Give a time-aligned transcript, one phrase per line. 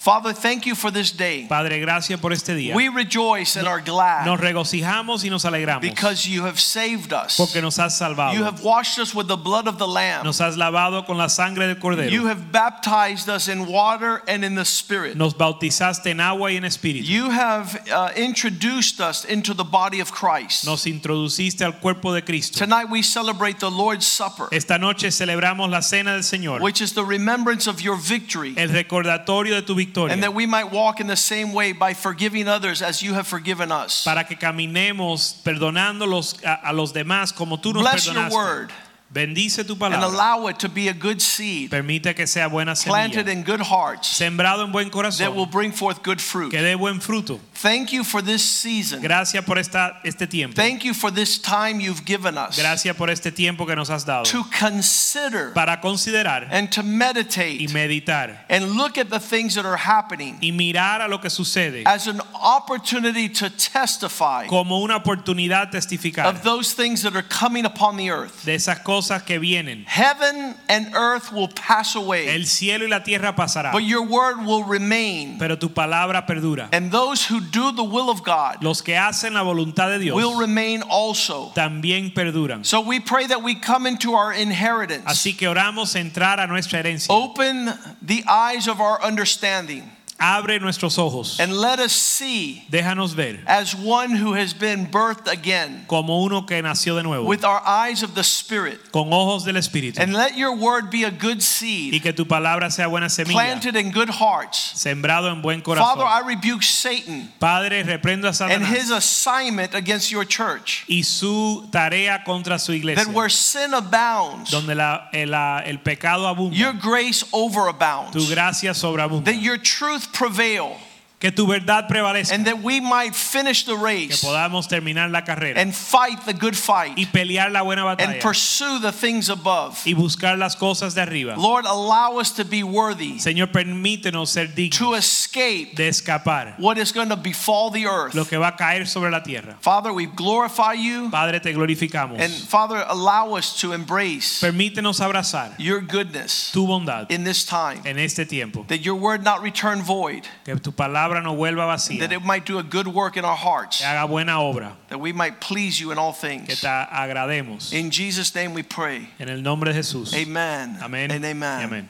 [0.00, 1.44] Father, thank you for this day.
[1.46, 2.74] Padre, gracias por este día.
[2.74, 7.36] We rejoice and are glad Nos regocijamos y nos alegramos because you have saved us.
[7.36, 8.32] porque nos has salvado.
[8.32, 10.24] You have washed us with the blood of the Lamb.
[10.24, 12.10] Nos has lavado con la sangre del cordero.
[12.10, 15.18] You have baptized us in water and in the Spirit.
[15.18, 17.04] Nos bautizaste en agua y en espíritu.
[17.06, 20.64] You have uh, introduced us into the body of Christ.
[20.64, 22.58] Nos introduciste al cuerpo de Cristo.
[22.58, 26.94] Tonight we celebrate the Lord's Supper, Esta noche celebramos la cena del Señor, which is
[26.94, 28.54] the remembrance of your victory.
[28.56, 31.94] el recordatorio de tu victoria, And that we might walk in the same way by
[31.94, 34.04] forgiving others as you have forgiven us.
[34.04, 38.34] para que caminemos perdonando los- a, a los demás como tú nos Bless your perdonaste.
[38.34, 38.70] word
[39.12, 43.26] Bendice tu and allow it to be a good seed Permite que sea buena planted
[43.26, 46.52] in good hearts sembrado en buen that will bring forth good fruit.
[46.52, 47.40] que dé buen fruto.
[47.54, 49.02] Thank you for this season.
[49.02, 50.54] Gracias por esta, este tiempo.
[50.54, 54.04] Thank you for this time you've given us Gracias por este tiempo que nos has
[54.04, 59.56] dado to consider para considerar and to y meditate meditar and look at the things
[59.56, 64.84] that are happening y mirar a lo que sucede as an opportunity to testify como
[64.84, 68.44] una oportunidad testificar of those things that are coming upon the earth.
[68.44, 69.84] de esas cosas que vienen.
[69.86, 74.44] Heaven and earth will pass away, El cielo y la tierra pasará, but your word
[74.44, 75.38] will remain.
[75.38, 76.68] pero tu palabra perdura.
[76.72, 80.16] And those who do the will of God Los que hacen la voluntad de Dios
[80.16, 81.52] will remain also.
[81.54, 82.64] también perduran.
[82.64, 85.04] So we pray that we come into our inheritance.
[85.06, 87.08] Así que oramos entrar a nuestra herencia.
[87.10, 91.40] Open the eyes of our understanding Abre nuestros ojos.
[91.40, 96.42] and let us see Déjanos ver as one who has been birthed again como uno
[96.42, 98.92] que nació de nuevo, with our eyes of the Spirit.
[98.92, 99.98] con ojos del Espíritu.
[99.98, 103.32] And let your word be a good seed Y que tu palabra sea buena semilla,
[103.32, 104.72] planted in good hearts.
[104.74, 106.04] sembrado en buen Father.
[106.04, 110.84] I rebuke Satan Padre, reprendo a and his assignment against your church.
[110.88, 113.04] y su tarea contra su iglesia.
[113.04, 118.12] That where sin abounds, donde la- eh, el, el pecado abunda, your grace overabounds.
[118.12, 120.76] tu gracia sobreabunda, That your truth prevail
[121.20, 124.20] que tu verdad prevalezca, and that we might finish the race.
[124.20, 128.12] que podamos terminar la carrera and fight the good fight y pelear la buena batalla.
[128.14, 129.78] and pursue the things above.
[129.86, 131.34] y buscar las cosas de arriba.
[131.36, 134.78] Lord, allow us to be worthy Señor, permítenos ser dignos.
[134.78, 138.14] to escape de escapar what is going to befall the earth.
[138.14, 139.58] lo que va a caer sobre la tierra.
[139.60, 142.18] Father, we glorify you Padre, te glorificamos.
[142.18, 147.82] and Father, allow us to embrace Permítenos abrazar your goodness tu bondad in this time.
[147.84, 148.64] en este tiempo.
[148.68, 152.58] That your word not return void, Que tu palabra no vuelva that it might do
[152.58, 155.90] a good work in our hearts, que haga buena obra, that we might please you
[155.90, 156.46] in all things.
[156.46, 157.72] que te agrademos.
[157.72, 159.08] In Jesus' name we pray.
[159.18, 160.14] En el nombre de Jesús.
[160.14, 160.78] Amen.
[160.80, 161.10] Amén.
[161.10, 161.68] And amen.
[161.68, 161.88] amén.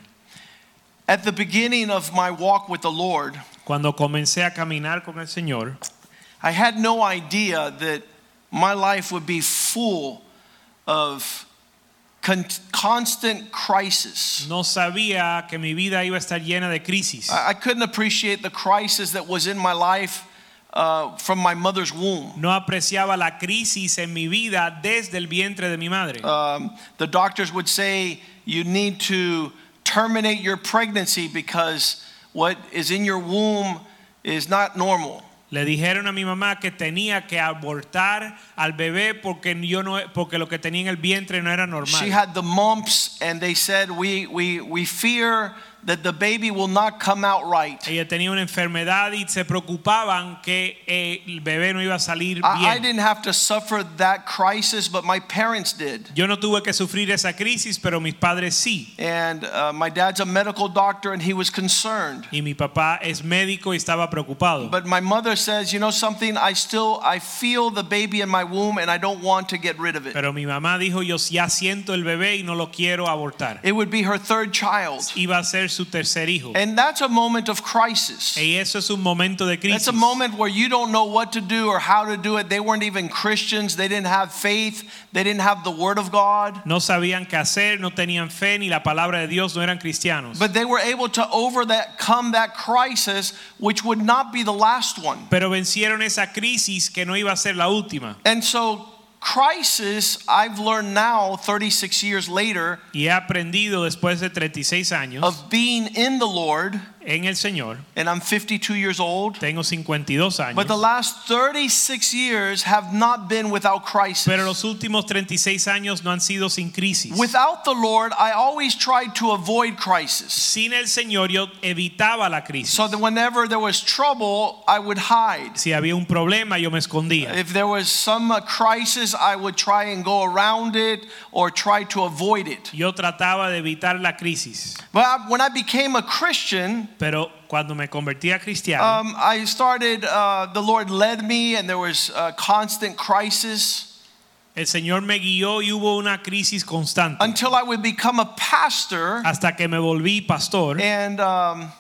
[1.07, 5.27] At the beginning of my walk with the Lord, Cuando comencé a caminar con el
[5.27, 5.77] Señor,
[6.43, 8.03] I had no idea that
[8.51, 10.23] my life would be full
[10.87, 11.47] of
[12.31, 14.47] con- constant crisis.
[14.49, 17.31] no sabía que mi vida iba a estar llena de crisis.
[17.31, 20.25] I I couldn't appreciate the crisis that was in my life
[20.73, 22.33] uh, from my mother's womb.
[22.41, 26.23] No apreciaba la crisis en mi vida desde el vientre de mi madre.
[26.25, 29.53] Um, the doctors would say you need to
[29.85, 33.81] terminate your pregnancy because what is in your womb
[34.23, 35.23] is not normal.
[35.51, 40.39] Le dijeron a mi mamá que tenía que abortar al bebé porque yo no porque
[40.39, 42.01] lo que tenía en el vientre no era normal.
[42.01, 45.53] She had the mumps, and they said we we we fear
[45.85, 47.81] that the baby will not come out right.
[47.89, 52.77] Ella tenía una enfermedad y se preocupaban que el bebé no iba a salir I,
[52.77, 56.09] I didn't have to suffer that crisis, but my parents did.
[56.15, 58.89] Yo no tuve que sufrir esa crisis, pero mis padres sí.
[58.99, 62.27] And uh, my dad's a medical doctor, and he was concerned.
[62.33, 64.71] Y mi papá es médico y estaba preocupado.
[64.71, 68.45] But my mother says, you know something, I still I feel the baby in my
[68.45, 70.13] womb and I don't want to get rid of it.
[70.13, 73.61] Pero mi mamá dijo, yo ya siento el bebé y no lo quiero abortar.
[73.63, 75.01] It would be her third child.
[75.17, 76.53] Iba a ser su tercer hijo.
[76.55, 78.37] And that's a moment of crisis.
[78.37, 79.87] Y eso es un momento de crisis.
[79.87, 82.49] That's a moment where you don't know what to do or how to do it.
[82.49, 83.77] They weren't even Christians.
[83.77, 84.83] They didn't have faith.
[85.13, 86.63] They didn't have the word of God.
[86.67, 90.39] No sabían qué hacer, no tenían fe ni la palabra de Dios, no eran cristianos.
[90.39, 95.27] But they were able to overcome that crisis, which would not be the last one.
[95.31, 98.17] Pero vencieron esa crisis que no iba a ser la última.
[98.25, 98.90] And so,
[99.21, 105.49] crisis, I've learned now, 36 years later, Y he aprendido después de 36 años of
[105.51, 107.79] being in the Lord en el Señor.
[107.97, 109.37] and I'm 52 years old.
[109.37, 110.55] Tengo 52 años.
[110.55, 114.27] But the last 36 years have not been without crisis.
[114.27, 117.17] pero los últimos 36 años no han sido sin crisis.
[117.19, 120.33] Without the Lord, I always tried to avoid crisis.
[120.33, 122.75] sin el Señor yo evitaba la crisis.
[122.75, 125.57] So that whenever there was trouble, I would hide.
[125.59, 127.35] si había un problema yo me escondía.
[127.35, 131.85] If there was some uh, crisis, I would try and go around it or try
[131.85, 132.73] to avoid it.
[132.75, 134.77] Yo trataba de evitar la crisis.
[134.93, 140.05] But when I became a Christian, Pero cuando me convertí a cristiano, um, I started,
[140.05, 143.87] uh, the Lord led me, and there was uh, constant crisis
[144.57, 149.23] el Señor me guió y hubo una crisis constante until I would become a pastor.
[149.25, 151.73] hasta que me volví pastor And um,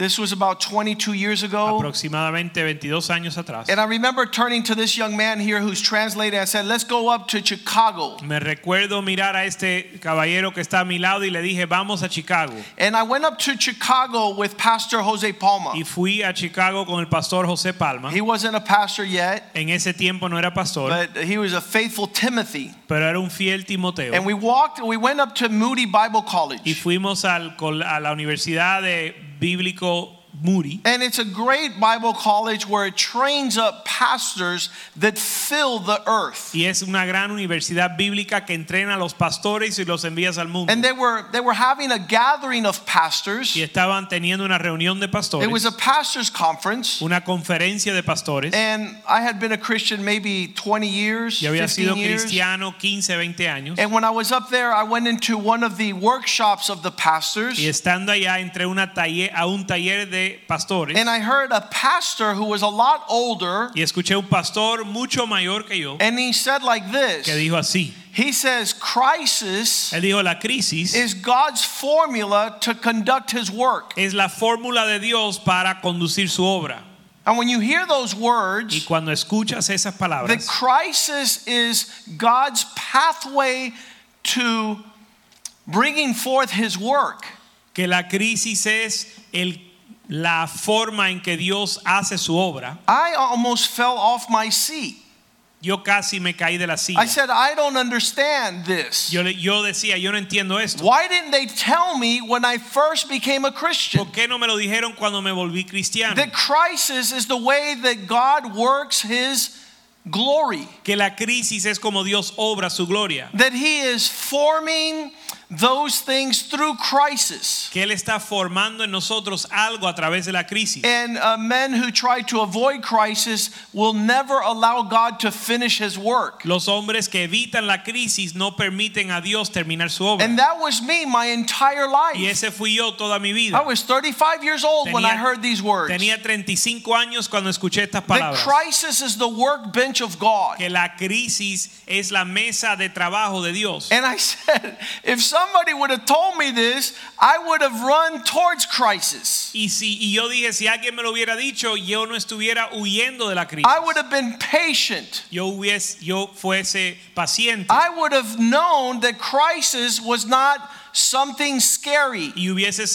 [0.00, 1.78] this was about 22 years ago.
[1.78, 3.68] aproximadamente 22 años atrás.
[3.68, 6.38] And I remember turning to this young man here who's translating.
[6.40, 8.16] I said, Let's go up to Chicago.
[8.24, 12.02] Me recuerdo mirar a este caballero que está a mi lado y le dije, vamos
[12.02, 12.54] a Chicago.
[12.78, 15.72] And I went up to Chicago with Pastor Jose Palma.
[15.74, 18.10] Y fui a Chicago con el pastor José Palma.
[18.10, 21.60] He wasn't a pastor yet, En ese tiempo no era pastor, but he was a
[21.60, 22.72] faithful Timothy.
[22.88, 24.12] pero era un fiel Timoteo.
[24.14, 26.62] And we walked, we went up to Moody Bible College.
[26.64, 30.80] Y fuimos al, a la Universidad de Bíblico Moody.
[30.84, 36.54] And it's a great Bible college where it trains up pastors that fill the earth.
[36.54, 40.48] Y es una gran universidad bíblica que entrena a los pastores y los envías al
[40.48, 40.72] mundo.
[40.72, 43.54] And they were they were having a gathering of pastors.
[43.56, 47.02] Y estaban teniendo una reunión de pastores, It was a pastors conference.
[47.02, 48.54] una conferencia de pastores.
[48.54, 52.22] And I had been a Christian maybe 20 years, Yo había 15 sido years.
[52.22, 53.02] cristiano 15,
[53.34, 53.78] 20 años.
[53.78, 56.90] And when I was up there, I went into one of the workshops of the
[56.92, 57.58] pastors.
[57.58, 61.60] Y estando allá entré una taller, a un taller de pastores And I heard a
[61.70, 66.18] pastor who was a lot older, y escuché un pastor mucho mayor que yo and
[66.18, 67.26] he said like this.
[67.26, 67.92] que dijo así.
[68.12, 73.94] He says, crisis Él dijo, la crisis is God's formula to conduct his work.
[73.96, 76.82] es la fórmula de Dios para conducir su obra.
[77.26, 81.84] And when you hear those words, Y cuando escuchas esas palabras, the crisis is
[82.16, 83.72] God's pathway
[84.22, 84.78] to
[85.66, 87.24] bringing forth his work.
[87.72, 89.54] que la crisis es el,
[90.10, 94.96] la forma en que Dios hace su obra, I almost fell off my seat.
[95.60, 96.98] yo casi me caí de la silla.
[97.00, 99.12] I said, I don't understand this.
[99.12, 100.84] Yo, yo decía, yo no entiendo esto.
[100.84, 104.04] Why didn't they tell me when I first became a Christian?
[104.04, 106.14] ¿Por qué no me lo dijeron cuando me volví cristiano?
[106.14, 109.62] That crisis is the way that God works his
[110.10, 110.66] glory.
[110.82, 113.28] Que la crisis es como Dios obra su gloria.
[113.34, 115.12] That he is forming
[115.50, 117.68] those things through crisis.
[117.72, 120.84] Que Él está formando en nosotros algo a través de la crisis.
[120.84, 125.98] And uh, men who try to avoid crisis will never allow God to finish his
[125.98, 126.44] work.
[126.44, 130.24] Los hombres que evitan la crisis no permiten a Dios terminar su obra.
[130.24, 132.16] And that was me my entire life.
[132.16, 133.56] Y ese fui yo toda mi vida.
[133.56, 135.92] I was 35 years old when I heard these words.
[135.92, 138.44] Tenía 35 años cuando escuché estas palabras.
[138.44, 140.58] crisis is the workbench of God.
[140.58, 143.90] Que la crisis es la mesa de trabajo de Dios.
[143.90, 148.66] And I said, if somebody would have told me this, I would have run towards
[148.66, 149.52] crisis.
[149.54, 153.28] Y, si, y yo dije, si alguien me lo hubiera dicho, yo no estuviera huyendo
[153.28, 153.64] de la crisis.
[153.66, 155.24] I would have been patient.
[155.30, 157.66] Yo, hubiese, yo fuese paciente.
[157.70, 160.60] I would have known that crisis was not
[160.92, 162.32] something scary.
[162.36, 162.86] y hubiese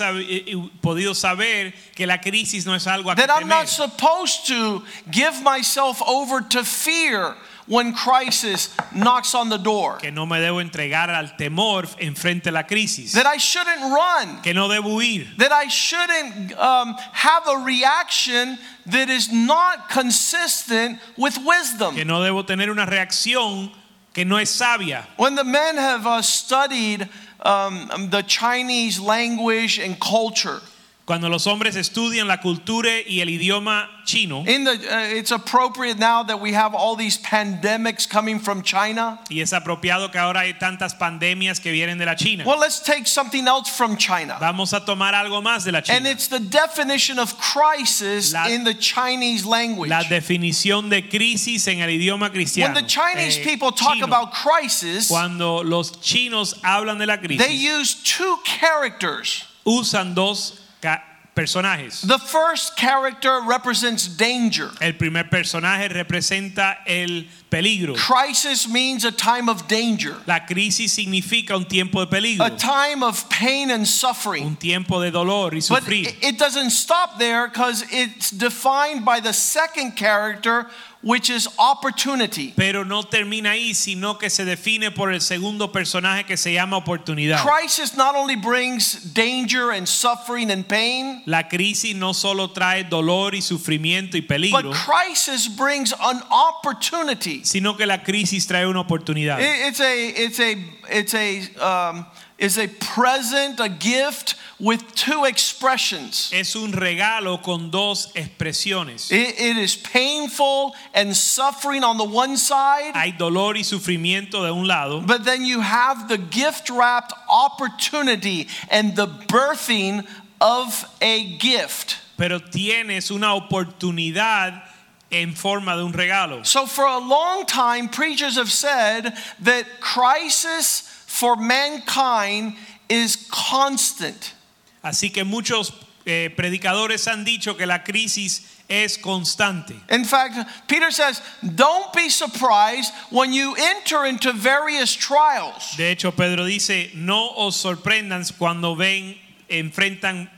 [0.81, 5.41] podido saber que la crisis no es algo a That I'm not supposed to give
[5.41, 7.35] myself over to fear
[7.67, 9.97] when crisis knocks on the door.
[9.97, 13.13] que no me debo entregar al temor enfrente de la crisis.
[13.13, 14.41] That I shouldn't run.
[14.41, 15.25] que no debo huir.
[15.37, 18.57] That I shouldn't um, have a reaction
[18.87, 21.95] that is not consistent with wisdom.
[21.95, 23.71] que no debo tener una reacción
[24.13, 25.05] que no es sabia.
[25.17, 27.09] When the men have uh, studied
[27.41, 30.61] um, the Chinese language and culture,
[31.05, 35.99] Cuando los hombres estudian la cultura y el idioma chino, in the, uh, it's appropriate
[35.99, 39.19] now that we have all these pandemics coming from China.
[39.29, 42.43] y es apropiado que ahora hay tantas pandemias que vienen de la China.
[42.43, 44.37] Well, let's take something else from China.
[44.39, 46.09] Vamos a tomar algo más de la And China.
[46.09, 49.91] it's the definition of crisis La- in the Chinese language.
[49.91, 52.73] La definición de crisis en el idioma When cristiano.
[52.73, 54.05] the Chinese eh, people talk chino.
[54.07, 59.43] about crisis, Cuando los chinos hablan de la they crisis, use two characters.
[59.67, 60.61] usan dos
[61.35, 62.01] personajes.
[62.01, 64.71] The first character represents danger.
[64.81, 67.93] El primer personaje representa el peligro.
[67.95, 73.03] Crisis means a time of danger, La crisis significa un tiempo de peligro, a time
[73.03, 74.45] of pain and suffering.
[74.45, 76.07] un tiempo de dolor y sufrir.
[76.07, 80.67] it it doesn't stop there because it's defined by the second character,
[81.05, 82.51] which is opportunity.
[82.55, 86.77] Pero no termina ahí, sino que se define por el segundo personaje que se llama
[86.77, 87.43] oportunidad.
[87.45, 93.35] Crisis not only brings danger and suffering and pain, La crisis no solo trae dolor
[93.35, 97.43] y sufrimiento y peligro, but crisis brings an opportunity.
[97.43, 99.37] sino que la crisis trae una oportunidad.
[99.39, 100.55] It's a it's a
[100.89, 102.05] it's a um,
[102.37, 106.31] it's a present, a gift with two expressions.
[106.33, 109.11] Es un regalo con dos expresiones.
[109.11, 114.53] It- it is painful and suffering on the one side, Hay dolor y sufrimiento de
[114.53, 120.05] un lado, but then you have the gift wrapped opportunity and the birthing
[120.41, 121.97] of a gift.
[122.17, 124.61] pero tienes una oportunidad
[125.11, 126.45] en forma de un regalo.
[126.45, 130.83] So, for a long time, preachers have said that crisis
[131.15, 132.57] for mankind
[132.89, 134.33] is constant.
[134.83, 135.71] Así que muchos
[136.05, 139.73] eh, predicadores han dicho que la crisis es constante.
[139.89, 140.35] In fact,
[140.67, 145.77] Peter says, don't be surprised when you enter into various trials.
[145.77, 149.15] De hecho, Pedro dice, no os sorprendan cuando ven,
[149.49, 150.29] enfrentan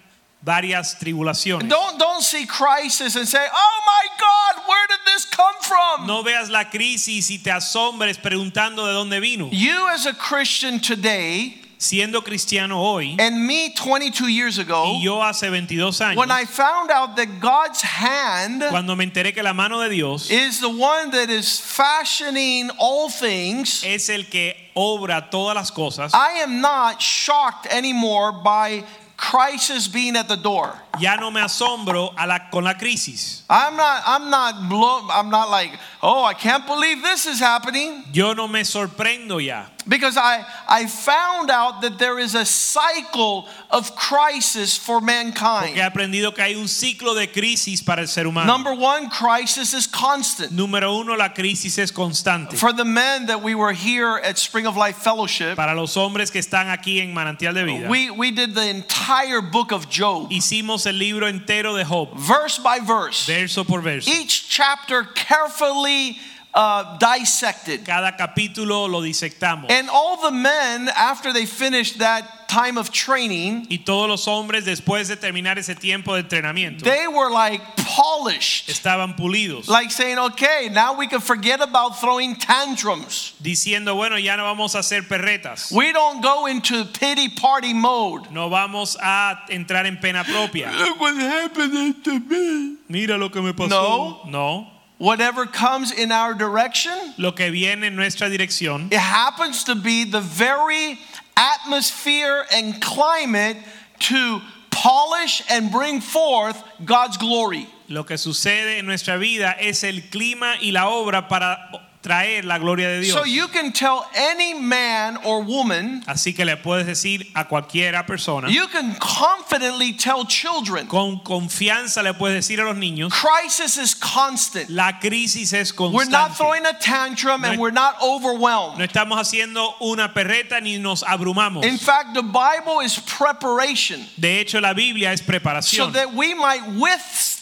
[0.48, 1.68] varias tribulaciones.
[1.68, 6.08] Don't, don't see crisis and say, oh my God, where did this come from?
[6.08, 9.50] No veas la crisis y te asombres preguntando de dónde vino.
[9.52, 15.22] You, as a Christian today, Siendo cristiano hoy and me 22 years ago, y yo
[15.22, 19.54] hace 22 años, when I found out that God's hand cuando me enteré que la
[19.54, 25.30] mano de Dios is the one that is fashioning all things, es el que obra
[25.30, 28.84] todas las cosas, I am not shocked anymore by
[29.18, 30.74] crisis being at the door.
[31.00, 33.44] ya no me asombro a la, con la crisis.
[33.50, 35.72] I'm not I'm not blow, I'm not like,
[36.02, 39.66] "Oh, I can't believe this is happening." Yo no me sorprendo ya.
[39.88, 45.24] Because I I found out that there is a cycle of crisis for Porque he
[45.24, 45.78] mankind.
[45.78, 48.46] aprendido que hay un ciclo de crisis para el ser humano.
[48.48, 50.52] Number 1, crisis is constant.
[50.52, 52.58] Número uno, la crisis es constante.
[52.58, 56.32] For the men that we were here at Spring of Life Fellowship, Para los hombres
[56.32, 60.30] que están aquí en Manantial de Vida, we we did the entire book of Job,
[60.32, 63.26] hicimos el libro entero de Job, verse by verse.
[63.26, 64.10] verso por verso.
[64.10, 66.18] Each chapter carefully
[66.54, 67.86] uh, dissected.
[67.86, 69.70] Cada capítulo lo disectamos.
[69.70, 74.64] And all the men, after they finished that time of training, Y todos los hombres,
[74.66, 78.70] después de terminar ese tiempo de entrenamiento, they were like polished.
[78.70, 83.34] estaban pulidos, Like saying, okay, now we can forget about throwing tantrums.
[83.42, 85.72] diciendo, bueno, ya no vamos a hacer perretas.
[85.72, 88.32] We don't go into pity party mode.
[88.32, 90.72] No vamos a entrar en pena propia.
[90.72, 92.78] Look what happened to me.
[92.90, 94.26] Mira lo que me pasó.
[94.28, 94.72] No.
[95.00, 100.06] Whatever comes in our direction, Lo que viene en nuestra dirección it happens to be
[100.06, 101.00] the very
[101.36, 103.58] atmosphere and climate
[104.00, 107.68] to polish and bring forth God's glory.
[107.90, 111.58] Lo que sucede en nuestra vida es el clima y la obra para
[112.02, 113.14] traer la gloria de Dios.
[113.18, 118.06] So you can tell any man or woman, Así que le puedes decir a cualquiera
[118.06, 123.78] persona, you can confidently tell children, con confianza le puedes decir a los niños, crisis
[123.78, 124.70] is constant.
[124.70, 125.96] la crisis es constante.
[125.96, 128.80] We're not throwing a tantrum and we're not overwhelmed.
[128.80, 131.66] No estamos haciendo una perreta ni nos abrumamos.
[131.66, 135.88] In fact, the Bible is preparation De hecho, la Biblia es preparación.
[135.88, 137.37] so that we might withstand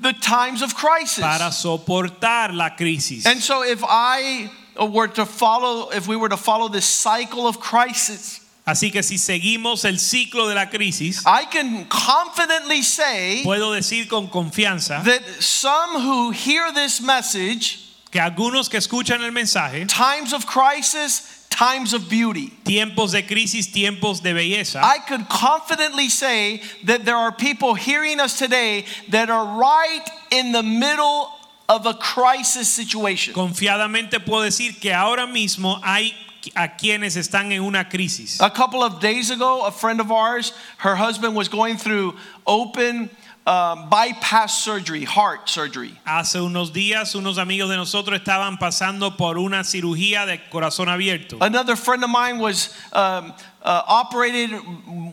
[0.00, 1.22] the times of crisis.
[1.22, 3.26] para soportar la crisis.
[3.26, 7.46] And so if I uh, were to follow, if we were to follow this cycle
[7.46, 13.42] of crisis, Así que si seguimos el ciclo de la crisis, I can confidently say
[13.44, 17.80] puedo decir con confianza that some who hear this message,
[18.10, 23.68] que algunos que escuchan el mensaje, times of crisis, times of beauty, tiempos de crisis,
[23.68, 29.30] tiempos de belleza, I could confidently say that there are people hearing us today that
[29.30, 31.30] are right in the middle
[31.68, 33.34] of a crisis situation.
[33.34, 36.12] confiadamente puedo decir que ahora mismo hay
[36.56, 38.40] a quienes están en una crisis.
[38.40, 43.08] A couple of days ago, a friend of ours, her husband was going through open
[43.46, 45.98] uh, bypass surgery, heart surgery.
[46.06, 51.38] Hace unos días unos amigos de nosotros estaban pasando por una cirugía de corazón abierto.
[51.40, 53.32] Another friend of mine was um,
[53.62, 54.50] uh, operated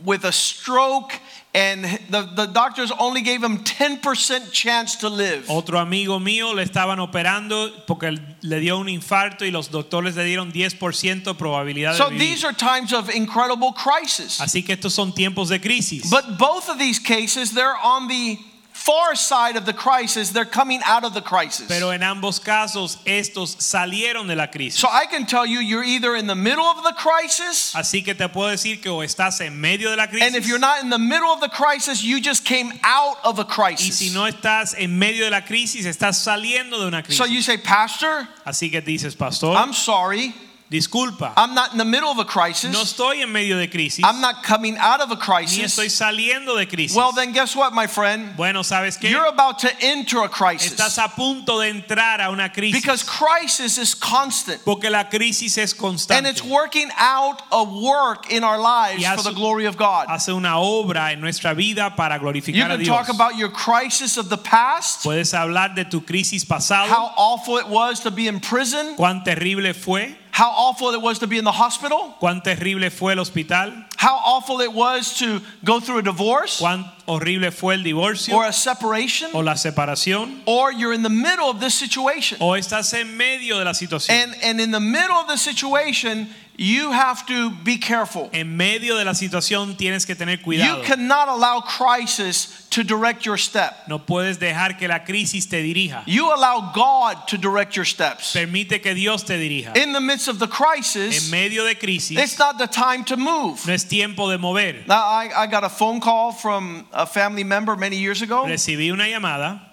[0.04, 1.12] with a stroke,
[1.54, 5.44] and the, the doctors only gave him 10% chance to live.
[5.50, 10.24] Otro amigo mío le estaban operando porque le dio un infarto y los doctores le
[10.24, 12.18] dieron 10% probabilidad de So vivir.
[12.18, 14.40] these are times of incredible crisis.
[14.40, 16.08] Así que estos son tiempos de crisis.
[16.10, 18.38] But both of these cases, they're on the
[18.84, 21.66] far side of the crisis, they're coming out of the crisis.
[21.68, 24.80] Pero en ambos casos estos salieron de la crisis.
[24.80, 28.14] So I can tell you, you're either in the middle of the crisis, Así que
[28.14, 30.26] te puedo decir que o estás en medio de la crisis.
[30.26, 33.38] and if you're not in the middle of the crisis, you just came out of
[33.38, 34.00] a crisis.
[34.00, 37.18] Y si no estás en medio de la crisis estás saliendo de una crisis.
[37.18, 40.34] So you say, Pastor, Así que dices, pastor, I'm sorry,
[40.72, 42.72] disculpa, I'm not in the middle of a crisis.
[42.72, 45.58] no estoy en medio de crisis I'm not coming out of a crisis.
[45.58, 46.96] Ni estoy saliendo de crisis.
[46.96, 48.36] Well, then guess what, my friend?
[48.36, 49.10] Bueno, ¿sabes qué?
[49.10, 53.02] You're about to enter a Estás crisis a punto de entrar a una crisis because
[53.04, 54.64] crisis is constant.
[54.64, 55.74] porque la crisis es
[56.10, 60.06] And it's working out a work in our lives hace- for the glory of God.
[60.08, 62.88] Hace una obra en nuestra vida para You glorificar a can Dios.
[62.88, 67.58] talk about your crisis of the past, Puedes hablar de tu crisis pasado, how awful
[67.58, 71.36] it was to be in prison, cuán terrible fue, how awful it was to be
[71.36, 75.98] in the hospital, cuán terrible fue el hospital, how awful it was to go through
[75.98, 76.58] a divorce.
[76.58, 78.32] Cuán horrible fue el divorcio.
[78.34, 82.38] Or a separation, o la separación, or you're in the middle of this situation.
[82.40, 84.10] o estás en medio de la situación.
[84.10, 88.28] And, and in the middle of the situation, you have to be careful.
[88.32, 90.78] En medio de la situación tienes que tener cuidado.
[90.78, 93.74] You cannot allow crisis to direct your step.
[93.88, 96.02] No puedes dejar que la crisis te dirija.
[96.06, 98.32] You allow God to direct your steps.
[98.32, 99.76] Permite que Dios te dirija.
[99.76, 103.16] In the midst of the crisis, En medio de crisis it's not the time to
[103.16, 103.66] move.
[103.66, 104.84] no es tiempo de mover.
[104.86, 108.92] Now, I, I got a phone call from a family member many years ago, Recibí
[108.92, 109.71] una llamada,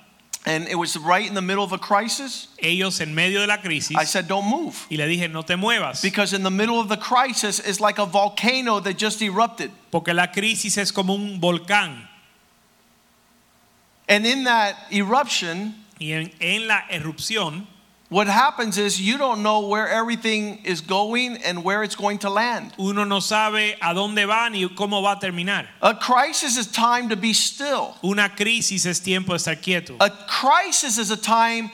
[0.49, 2.47] and it was right in the middle of a crisis.
[2.61, 4.85] ellos en medio de la crisis, I said, Don't move.
[4.89, 7.99] y le dije, no te muevas, Because in the middle of the crisis is like
[7.99, 9.71] a volcano that just erupted.
[9.91, 12.07] porque la crisis es como un volcán.
[14.07, 17.67] And in that eruption, Y en, en la erupción,
[18.09, 22.29] what happens is you don't know where everything is going and where it's going to
[22.29, 22.73] land.
[22.79, 25.67] uno no sabe a dónde va ni cómo va a terminar.
[25.81, 27.95] A crisis is time to be still.
[28.03, 29.95] Una crisis es tiempo de estar quieto.
[29.99, 31.71] A crisis is a time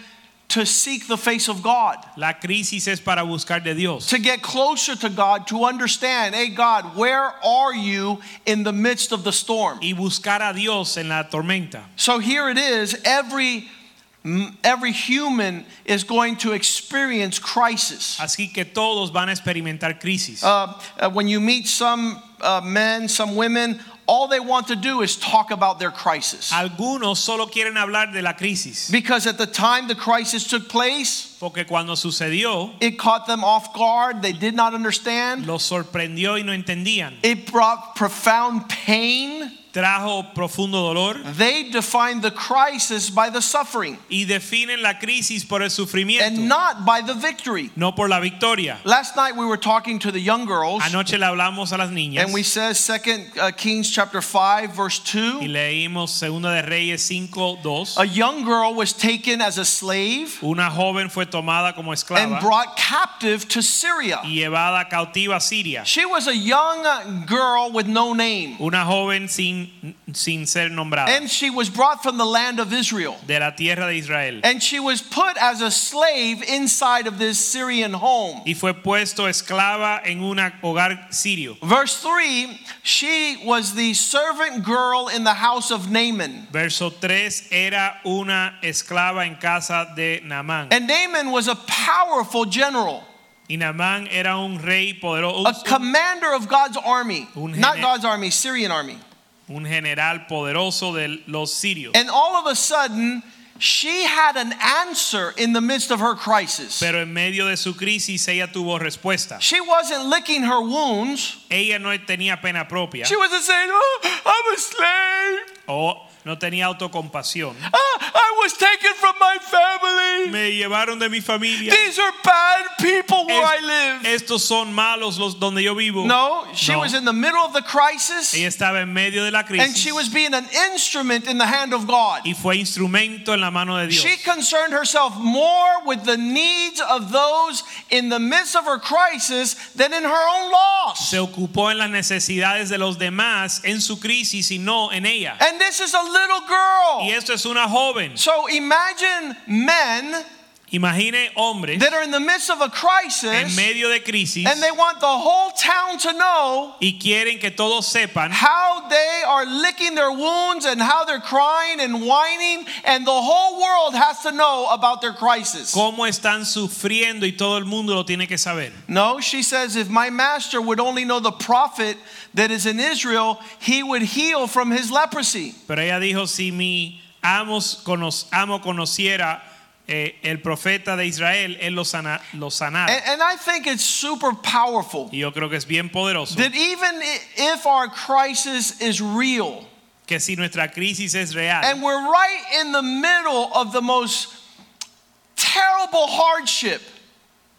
[0.50, 4.42] to seek the face of God, La crisis es para buscar de Dios, to get
[4.42, 9.32] closer to God, to understand, hey, God, where are you in the midst of the
[9.32, 9.80] storm?
[9.82, 11.82] y buscar a Dios en la tormenta.
[11.96, 13.68] So here it is every
[14.64, 18.18] every human is going to experience crisis.
[18.20, 20.44] Así que todos van a experimentar crisis.
[20.44, 25.02] Uh, uh, when you meet some uh, men, some women, all they want to do
[25.02, 26.52] is talk about their crisis.
[26.52, 31.35] Algunos solo quieren hablar de la crisis, Because at the time the crisis took place,
[31.40, 34.22] porque cuando sucedió, it caught them off guard.
[34.22, 35.46] They did not understand.
[35.46, 37.14] los sorprendió y no entendían.
[37.24, 39.60] It brought profound pain.
[39.76, 45.62] Trajo profundo dolor They defined the crisis by the suffering y definen la crisis por
[45.62, 47.72] el sufrimiento, and not by the victory.
[47.76, 48.80] no por la victoria.
[48.86, 52.24] Last night we were talking to the young girls Anoche le hablamos a las niñas
[52.24, 57.02] and we said 2 uh, Kings chapter 5 verse y 2 leímos Segunda de Reyes
[57.10, 57.98] 5:2.
[58.00, 62.76] a young girl was taken as a slave Una joven fue tomada como and brought
[62.78, 64.20] captive to Syria.
[64.24, 65.84] y llevada cautiva a Siria.
[65.86, 71.30] She was a young girl with no name Una joven sin, sin ser nombrada and
[71.30, 73.18] she was brought from the land of Israel.
[73.26, 77.38] de la tierra de Israel And she was put as a slave inside of this
[77.40, 78.42] Syrian home.
[78.46, 81.58] y fue puesto esclava en un hogar sirio.
[81.64, 86.48] Verse 3 She was the servant girl in the house of Naaman.
[86.52, 90.68] Verso 3 era una esclava en casa de Naamán.
[90.72, 93.04] And Naaman was a powerful general,
[93.50, 97.28] Y Naamán era un rey a commander of God's army.
[97.36, 98.98] Not God's army, Syrian army.
[99.50, 101.92] un general poderoso de los sirios.
[101.96, 103.22] And all of a sudden,
[103.60, 104.54] she had an
[104.88, 106.80] answer in the midst of her crisis.
[106.80, 109.40] Pero en medio de su crisis ella tuvo respuesta.
[109.40, 111.38] She wasn't licking her wounds.
[111.50, 115.40] Ella no tenía pena propia She wasn't saying, Oh, I'm a slave.
[115.70, 117.56] o no tenía autocompasión.
[117.62, 120.32] Ah, I was taken from my family.
[120.32, 121.72] Me llevaron de mi familia.
[121.72, 124.06] These are bad people where I live.
[124.16, 126.06] estos son malos los donde yo vivo.
[126.06, 126.80] No, she No.
[126.80, 129.78] was in the middle of the crisis Ella estaba en medio de la and crisis
[129.78, 132.22] she was being an instrument in the hand of God.
[132.26, 134.02] y fue instrumento en la mano de Dios.
[134.04, 139.54] She concerned herself more with the needs of those in the midst of her crisis
[139.76, 140.10] than in her
[140.40, 141.10] own loss.
[141.10, 145.38] Se ocupó en las necesidades de los demás en su crisis y no en ella.
[145.40, 147.02] And this is a little girl.
[147.04, 148.18] Y esto es una joven.
[148.18, 150.26] So imagine men
[150.72, 154.62] Imagine hombres that are in the midst of a en crisis medio de crisis and
[154.62, 159.46] they want the whole town to know y quieren que todos sepan how they are
[159.46, 164.32] licking their wounds and how they're crying and whining, and the whole world has to
[164.32, 165.72] know about their crisis.
[165.74, 168.72] cómo están sufriendo y todo el mundo lo tiene que saber.
[168.88, 171.96] No, she says, if my master would only know the prophet
[172.34, 175.54] that is in Israel, he would heal from his leprosy.
[175.68, 179.42] Pero ella dijo, si mi Amos, cono- amo conociera
[179.88, 182.90] eh, el profeta de Israel, él lo, sana, lo sanara.
[182.90, 186.56] And, and I think it's super powerful y yo creo que es bien poderoso that
[186.56, 187.02] even
[187.38, 189.68] if our crisis is real
[190.08, 194.34] que si nuestra crisis es real and we're right in the middle of the most
[195.36, 196.82] terrible hardship,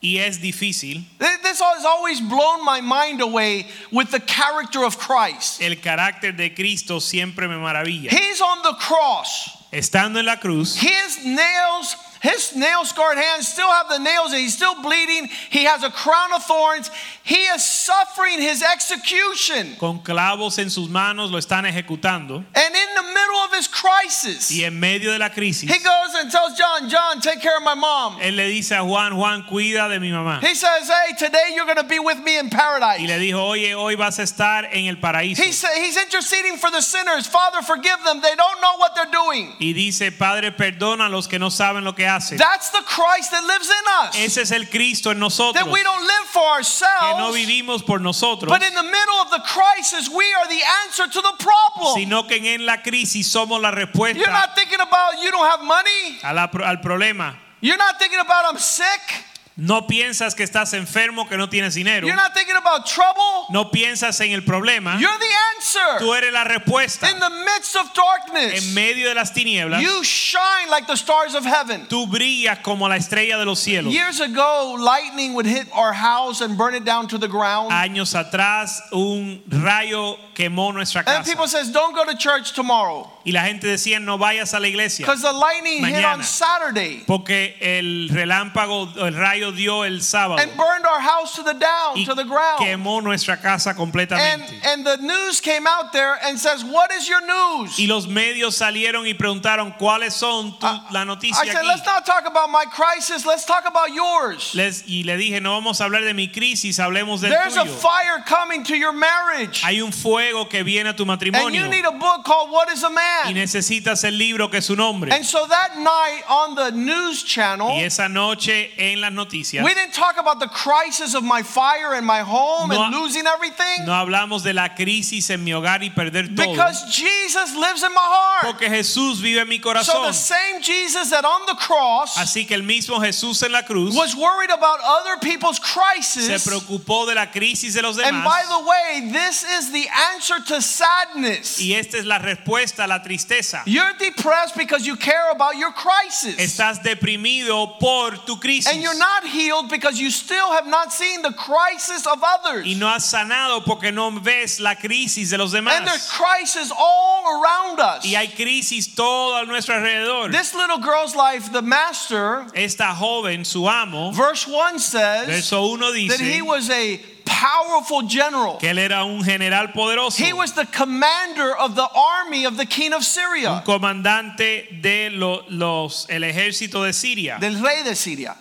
[0.03, 5.63] y es difícil, this has always blown my mind away with the character of Christ.
[5.63, 8.11] el carácter de Cristo siempre me maravilla.
[8.11, 9.65] He's on the cross.
[9.73, 14.41] Estando en la cruz, His nails, his nail scarred hands still have the nails and
[14.41, 15.29] he's still bleeding.
[15.51, 16.91] He has a crown of thorns.
[17.23, 19.77] He is suffering his execution.
[19.79, 22.37] con clavos en sus manos, lo están ejecutando.
[22.55, 26.15] And in the middle of his crisis, Y en medio de la crisis, he goes
[26.19, 28.19] and tells John, John, take care of my mom.
[28.21, 30.41] él le dice a Juan, Juan, cuida de mi mamá.
[30.43, 33.01] He says, Hey, today you're going to be with me in paradise.
[33.01, 35.39] Y le dijo, oye, hoy vas a estar en el paraíso.
[35.43, 37.27] He sa- he's interceding for the sinners.
[37.27, 38.21] Father, forgive them.
[38.21, 39.53] They don't know what they're doing.
[39.61, 42.39] Y dice, Padre, perdona a los que no saben lo que hacen.
[42.39, 44.17] That's the Christ that lives in us.
[44.17, 45.55] Ese es el Cristo en nosotros.
[45.63, 47.01] That we don't live for ourselves.
[47.01, 50.63] Que no vivimos por nosotros, But in the middle of the crisis, we are the
[50.85, 51.95] answer to the problem.
[51.95, 54.17] sino que en la crisis somos la respuesta.
[54.19, 56.19] You're not thinking about you don't have money.
[56.23, 57.35] a la- al problema.
[57.61, 59.25] You're not thinking about I'm sick.
[59.59, 62.07] No piensas que estás enfermo, que no tienes dinero.
[62.07, 63.47] You're not thinking about trouble.
[63.51, 64.99] No piensas en el problema.
[65.01, 65.99] You're the answer.
[65.99, 67.11] Tú eres la respuesta.
[67.11, 71.35] In the midst of En darkness, medio de las tinieblas, you shine like the stars
[71.35, 71.87] of heaven.
[71.89, 73.93] tú brillas como la estrella de los cielos.
[73.95, 77.71] Years ago, lightning would hit our house and burn it down to the ground.
[77.71, 81.65] Años atrás, un rayo quemó nuestra And people casa.
[81.65, 85.05] says, "Don't go to church tomorrow Y la gente decía, no vayas a la iglesia.
[85.05, 86.23] because the lightning hit on Mañana.
[86.25, 90.39] Saturday Porque el relámpago, el rayo dio el sábado.
[90.41, 93.79] and burned our house to the down y to the ground." quemó nuestra casa And
[93.79, 94.55] completamente.
[94.65, 98.55] and the news came out there and says, "What is your news?" y los medios
[98.55, 101.67] salieron y preguntaron cuáles son tu- la noticia I said, aquí.
[101.67, 103.27] "Let's not talk about my crisis.
[103.27, 106.79] Let's talk about yours." Les- y le dije, no vamos a hablar de mi crisis,
[106.79, 107.73] hablemos del There's a tuyo.
[107.81, 111.69] fire coming to your marriage, Hay un fuego que viene a tu and matrimonio you
[111.69, 112.91] need a book called "What Is a
[113.25, 115.13] y Man." necesitas el libro que es su nombre.
[115.13, 119.75] And so that night on the news channel, y esa noche en las noticias we
[119.75, 123.85] didn't talk about the crisis of my fire and my home No- and losing everything
[123.85, 126.47] no hablamos de la crisis en mi hogar y perder todo.
[126.51, 128.43] because Jesus lives in my heart.
[128.43, 130.07] porque Jesús vive en mi So corazón.
[130.07, 133.95] the same Jesus that on the cross Así que el mismo Jesús en la cruz
[133.95, 136.45] was worried about other people's se crisis.
[136.45, 138.25] preocupó de la crisis de los And demás.
[138.25, 141.61] by the way, this is the answer to sadness.
[141.61, 143.63] y esta es la respuesta a la tristeza.
[143.67, 146.37] You're depressed because you care about your crisis.
[146.37, 148.73] Estás deprimido por tu crisis.
[148.73, 152.67] And you're not healed because you still have not seen the crisis of others.
[152.67, 155.79] y no has sanado porque no ves la crisis de los demás.
[155.79, 158.05] And there's crisis all around us.
[158.05, 160.33] Y hay crisis todo a nuestro alrededor.
[160.33, 166.09] This little girl's life, the master, Esta joven, su amo, verse 1 says verso 1
[166.09, 168.57] that he was a powerful general.
[168.59, 172.65] que él era un general poderoso, He was the commander of the army of the
[172.67, 173.51] king of Siria.
[173.53, 177.39] un comandante de lo- los el ejército de Siria.
[177.41, 178.37] del rey de Syria.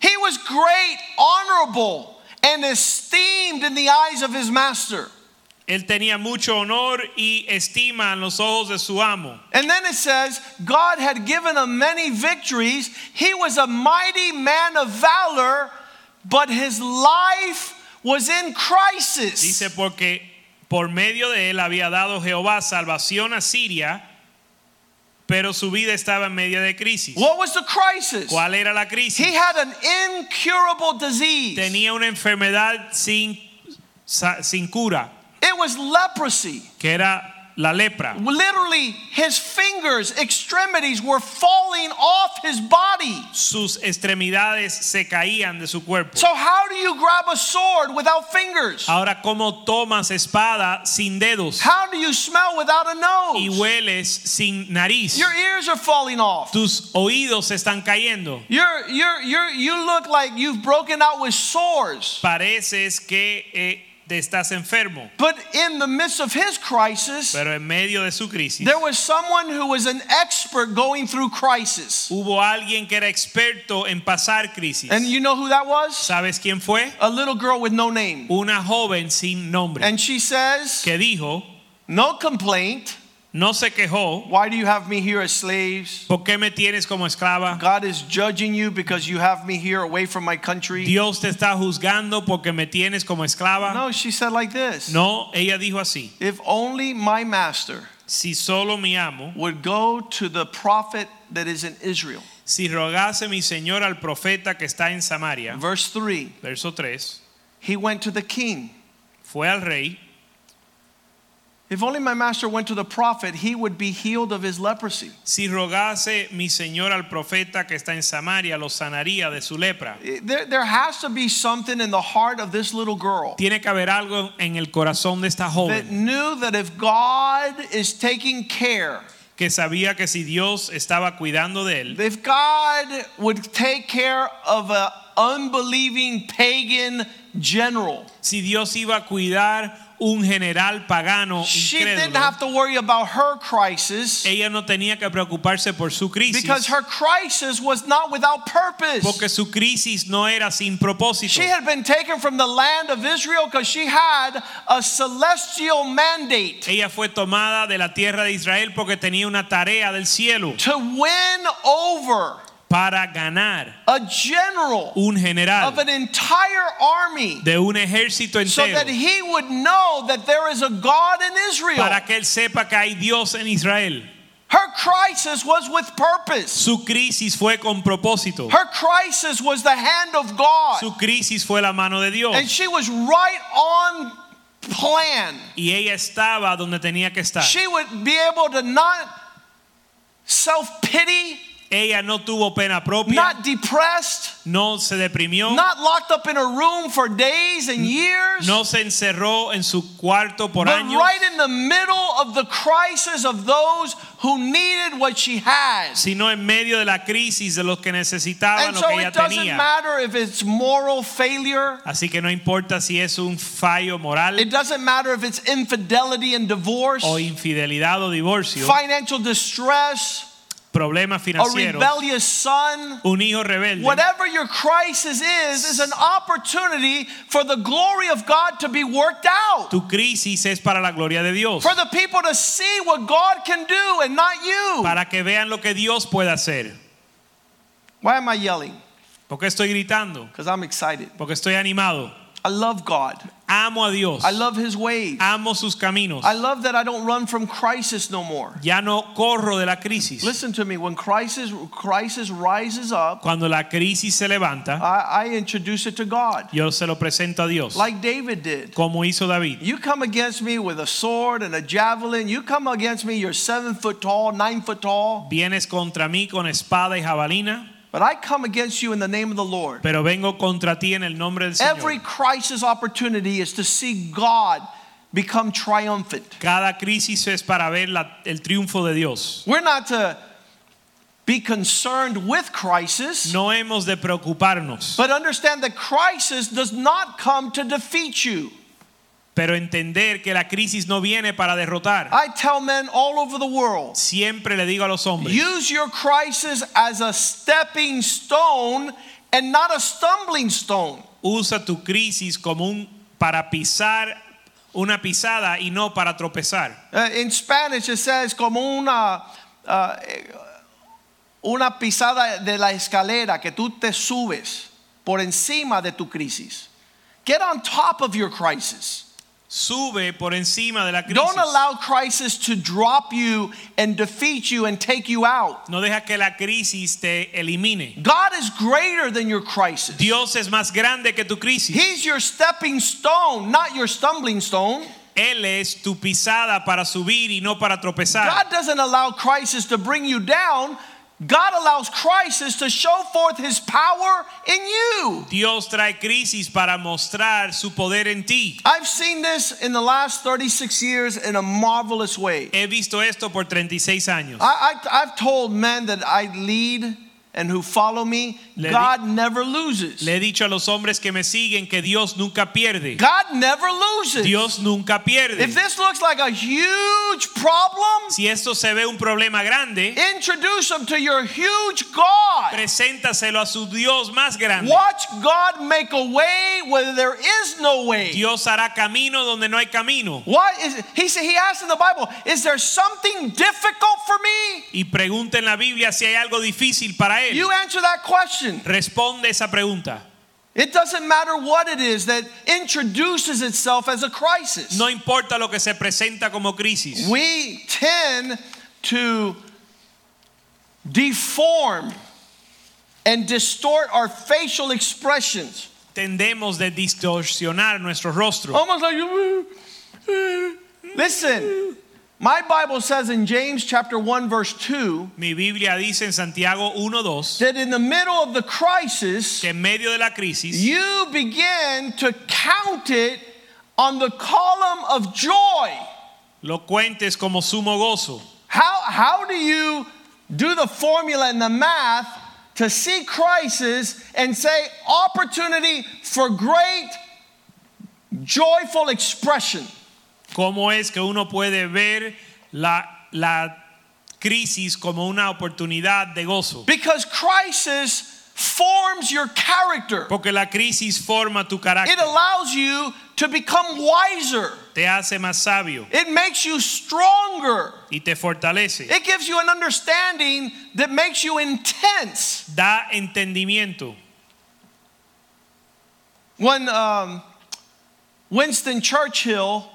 [0.00, 5.10] He was great, honorable, and esteemed in the eyes of his master.
[5.66, 9.36] Él tenía mucho honor y estima en los ojos de su amo.
[9.52, 12.96] And then it says, God had given him many victories.
[13.14, 15.70] He was a mighty man of valor,
[16.24, 17.72] but his life
[18.06, 19.42] was in crisis.
[19.42, 20.22] Dice porque
[20.68, 24.02] por medio de él había dado Jehová salvación a Siria,
[25.26, 27.16] pero su vida estaba en medio de crisis.
[27.16, 28.30] What was the crisis?
[28.30, 29.18] ¿Cuál era la crisis?
[29.26, 29.74] He had an
[30.14, 31.56] incurable disease.
[31.56, 33.36] Tenía una enfermedad sin,
[34.06, 35.10] sin cura,
[35.42, 36.62] It was leprosy.
[36.78, 38.14] que era la lepra.
[38.18, 43.22] Literally, his fingers, extremities were falling off his body.
[43.32, 46.16] Sus extremidades se caían de su cuerpo.
[46.16, 48.86] So, how do you grab a sword without fingers?
[48.88, 53.58] Ahora, ¿cómo tomas espada sin dedos How do you smell without a nose?
[53.58, 55.18] hueles sin nariz?
[55.18, 56.52] Your ears are falling off.
[56.52, 58.42] Tus oídos están cayendo.
[58.48, 62.20] You're, you're, you're, you look like you've broken out with sores.
[62.22, 65.10] Pareces que eh, te estás enfermo.
[65.18, 68.98] But in the midst of his crisis, Pero en medio de su crisis, there was
[68.98, 72.08] someone who was an expert going through crisis.
[72.10, 74.90] hubo alguien que era experto en pasar crisis.
[74.90, 75.94] And you know who that was?
[75.96, 76.92] ¿Sabes quién fue?
[77.00, 78.26] A little girl with no name.
[78.30, 81.42] Una joven sin nombre And she says, que dijo,
[81.88, 82.96] No complaint.
[83.36, 86.06] No se quejó, Why do you have me here as slaves?
[86.08, 87.58] ¿por qué me tienes como esclava?
[87.60, 90.84] God is judging you because you have me here away from my country.
[90.84, 93.74] Dios te está juzgando porque me tienes como esclava.
[93.74, 96.10] No, she said like this No, ella dijo así.
[96.20, 101.64] If only my master si solo mi amo, would go to the prophet that is
[101.64, 102.22] in Israel.
[102.44, 107.20] si rogase mi Señor al profeta que está en Samaria, Verse 3 verso 3,
[107.58, 108.70] He went to the king.
[109.22, 109.98] fue al rey,
[111.68, 115.10] If only my master went to the prophet, he would be healed of his leprosy.
[115.24, 119.96] si rogase mi Señor al profeta que está en Samaria, lo sanaría de su lepra.
[120.04, 123.60] Eh, there, there has to be something in the heart of this little girl Tiene
[123.60, 128.44] que haber algo en el corazón de esta that knew that if God is taking
[128.44, 129.00] care,
[129.36, 132.86] que sabía que si Dios estaba cuidando de él, if God
[133.18, 137.06] would take care of an unbelieving pagan
[137.40, 143.08] general, si Dios iba a cuidar un general pagano she didn't have to worry about
[143.08, 148.10] her crisis ella no tenía que preocuparse por su crisis because her crisis was not
[148.10, 149.02] without purpose.
[149.02, 151.30] porque su crisis no era sin propósito.
[151.30, 156.68] She had been taken from the land of Israel because she had a celestial mandate
[156.68, 160.78] Ella fue tomada de la tierra de Israel porque tenía una tarea del cielo to
[160.78, 162.36] win over
[162.68, 168.88] para ganar a general un general of an entire army de un ejército so that
[168.88, 171.76] he would know that there is a God in Israel.
[171.76, 174.02] para que él sepa que hay Dios en Israel.
[174.48, 176.52] Her crisis was with purpose.
[176.52, 178.48] Su crisis fue con propósito.
[178.50, 180.78] Her crisis was the hand of God.
[180.78, 182.34] Su crisis fue la mano de Dios.
[182.34, 184.12] And she was right on
[184.60, 185.34] plan.
[185.56, 187.42] Y ella estaba donde tenía que estar.
[187.42, 189.08] She would be able to not
[190.26, 196.26] self pity, Ella no tuvo pena propia, not depressed, no se deprimió, not locked up
[196.28, 198.46] in a room for days and years.
[198.46, 202.44] no se encerró en su cuarto por But años, right in the middle of the
[202.44, 205.98] crisis of those who needed what she has.
[205.98, 209.10] sino en medio de la crisis de los que necesitaban And lo so que ella
[209.10, 209.10] tenía.
[209.10, 209.56] And so it doesn't tenía.
[209.56, 211.78] matter if it's moral failure.
[211.84, 216.34] Así que no importa si es un fallo moral It doesn't matter if it's infidelity
[216.34, 220.25] and divorce, o infidelidad o divorcio, financial distress,
[220.76, 223.00] problemas a financieros, rebellious son.
[223.04, 223.82] un hijo rebelde.
[223.82, 229.26] Whatever your crisis is, is an opportunity for the glory of God to be worked
[229.26, 229.70] out.
[229.70, 233.44] Tu crisis es para la gloria de Dios, For the people to see what God
[233.46, 234.80] can do and not you.
[234.82, 236.72] para que vean lo que Dios puede hacer.
[238.02, 238.74] Why am I yelling?
[239.28, 240.26] ¿Por qué estoy gritando?
[240.26, 241.10] Because I'm excited.
[241.16, 242.12] Porque estoy animado.
[242.46, 243.20] I love God.
[243.48, 244.24] Amo a Dios.
[244.24, 245.18] I love His ways.
[245.20, 246.22] Amo sus caminos.
[246.22, 248.54] I love that I don't run from crisis no more.
[248.62, 250.22] Ya no corro de la crisis.
[250.22, 250.76] Listen to me.
[250.76, 256.04] When crisis crisis rises up, Cuando la crisis se levanta, I, I introduce it to
[256.04, 258.74] God, yo se lo presento a Dios, like David did.
[258.74, 259.60] como hizo David.
[259.62, 262.28] You come against me with a sword and a javelin.
[262.28, 263.16] You come against me.
[263.16, 265.28] You're seven foot tall, nine foot tall.
[265.30, 269.30] Vienes contra mí con espada y jabalina, But I come against you in the name
[269.30, 269.80] of the Lord.
[269.82, 271.78] pero vengo contra ti en el nombre del Señor.
[271.78, 274.60] Every crisis opportunity is to see God
[275.14, 276.36] become triumphant.
[276.38, 279.44] Cada crisis es para ver la- el triunfo de Dios.
[279.46, 280.18] We're not to
[281.24, 287.50] be concerned with crisis, No hemos de preocuparnos, but understand that crisis does not come
[287.52, 288.50] to defeat you.
[289.36, 292.08] Pero entender que la crisis no viene para derrotar.
[292.10, 295.90] I tell men all over the world Siempre le digo a los hombres, use your
[295.90, 298.94] crisis as a stepping stone
[299.30, 301.02] and not a stumbling stone.
[301.20, 304.16] usa tu crisis como un para pisar
[304.72, 306.74] una pisada y no para tropezar.
[306.90, 309.22] Uh, in Spanish, it says como una,
[309.66, 309.96] uh,
[311.42, 314.70] una pisada de la escalera que tú te subes
[315.04, 316.68] por encima de tu crisis.
[317.26, 319.05] Get on top of your crisis.
[319.48, 321.14] Sube por encima de la crisis.
[321.14, 325.68] Don't allow crisis to drop you and defeat you and take you out.
[325.68, 328.02] No deja que la crisis te elimine.
[328.02, 329.96] God is greater than your crisis.
[329.96, 331.76] Dios es más grande que tu crisis.
[331.76, 334.84] He's your stepping stone, not your stumbling stone.
[335.16, 338.26] Él es tu pisada para subir y no para tropezar.
[338.26, 340.76] God doesn't allow crisis to bring you down.
[341.24, 345.26] God allows crisis to show forth his power in you.
[345.30, 348.60] Dios trae crisis para mostrar su poder en ti.
[348.66, 352.50] I've seen this in the last 36 years in a marvelous way.
[352.52, 354.36] He visto esto por 36 años.
[354.40, 356.96] I, I, I've told men that I lead
[357.36, 360.02] and who follow me, Le di- God never loses.
[360.02, 362.96] Le he dicho a los hombres que me siguen que Dios nunca pierde.
[362.96, 364.24] God never loses.
[364.24, 365.40] Dios nunca pierde.
[365.40, 370.68] If this looks like a huge problem, Si esto se ve un problema grande, introduce
[370.70, 372.52] them to your huge God.
[372.52, 374.70] preséntaselo a su Dios más grande.
[374.70, 378.12] Watch God make a way where there is no way.
[378.12, 380.22] Dios hará camino donde no hay camino.
[380.24, 384.64] Why is he said he asked in the Bible, is there something difficult for me?
[384.72, 387.25] Y pregunta en la Biblia si hay algo difícil para él.
[387.32, 388.60] You answer that question.
[388.60, 390.00] Responde esa pregunta.
[390.54, 394.78] It doesn't matter what it is that introduces itself as a crisis.
[394.78, 397.08] No importa lo que se presenta como crisis.
[397.08, 398.38] We tend
[398.84, 399.36] to
[400.90, 401.92] deform
[403.04, 405.68] and distort our facial expressions.
[405.94, 408.54] Tendemos de distorsionar nuestro rostro.
[408.54, 408.96] Almost like
[410.94, 411.76] Listen,
[412.18, 417.38] my Bible says in James chapter 1 verse 2 Mi Biblia dice en Santiago 1:2
[417.38, 421.92] that in the middle of the crisis que en medio de la crisis you begin
[421.92, 423.20] to count it
[423.78, 425.70] on the column of joy.
[426.42, 428.20] lo cuentes como sumo gozo.
[428.46, 429.86] How, how do you
[430.34, 432.08] do the formula and the math
[432.54, 436.88] to see crisis and say opportunity for great
[438.22, 439.66] joyful expression?
[440.36, 442.14] ¿Cómo es que uno puede ver
[442.52, 443.56] la, la
[444.20, 446.66] crisis como una oportunidad de gozo?
[446.66, 448.02] Because crisis
[448.34, 450.04] forms your character.
[450.10, 454.52] Porque la crisis forma tu It allows you to become wiser.
[454.74, 457.72] te hace más sabio It makes you stronger.
[457.90, 458.90] y te fortalece.
[458.90, 462.44] It gives you an understanding that makes you intense.
[462.54, 463.94] Da entendimiento.
[466.36, 467.22] When um,
[468.28, 469.70] Winston Churchill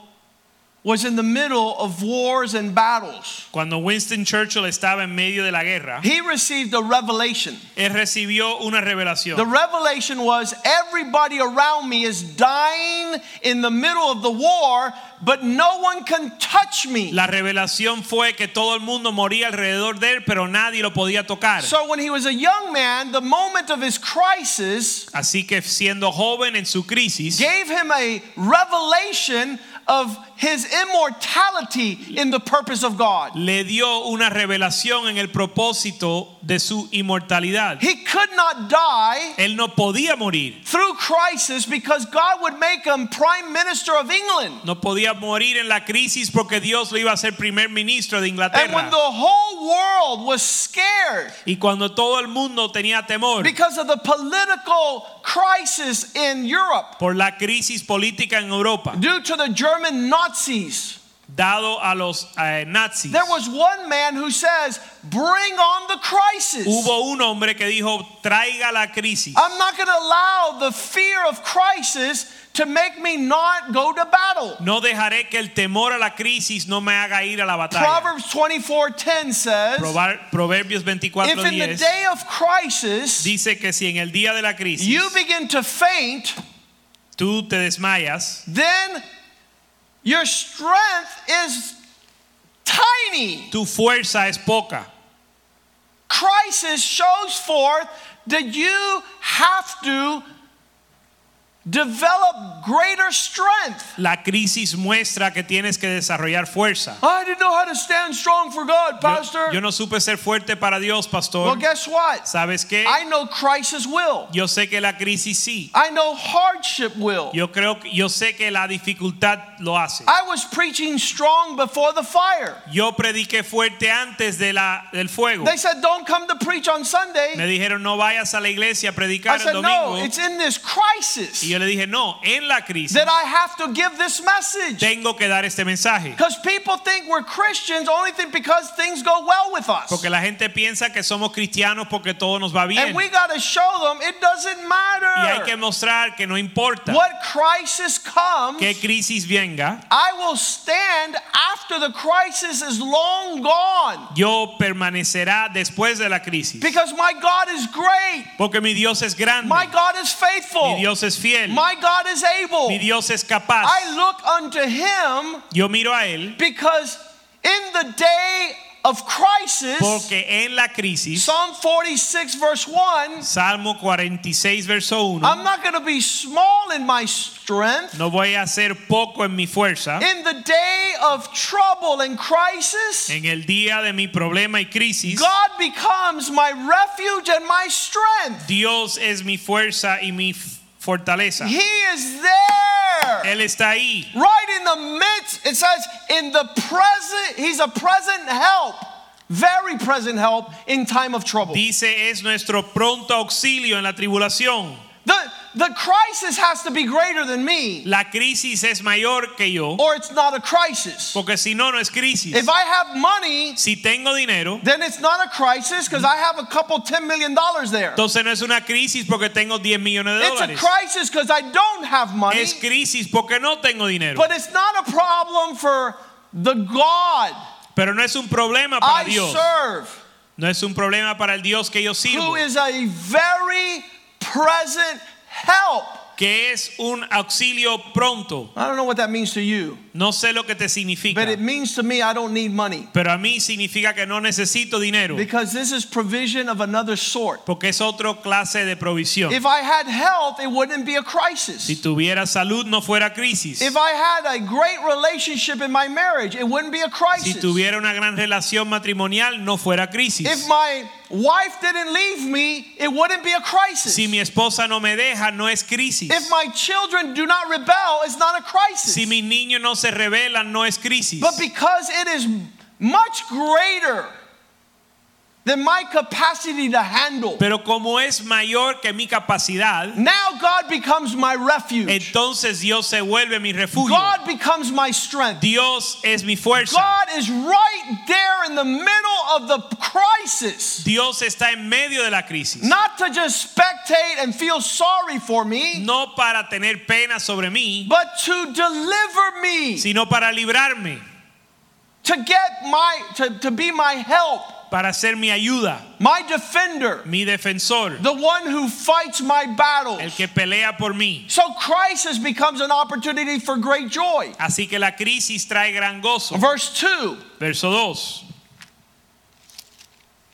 [0.83, 5.51] was in the middle of wars and battles, Cuando Winston Churchill estaba en medio de
[5.51, 7.55] la guerra, he received a revelation.
[7.77, 9.35] él recibió una revelación.
[9.35, 14.91] The revelation was everybody around me is dying in the middle of the war,
[15.23, 17.11] but no one can touch me.
[17.11, 21.27] La revelación fue que todo el mundo moría alrededor de él, pero nadie lo podía
[21.27, 21.61] tocar.
[21.61, 26.11] So when he was a young man, the moment of his crisis Así que siendo
[26.11, 32.97] joven en su crisis, gave him a revelation of his immortality in the purpose of
[32.97, 33.35] God.
[33.35, 37.81] le dio una revelación en el propósito de su inmortalidad.
[37.81, 40.63] He could not die Él no podía morir.
[40.63, 44.65] through crisis because God would make him prime minister of England.
[44.65, 48.27] No podía morir en la crisis porque Dios lo iba a hacer primer ministro de
[48.27, 48.63] Inglaterra.
[48.63, 53.77] And when the whole world was scared Y cuando todo el mundo tenía temor because
[53.77, 59.49] of the political crisis in Europe por la crisis política en Europa, due to the
[59.49, 61.00] German Nazis,
[61.35, 66.67] dado a los eh, nazis, there was one man who says, Bring on the crisis.
[66.67, 69.33] hubo un hombre que dijo, traiga la crisis.
[69.37, 74.05] I'm not going to allow the fear of crisis to make me not go to
[74.05, 74.57] battle.
[74.59, 78.01] No dejaré que el temor a la crisis no me haga ir a la batalla.
[78.01, 84.11] Proverbs 24:10 says, Proverbios If in the day of crisis dice que si en el
[84.11, 86.35] día de la crisis you begin to faint,
[87.17, 89.01] tú te desmayas, then
[90.03, 91.75] your strength is
[92.65, 93.49] tiny.
[93.51, 94.85] tu fuerza es poca.
[96.07, 97.87] Crisis shows forth
[98.27, 100.23] that you have to
[101.69, 103.83] develop greater strength.
[103.97, 106.97] La crisis muestra que tienes que desarrollar fuerza.
[107.03, 109.47] I didn't know how to stand strong for God, Pastor.
[109.47, 111.45] Yo, yo no supe ser fuerte para Dios, pastor.
[111.45, 112.25] well, guess what?
[112.25, 112.85] ¿Sabes qué?
[112.87, 114.27] I know crisis will.
[114.31, 115.69] Yo sé que la crisis sí.
[115.75, 117.29] I know hardship will.
[117.33, 120.03] Yo creo que yo sé que la dificultad lo hace.
[120.07, 122.57] I was preaching strong before the fire.
[122.71, 125.45] Yo prediqué fuerte antes de la, del fuego.
[125.45, 127.35] They said, Don't come to preach on Sunday.
[127.35, 130.05] Me dijeron no vayas a la iglesia a I predicar el said, No, domingo.
[130.05, 133.73] it's in this crisis yo le dije no, en la crisis that I have to
[133.73, 134.79] give this message.
[134.79, 136.11] tengo que dar este mensaje.
[136.11, 139.89] Because people think we're Christians only think because things go well with us.
[139.89, 142.87] Porque la gente piensa que somos cristianos porque todo nos va bien.
[142.87, 146.37] And we got to show them it doesn't Y hay que matter mostrar que no
[146.37, 148.59] importa what crisis comes.
[148.59, 151.15] qué crisis venga, I will stand
[151.53, 154.07] after the crisis is long gone.
[154.15, 156.61] yo permanecerá después de la crisis.
[156.61, 158.25] Because my God is great.
[158.37, 160.73] Porque mi Dios es grande, My God is faithful.
[160.73, 162.69] mi Dios es fiel, My God is able.
[162.69, 163.65] mi Dios es capaz.
[163.65, 166.97] I look unto him Yo miro a Él because
[167.43, 168.51] in the day
[168.83, 175.43] of crisis, porque en la crisis, Psalm 46, verse 1, Salmo 46, verso 1, I'm
[175.43, 177.97] not going to be small in my strength.
[177.99, 180.01] no voy a hacer poco en mi fuerza.
[180.01, 185.19] In the day of trouble and crisis, En el día de mi problema y crisis,
[185.19, 188.47] God becomes my refuge and my strength.
[188.47, 190.33] Dios es mi fuerza y mi
[190.81, 191.47] fortaleza.
[191.47, 193.21] He is there.
[193.23, 194.13] Él está ahí.
[194.15, 198.75] Right in the midst, it says, in the present, He's a present help,
[199.29, 201.53] very present help in time of trouble.
[201.53, 204.75] Dice es nuestro pronto auxilio en la tribulación.
[205.05, 205.13] The,
[205.53, 209.95] the crisis has to be greater than me, La crisis es mayor que yo, or
[209.95, 211.11] it's not a crisis.
[211.13, 212.35] porque si no, no es crisis.
[212.35, 216.39] If I have money, Si tengo dinero, then it's not a crisis because I have
[216.39, 217.35] a couple $10 million
[217.71, 217.91] there.
[217.91, 220.51] entonces no es una crisis porque tengo 10 millones de dólares.
[220.53, 224.15] It's a crisis because I don't have money, Es crisis porque no tengo dinero.
[224.15, 225.95] but it's not a problem for
[226.33, 227.35] the God
[227.75, 229.31] Pero no es un problema para I Dios.
[229.33, 229.87] serve,
[230.37, 233.83] No es un problema para el Dios que yo sirvo, is a very
[234.19, 236.01] present help.
[236.21, 238.51] que es un auxilio pronto.
[238.55, 241.29] I don't know what that means to you, No sé lo que te significa, but
[241.29, 244.79] it means to me I don't need money pero a mí significa que no necesito
[244.79, 247.45] dinero, because this is provision of another sort.
[247.45, 249.31] porque es otra clase de provisión.
[249.31, 251.63] If I had health, it wouldn't be a crisis.
[251.63, 253.61] Si tuviera salud no fuera crisis.
[253.61, 257.33] If I had a great relationship in my marriage, it wouldn't be a crisis.
[257.33, 260.25] Si tuviera una gran relación matrimonial no fuera crisis.
[260.25, 263.93] If my wife didn't leave me, it wouldn't be a crisis.
[263.93, 266.09] Si mi esposa no me deja no es crisis.
[266.09, 268.93] If my children do not rebel, it's not a crisis.
[268.93, 271.19] Si mis niños no se rebelan no es crisis.
[271.19, 272.27] But because it is
[272.79, 274.05] much greater
[275.43, 281.15] than my capacity to handle, Pero como es mayor que mi capacidad, now God becomes
[281.15, 281.87] my refuge.
[281.89, 283.89] entonces Dios se vuelve mi refugio.
[283.89, 285.41] God becomes my strength.
[285.41, 286.73] Dios es mi fuerza.
[286.73, 290.83] God is right there in the middle of the crisis.
[290.83, 292.61] Dios está en medio de la crisis.
[292.63, 297.89] Not to just spectate and feel sorry for me, No para tener pena sobre mí,
[297.89, 300.99] but to deliver me, sino para librarme,
[302.03, 307.25] to get my to, to be my help, para ser mi ayuda, my defender, mi
[307.25, 309.99] defensor, the one who fights my battles.
[310.01, 311.29] el que pelea por mí.
[311.29, 314.33] So crisis becomes an opportunity for great joy.
[314.39, 316.39] Así que la crisis trae gran gozo.
[316.39, 318.23] Verse 2 Verso 2.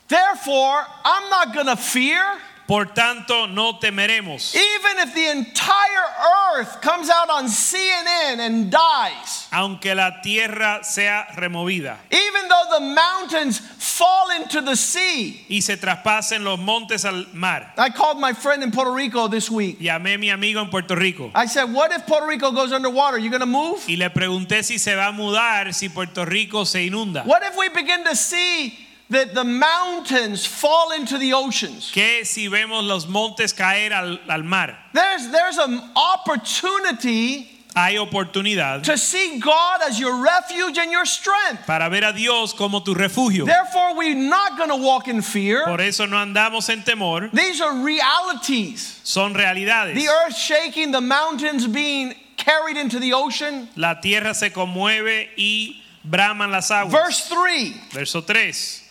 [0.06, 2.22] Therefore, I'm not going to fear,
[2.68, 4.54] Por tanto, no temeremos.
[4.54, 11.24] even if the entire earth comes out on CNN and dies, Aunque la tierra sea
[11.36, 15.46] removida even though the mountains fall into the sea.
[15.48, 17.72] y se traspasen los montes al mar.
[17.78, 19.78] I called my friend in Puerto Rico this week.
[19.80, 23.16] Llamé a mi amigo en Puerto Rico I said, What if Puerto Rico goes underwater?
[23.18, 23.82] You going to move?
[23.88, 27.24] y le pregunté si se va a mudar si Puerto Rico se inunda.
[27.24, 28.78] What if we begin to see
[29.10, 31.90] that the mountains fall into the oceans?
[31.94, 34.76] ¿Qué si vemos los montes caer al, al mar?
[34.92, 41.64] There's, there's an opportunity Hay oportunidad to see God as your refuge and your strength.
[41.66, 43.44] para ver a Dios como tu refugio.
[43.44, 45.64] Therefore, we're not going to walk in fear.
[45.64, 49.00] Por eso no andamos en temor, These are realities.
[49.04, 49.94] son realidades.
[49.94, 53.68] The earth shaking, the mountains being carried into the ocean.
[53.76, 56.90] La tierra se conmueve y braman las aguas.
[56.90, 58.87] Verse 3 Verso 3.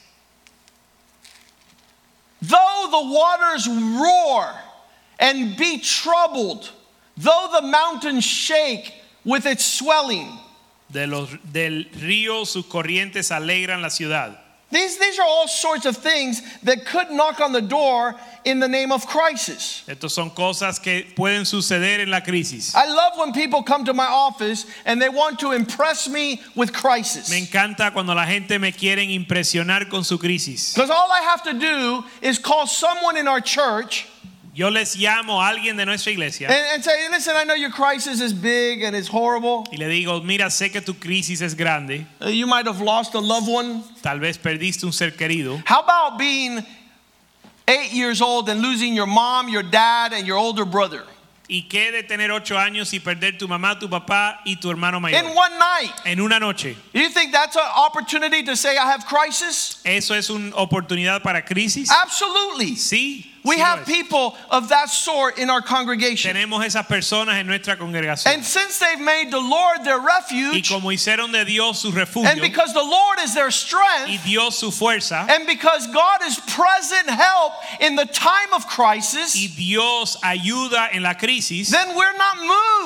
[2.41, 4.53] Though the waters roar
[5.19, 6.71] and be troubled,
[7.15, 8.93] though the mountains shake
[9.25, 10.39] with its swelling.
[10.89, 14.37] De los, del río sus corrientes alegran la ciudad.
[14.69, 18.67] These, these are all sorts of things that could knock on the door in the
[18.67, 19.83] name of crisis.
[19.87, 22.75] Estas son cosas que pueden suceder en la crisis.
[22.75, 26.73] I love when people come to my office and they want to impress me with
[26.73, 27.29] crisis.
[27.29, 30.73] Me encanta cuando la gente me quieren impresionar con su crisis.
[30.73, 34.05] Because all I have to do is call someone in our church
[34.57, 37.69] Yo les llamo a alguien de nuestra and, iglesia and say, listen, I know your
[37.69, 39.67] crisis is big and it's horrible.
[39.71, 43.13] y le digo, mira, sé que tu crisis es grande, Uh, You might have lost
[43.13, 43.83] a loved one.
[44.01, 45.61] tal vez perdiste un ser querido.
[45.67, 46.65] How about being
[47.67, 51.03] eight years old and losing your mom, your dad, and your older brother
[51.49, 54.99] ¿Y qué de tener ocho años y perder tu mamá, tu papá y tu hermano
[54.99, 55.19] mayor?
[55.19, 55.93] in one night?
[56.03, 56.75] En una noche.
[56.93, 59.77] Do you think that's an opportunity to say I have crisis?
[59.85, 61.89] ¿Eso es una oportunidad para crisis?
[61.91, 62.75] Absolutely.
[62.75, 63.27] Sí.
[63.47, 66.35] We have people of that sort in our congregation.
[66.35, 68.27] Tenemos esas personas en nuestra congregación.
[68.33, 72.29] And since they've made the Lord their refuge, Y como hicieron de Dios su refugio
[72.29, 76.39] and because the Lord is their strength, y Dios su fuerza and because God is
[76.41, 82.17] present help in the time of crisis, y Dios ayuda en la crisis, then we're
[82.17, 82.37] not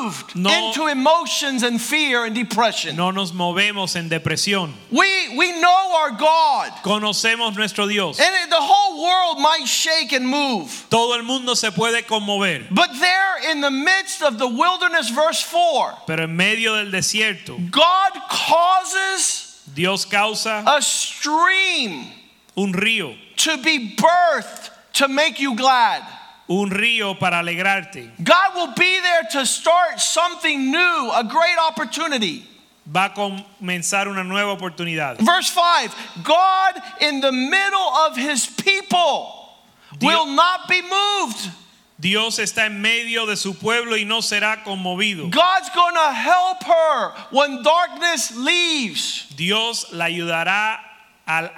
[0.04, 0.50] moved No.
[0.68, 2.96] into emotions and fear and depression.
[2.96, 4.72] no nos movemos en depresión.
[4.92, 6.72] We, we know our God.
[6.84, 8.20] Conocemos nuestro Dios.
[8.20, 10.51] And the whole world might shake and move.
[10.90, 15.42] Todo el mundo se puede conmover, But there in the midst of the wilderness, verse
[15.44, 22.06] 4, pero en medio del desierto, God causes Dios causa a stream
[22.58, 26.04] un río, to be birthed to make you glad.
[26.50, 28.10] un río para alegrarte.
[28.24, 32.46] God will be there to start something new, a great opportunity.
[32.86, 35.18] Va a comenzar una nueva oportunidad.
[35.20, 39.41] Verse 5 God in the middle of his people
[40.02, 41.52] will not be moved.
[42.00, 45.30] Dios está en medio de su pueblo y no será conmovido.
[45.30, 49.28] God's going to help her when darkness leaves.
[49.36, 50.80] Dios la ayudará
[51.28, 51.52] al,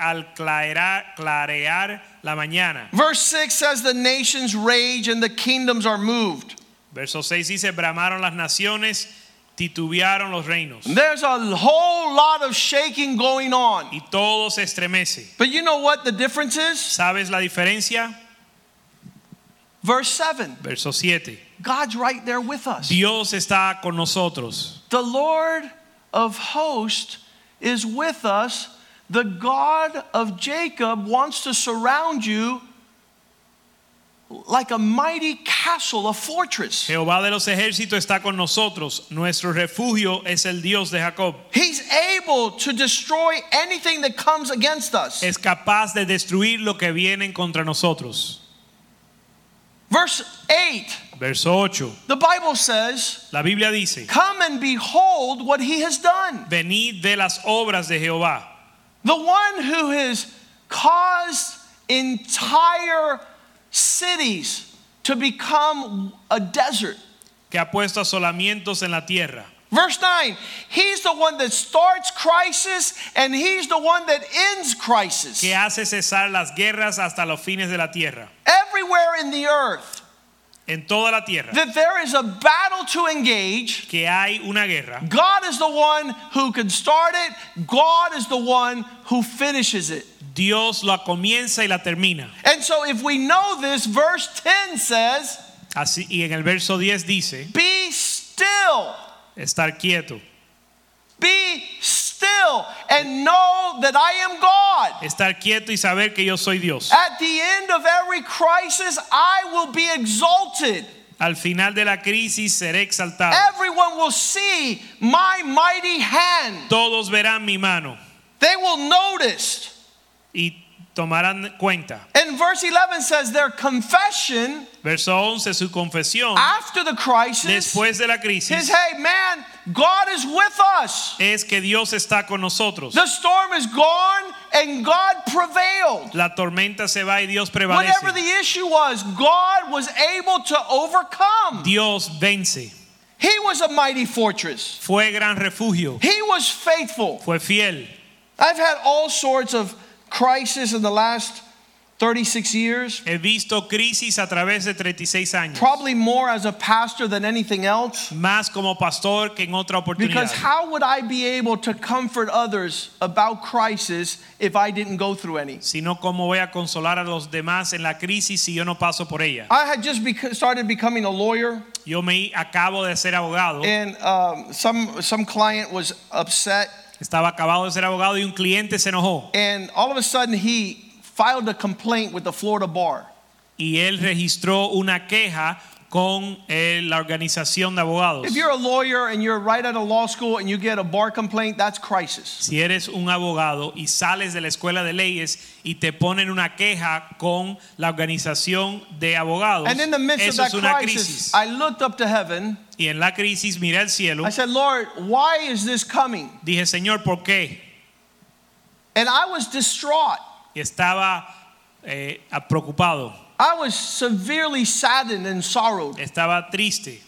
[0.00, 2.90] al clarear, clarear la mañana.
[2.92, 6.60] Verse 6 says, The nations rage and the kingdoms are moved.
[6.92, 9.06] Verso 6 dice, bramaron las naciones,
[9.56, 10.82] titubearon los reinos.
[10.84, 13.86] There's a whole lot of shaking going on.
[13.92, 15.36] Y todo se estremece.
[15.38, 16.78] But you know what the difference is?
[16.78, 18.14] ¿Sabes la diferencia?
[19.82, 21.36] Verse 7 Verso 7.
[21.60, 22.88] God's right there with us.
[22.88, 24.80] Dios está con nosotros.
[24.90, 25.64] The Lord
[26.12, 27.18] of hosts
[27.60, 28.68] is with us.
[29.10, 32.60] The God of Jacob wants to surround you
[34.46, 36.86] like a mighty castle, a fortress.
[36.86, 39.10] Jehová de los ejércitos está con nosotros.
[39.10, 41.36] Nuestro refugio es el Dios de Jacob.
[41.52, 45.22] He's able to destroy anything that comes against us.
[45.22, 48.40] Es capaz de destruir lo que viene contra nosotros.
[49.90, 51.92] Verse 8, Verso 8.
[52.08, 56.46] the Bible says, La Biblia dice, Come and behold what he has done.
[56.48, 58.42] venid de las obras de Jehová,
[59.04, 60.26] The one who has
[60.68, 61.58] caused
[61.88, 63.20] entire
[63.74, 64.72] cities
[65.02, 66.96] to become a desert.
[67.50, 69.44] que ha puesto asolamientos en la tierra.
[69.70, 70.36] Verse 9,
[70.68, 75.40] he's the one that starts crisis and he's the one that ends crisis.
[75.40, 78.28] que hace cesar las guerras hasta los fines de la tierra.
[78.46, 80.02] Everywhere in the earth
[80.66, 85.04] En toda la tierra that there is a battle to engage, que hay una guerra,
[85.08, 90.06] God is the one who can start it, God is the one who finishes it.
[90.34, 92.28] Dios la comienza y la termina.
[92.44, 95.38] And so if we know this, verse 10 says,
[95.74, 98.94] Así y en el verso 10 dice, Be still,
[99.36, 100.20] estar quieto,
[101.20, 105.02] be still, and know that I am God.
[105.02, 106.90] estar quieto y saber que yo soy Dios.
[106.92, 110.84] At the end of every crisis, I will be exalted.
[111.20, 113.34] Al final de la crisis seré exaltado.
[113.54, 116.68] Everyone will see my mighty hand.
[116.68, 117.96] Todos verán mi mano
[118.40, 119.70] They will notice.
[120.34, 120.64] Y
[120.94, 122.00] tomarán cuenta.
[122.14, 128.06] And verse 11 says their confession Verso 11, su confesión after the crisis después de
[128.06, 131.16] la is crisis hey, man, God is with us.
[131.18, 132.94] es que Dios está con nosotros.
[132.94, 136.14] The storm is gone and God prevailed.
[136.14, 137.86] La tormenta se va y Dios prevalece.
[138.02, 141.62] Whatever the issue was, God was able to overcome.
[141.64, 142.82] Dios vence.
[143.18, 144.78] He was a mighty fortress.
[144.80, 145.98] Fue gran refugio.
[146.02, 147.18] He was faithful.
[147.20, 147.86] Fue fiel.
[148.38, 149.74] I've had all sorts of
[150.14, 151.42] crises in the last
[152.00, 155.56] 36 years, He visto crisis a través de 36 años.
[155.58, 158.10] probably more as a pastor than anything else.
[158.12, 160.08] Más como pastor que en otra oportunidad.
[160.08, 165.14] Because how would I be able to comfort others about crisis if I didn't go
[165.14, 165.58] through any?
[165.60, 169.04] Sino cómo voy a consolar a los demás en la crisis si yo no paso
[169.04, 169.46] por ella.
[169.50, 170.02] I had just
[170.36, 173.64] started becoming a lawyer, Yo me acabo de ser abogado.
[173.64, 176.70] and um, some some client was upset,
[177.04, 179.28] Estaba acabado de ser abogado y un cliente se enojó.
[179.34, 183.04] and all of a sudden he filed a complaint with the Florida bar.
[183.58, 185.60] Y él registró una queja
[185.94, 188.26] con eh, la organización de abogados.
[188.26, 190.82] If you're a lawyer and you're right out of law school and you get a
[190.82, 192.26] bar complaint, that's crisis.
[192.40, 196.56] Si eres un abogado y sales de la escuela de leyes y te ponen una
[196.56, 200.78] queja con la organización de abogados, And in the midst of eso that es una
[200.78, 201.32] crisis, crisis.
[201.32, 202.58] I looked up to heaven.
[202.76, 206.28] Y en la crisis miré al cielo, I said, Lord, why is this coming?
[206.44, 207.60] dije, Señor, ¿por qué?
[208.96, 210.18] And I was distraught.
[210.56, 211.24] Y estaba
[211.84, 215.96] eh, preocupado, I was severely saddened and sorrowed.
[215.96, 217.00] estaba triste.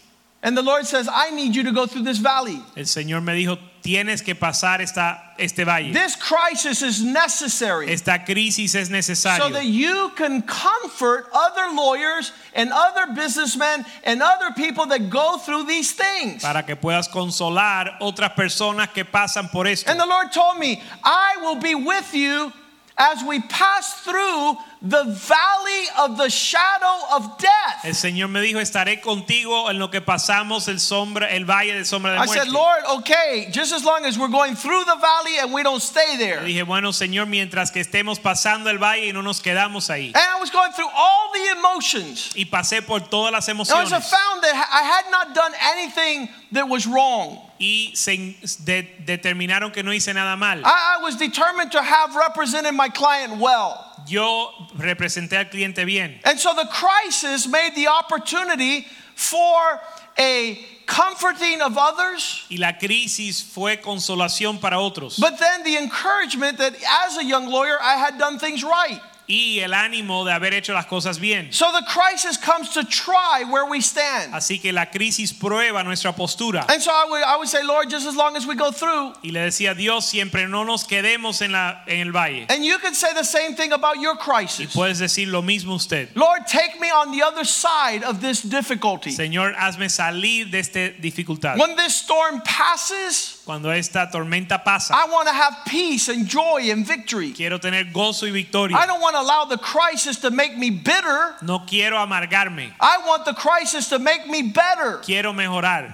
[0.43, 2.61] And the Lord says, I need you to go through this valley.
[2.77, 5.91] El Señor me dijo, tienes que pasar esta, este valle.
[5.91, 9.39] This crisis is necessary Esta crisis es necesaria.
[9.39, 15.37] so that you can comfort other lawyers and other businessmen and other people that go
[15.39, 16.43] through these things.
[16.43, 19.89] para que puedas consolar otras personas que pasan por esto.
[19.89, 22.53] And the Lord told me, I will be with you
[22.97, 27.83] as we pass through the valley of the shadow of death.
[27.83, 31.83] El Señor me dijo, estaré contigo en lo que pasamos el sombra, el valle de
[31.83, 32.43] sombra de I muerte.
[32.43, 35.81] said, Lord, okay, just as long as we're going through the valley and we don't
[35.81, 36.39] stay Le there.
[36.41, 40.07] dije, bueno, Señor, mientras que estemos pasando el valle y no nos quedamos ahí.
[40.13, 42.33] And I was going through all the emotions.
[42.35, 46.29] Y pasé por todas las And I was found that I had not done anything
[46.51, 47.39] that was wrong.
[47.59, 50.59] Y se de- determinaron que no hice nada mal.
[50.63, 53.83] I, I was determined to have represented my client well.
[54.07, 56.19] Yo representé al cliente bien.
[56.23, 58.85] And so the crisis made the opportunity
[59.15, 59.79] for
[60.19, 65.19] a comforting of others, Y la crisis fue consolación para otros.
[65.19, 66.73] but then the encouragement that
[67.05, 69.01] as a young lawyer I had done things right.
[69.29, 71.51] Y el ánimo de haber hecho las cosas bien.
[71.51, 74.33] So the crisis comes to try where we stand.
[74.33, 76.65] Así que la crisis prueba nuestra postura.
[76.69, 79.13] And so I would, I would say, Lord, just as long as we go through,
[79.23, 82.45] Y le decía Dios, siempre no nos quedemos en, la, en el valle.
[82.49, 84.73] and you can say the same thing about your Y crisis.
[84.73, 86.09] puedes decir lo mismo usted.
[86.15, 89.11] Lord, take me on the other side of this difficulty.
[89.11, 91.57] Señor, hazme salir de esta dificultad.
[91.59, 96.69] When this storm passes, Cuando esta tormenta pasa, I want to have peace and joy
[96.69, 97.31] and victory.
[97.31, 98.75] quiero tener gozo y victoria.
[98.75, 101.33] I don't want to allow the crisis to make me bitter.
[101.41, 102.71] No quiero amargarme.
[102.81, 104.97] I want the crisis to make me better.
[104.97, 105.93] Quiero mejorar.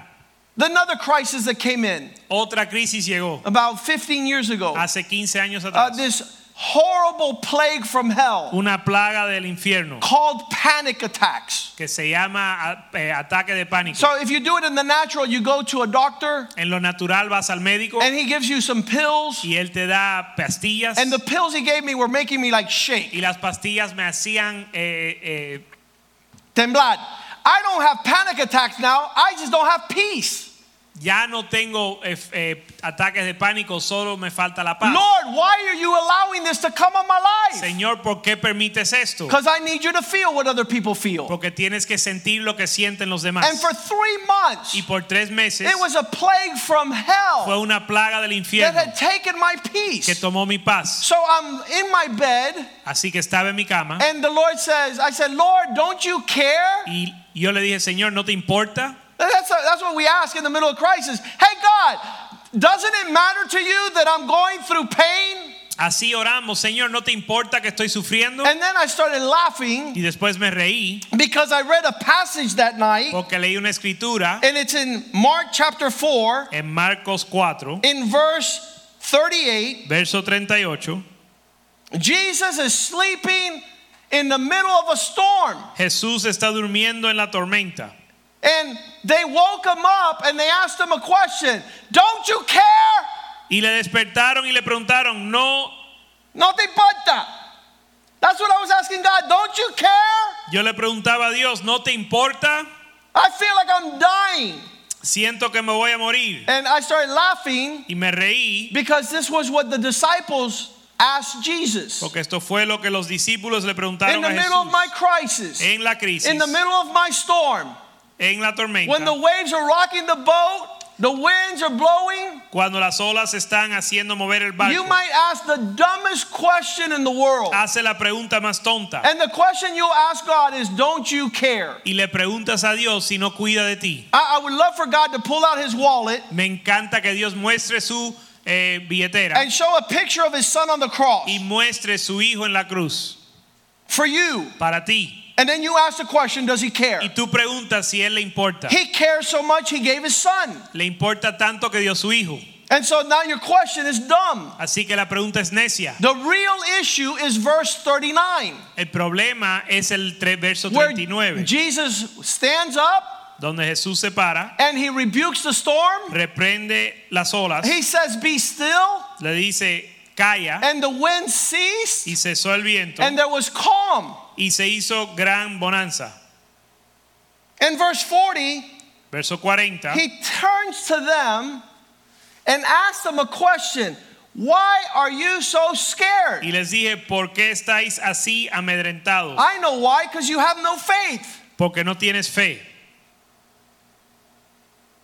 [0.57, 4.73] Another crisis that came in Otra crisis llegó about 15 years ago.
[4.75, 5.95] hace 15 años Uh, atrás.
[5.95, 11.73] this horrible plague from hell Una plaga del infierno called panic attacks.
[11.75, 13.97] que se llama eh, ataque de pánico.
[13.97, 16.79] So if you do it in the natural, you go to a doctor En lo
[16.79, 19.43] natural vas al médico and he gives you some pills.
[19.43, 22.69] y él te da pastillas And the pills he gave me were making me like
[22.69, 25.59] shake, y las pastillas me hacían eh, eh,
[26.55, 26.97] temblar.
[27.45, 29.11] I don't have panic attacks now.
[29.15, 30.49] I just don't have peace.
[30.99, 34.93] Ya no tengo eh, eh, ataques de pánico, solo me falta la paz.
[34.93, 37.59] Lord, why are you allowing this to come on my life?
[37.59, 39.25] Señor, ¿por qué permites esto?
[39.25, 41.25] Because I need you to feel what other people feel.
[41.27, 43.49] Porque tienes que sentir lo que sienten los demás.
[43.49, 46.97] And for three months, Y por tres meses it was a plague from fue
[47.53, 50.19] hell una plaga del that infierno had taken my que peace.
[50.21, 51.03] tomó mi paz.
[51.05, 54.99] So I'm in my bed, Así que estaba en mi cama and the Lord says,
[54.99, 56.83] I said, Lord, don't you care?
[56.85, 58.95] y yo le dije, Señor, ¿no te importa?
[59.17, 61.19] That's, that's what we ask in the middle of crisis.
[61.19, 61.99] Hey, God,
[62.57, 65.53] doesn't it matter to you that I'm going through pain?
[65.77, 68.45] Así oramos, Señor, ¿no te importa que estoy sufriendo?
[68.45, 72.77] And then I started laughing Y después me reí because I read a passage that
[72.77, 78.07] night, porque leí una escritura and it's in Mark chapter 4, en Marcos 4, in
[78.07, 78.59] verse
[78.99, 79.87] 38.
[79.89, 81.03] verso 38.
[81.99, 83.61] Jesus is sleeping
[84.11, 85.57] in the middle of a storm.
[85.75, 87.91] Jesús está durmiendo en la tormenta.
[88.43, 92.61] And they woke him up and they asked him a question Don't you care?
[93.49, 95.71] Y le despertaron y le preguntaron, no,
[96.33, 97.27] No te importa.
[98.19, 99.23] That's what I was asking God.
[99.27, 99.89] Don't you care?
[100.51, 102.65] yo le preguntaba a Dios, ¿no te importa?
[103.15, 104.61] I feel like I'm dying.
[105.01, 106.45] Siento que me voy a morir.
[106.47, 111.99] And I started laughing Y me reí because this was what the disciples asked Jesus
[111.99, 115.61] porque esto fue lo que los discípulos le in the a middle of my crisis,
[115.61, 117.67] en la crisis, in the middle of my storm,
[118.19, 118.51] en la
[118.87, 120.67] when the waves are rocking the boat,
[120.99, 122.41] the winds are blowing.
[122.51, 124.71] cuando las olas están haciendo mover el barco.
[124.71, 127.51] You might ask the dumbest question in the world.
[127.53, 131.75] Hace la pregunta más tonta And the question you ask God is, Don't you care?
[131.85, 134.07] y le preguntas a Dios si no cuida de ti.
[134.13, 137.33] I, I would love for God to pull out his wallet Me encanta que Dios
[137.33, 138.13] muestre su
[138.45, 142.21] eh, billetera and show a picture of his son on the cross y muestre su
[142.21, 143.17] hijo en la cruz
[143.87, 144.45] for you.
[144.59, 145.22] para ti.
[145.37, 146.99] And then you ask the question, Does he care?
[147.01, 148.67] Y tú preguntas si él le importa.
[148.69, 150.61] He cares so much, he gave his son.
[150.73, 152.39] Le importa tanto que dio su hijo.
[152.69, 154.51] And so now your question is dumb.
[154.59, 155.95] Así que la pregunta es necia.
[155.99, 162.77] The real issue is verse 39, El problema es el verso where 39, Jesus stands
[162.77, 163.03] up
[163.39, 166.11] donde Jesús se para, and he rebukes the storm.
[166.11, 169.03] reprende las olas, He says, Be still.
[169.21, 174.15] le dice calla And the wind ceased, y cesó el viento and there was calm.
[174.37, 176.11] Y se hizo gran bonanza.
[177.61, 178.63] In verse 40,
[179.11, 181.61] Verso 40, he turns to them
[182.47, 183.95] and asks them a question
[184.33, 186.43] Why are you so scared?
[186.43, 189.35] y les dije, ¿por qué estáis así amedrentados?
[189.37, 191.41] I know why, because you have no faith.
[191.57, 192.59] Porque no tienes fe.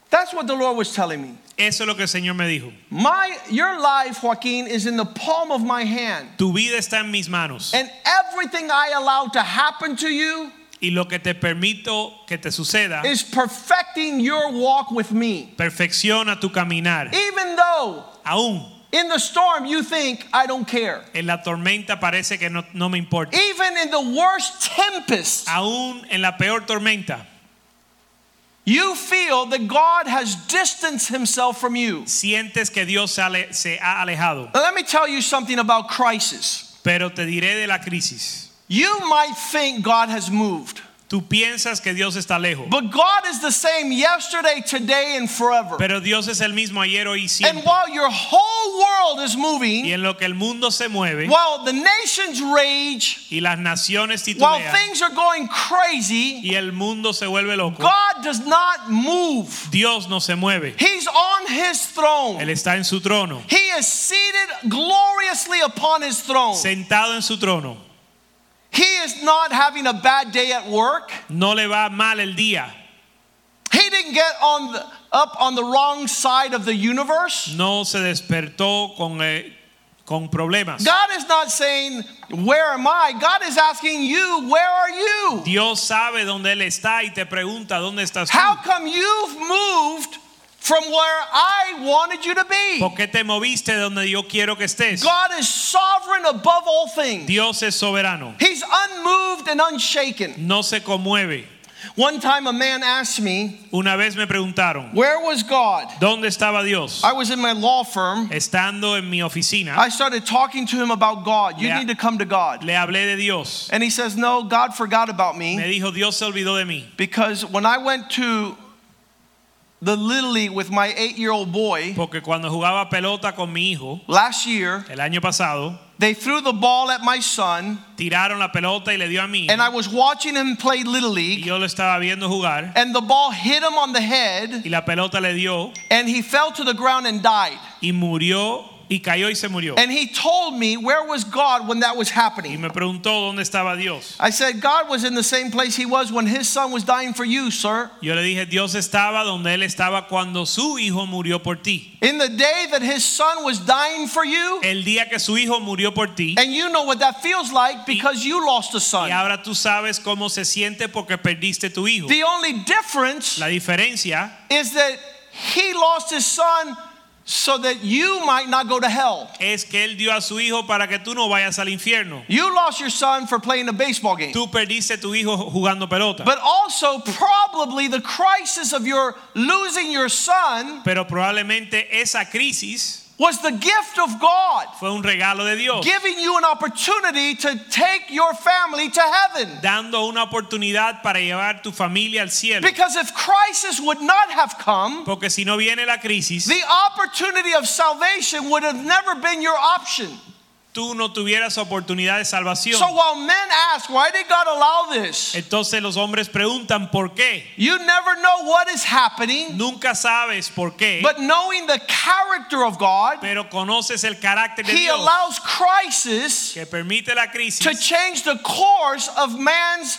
[0.09, 1.37] That's what the Lord was telling me.
[1.59, 2.71] Eso es lo que el Señor me dijo.
[2.89, 6.29] My, your life, Joaquin, is in the palm of my hand.
[6.37, 10.51] Tu vida está en mis manos And everything I allow to happen to you
[10.81, 15.53] y lo que te permito que te suceda is perfecting your walk with me.
[15.57, 17.13] perfecciona tu caminar.
[17.13, 21.03] Even though Aún in the storm you think, I don't care.
[21.13, 23.33] en la tormenta parece que no, no me importa.
[23.35, 27.25] Even in the worst tempest, Aún en la peor tormenta
[28.65, 32.01] you feel that God has distanced himself from you.
[32.01, 34.53] sientes que Dios se, ha alejado.
[34.53, 36.79] Now, let me tell you something about crisis.
[36.83, 38.51] Pero te diré de la crisis.
[38.67, 43.41] You might think God has moved, Tú piensas que Dios está lejos, but God is
[43.41, 45.75] the same yesterday, today, and forever.
[45.79, 47.57] pero Dios es el mismo ayer, hoy y siempre.
[47.57, 51.27] And while your whole world is moving, Y en lo que el mundo se mueve
[51.27, 56.73] while the nations rage, y las naciones titubean, while things are going crazy, y el
[56.73, 59.49] mundo se vuelve loco, God does not move.
[59.71, 60.75] Dios no se mueve.
[60.77, 62.39] He's on his throne.
[62.39, 66.55] Él está en su trono, He is seated gloriously upon his throne.
[66.55, 67.88] sentado en su trono.
[69.09, 71.11] Is not having a bad day at work.
[71.29, 72.69] No le va mal el día.
[73.71, 77.55] He didn't get on the, up on the wrong side of the universe.
[77.55, 79.51] No se despertó con, eh,
[80.05, 80.83] con problemas.
[80.83, 83.13] God is not saying, Where am I?
[83.19, 85.41] God is asking you, Where are you?
[85.45, 90.17] Dios sabe dónde Él está y te pregunta dónde estás How come you've moved
[90.59, 92.79] from where I wanted you to be?
[92.79, 95.01] ¿Por qué te moviste de donde yo quiero que estés?
[95.03, 97.27] God is sovereign above all things.
[97.27, 98.33] Dios es soberano.
[98.39, 100.35] He's unmoved and unshaken.
[100.47, 101.45] No se conmueve.
[101.95, 105.87] One time a man asked me, Una vez me preguntaron, Where was God?
[106.01, 107.01] ¿dónde estaba Dios?
[107.05, 108.27] I was in my law firm.
[108.29, 111.57] Estando en mi oficina, I started talking to him about God.
[111.59, 112.65] You Le- need to come to God.
[112.65, 113.69] le hablé de Dios.
[113.71, 116.83] And he says, No, God forgot about Me me dijo, Dios se olvidó de mí.
[116.97, 118.57] because when I went to
[119.81, 123.71] the Little League with my eight year old boy Porque cuando jugaba pelota con mi
[123.73, 128.49] hijo, last year, el año pasado, they threw the ball at my son, tiraron la
[128.51, 129.47] pelota y le dio a mí.
[129.49, 132.73] and I was watching him play Little Y League, yo lo estaba viendo jugar.
[132.75, 136.21] and the ball hit him on the head, Y la pelota le dio and he
[136.21, 137.57] fell to the ground and died.
[137.81, 139.75] y murió y cayó y se murió.
[139.77, 142.59] And he told me, Where was God when that was Y happening?
[142.59, 144.15] me preguntó dónde estaba Dios.
[144.19, 147.13] I said, God was in the same place he was when his son was dying
[147.13, 147.91] for you, sir.
[148.01, 151.97] Yo le dije, Dios estaba donde Él estaba cuando su hijo murió por ti.
[152.01, 155.59] In the day that his son was dying for you, El día que su hijo
[155.59, 156.35] murió por ti.
[156.39, 159.11] and you know what that feels like because you lost a son.
[159.11, 162.07] ahora tú sabes cómo se siente porque perdiste tu hijo.
[162.07, 164.97] The only difference La diferencia is that
[165.31, 166.75] he lost his son
[167.29, 169.29] so that you might not go to hell.
[169.39, 172.23] es que Él dio a su hijo para que tú no vayas al infierno.
[172.27, 174.33] You lost your son for playing a baseball game.
[174.33, 176.25] Tú perdiste tu hijo jugando pelota.
[176.25, 183.41] But also, probably the crisis of your losing your son Pero probablemente esa crisis was
[183.41, 185.83] the gift of God fue un regalo de Dios.
[185.85, 189.59] giving you an opportunity to take your family to heaven.
[189.61, 192.61] Dando una oportunidad para llevar tu familia al cielo.
[192.61, 197.53] Because if crisis would not have come, Porque si no viene la crisis, the opportunity
[197.53, 200.09] of salvation would have never been your option.
[200.71, 202.77] Tú no tuvieras oportunidad de salvación.
[202.77, 205.35] So while men ask, why did God allow this?
[205.35, 207.43] Entonces los hombres preguntan por qué.
[207.57, 212.77] You never know what is happening, Nunca sabes por qué, but knowing the character of
[212.77, 217.73] God, pero conoces el carácter de He Dios allows crisis que permite la crisis to
[217.75, 219.97] change the course of man's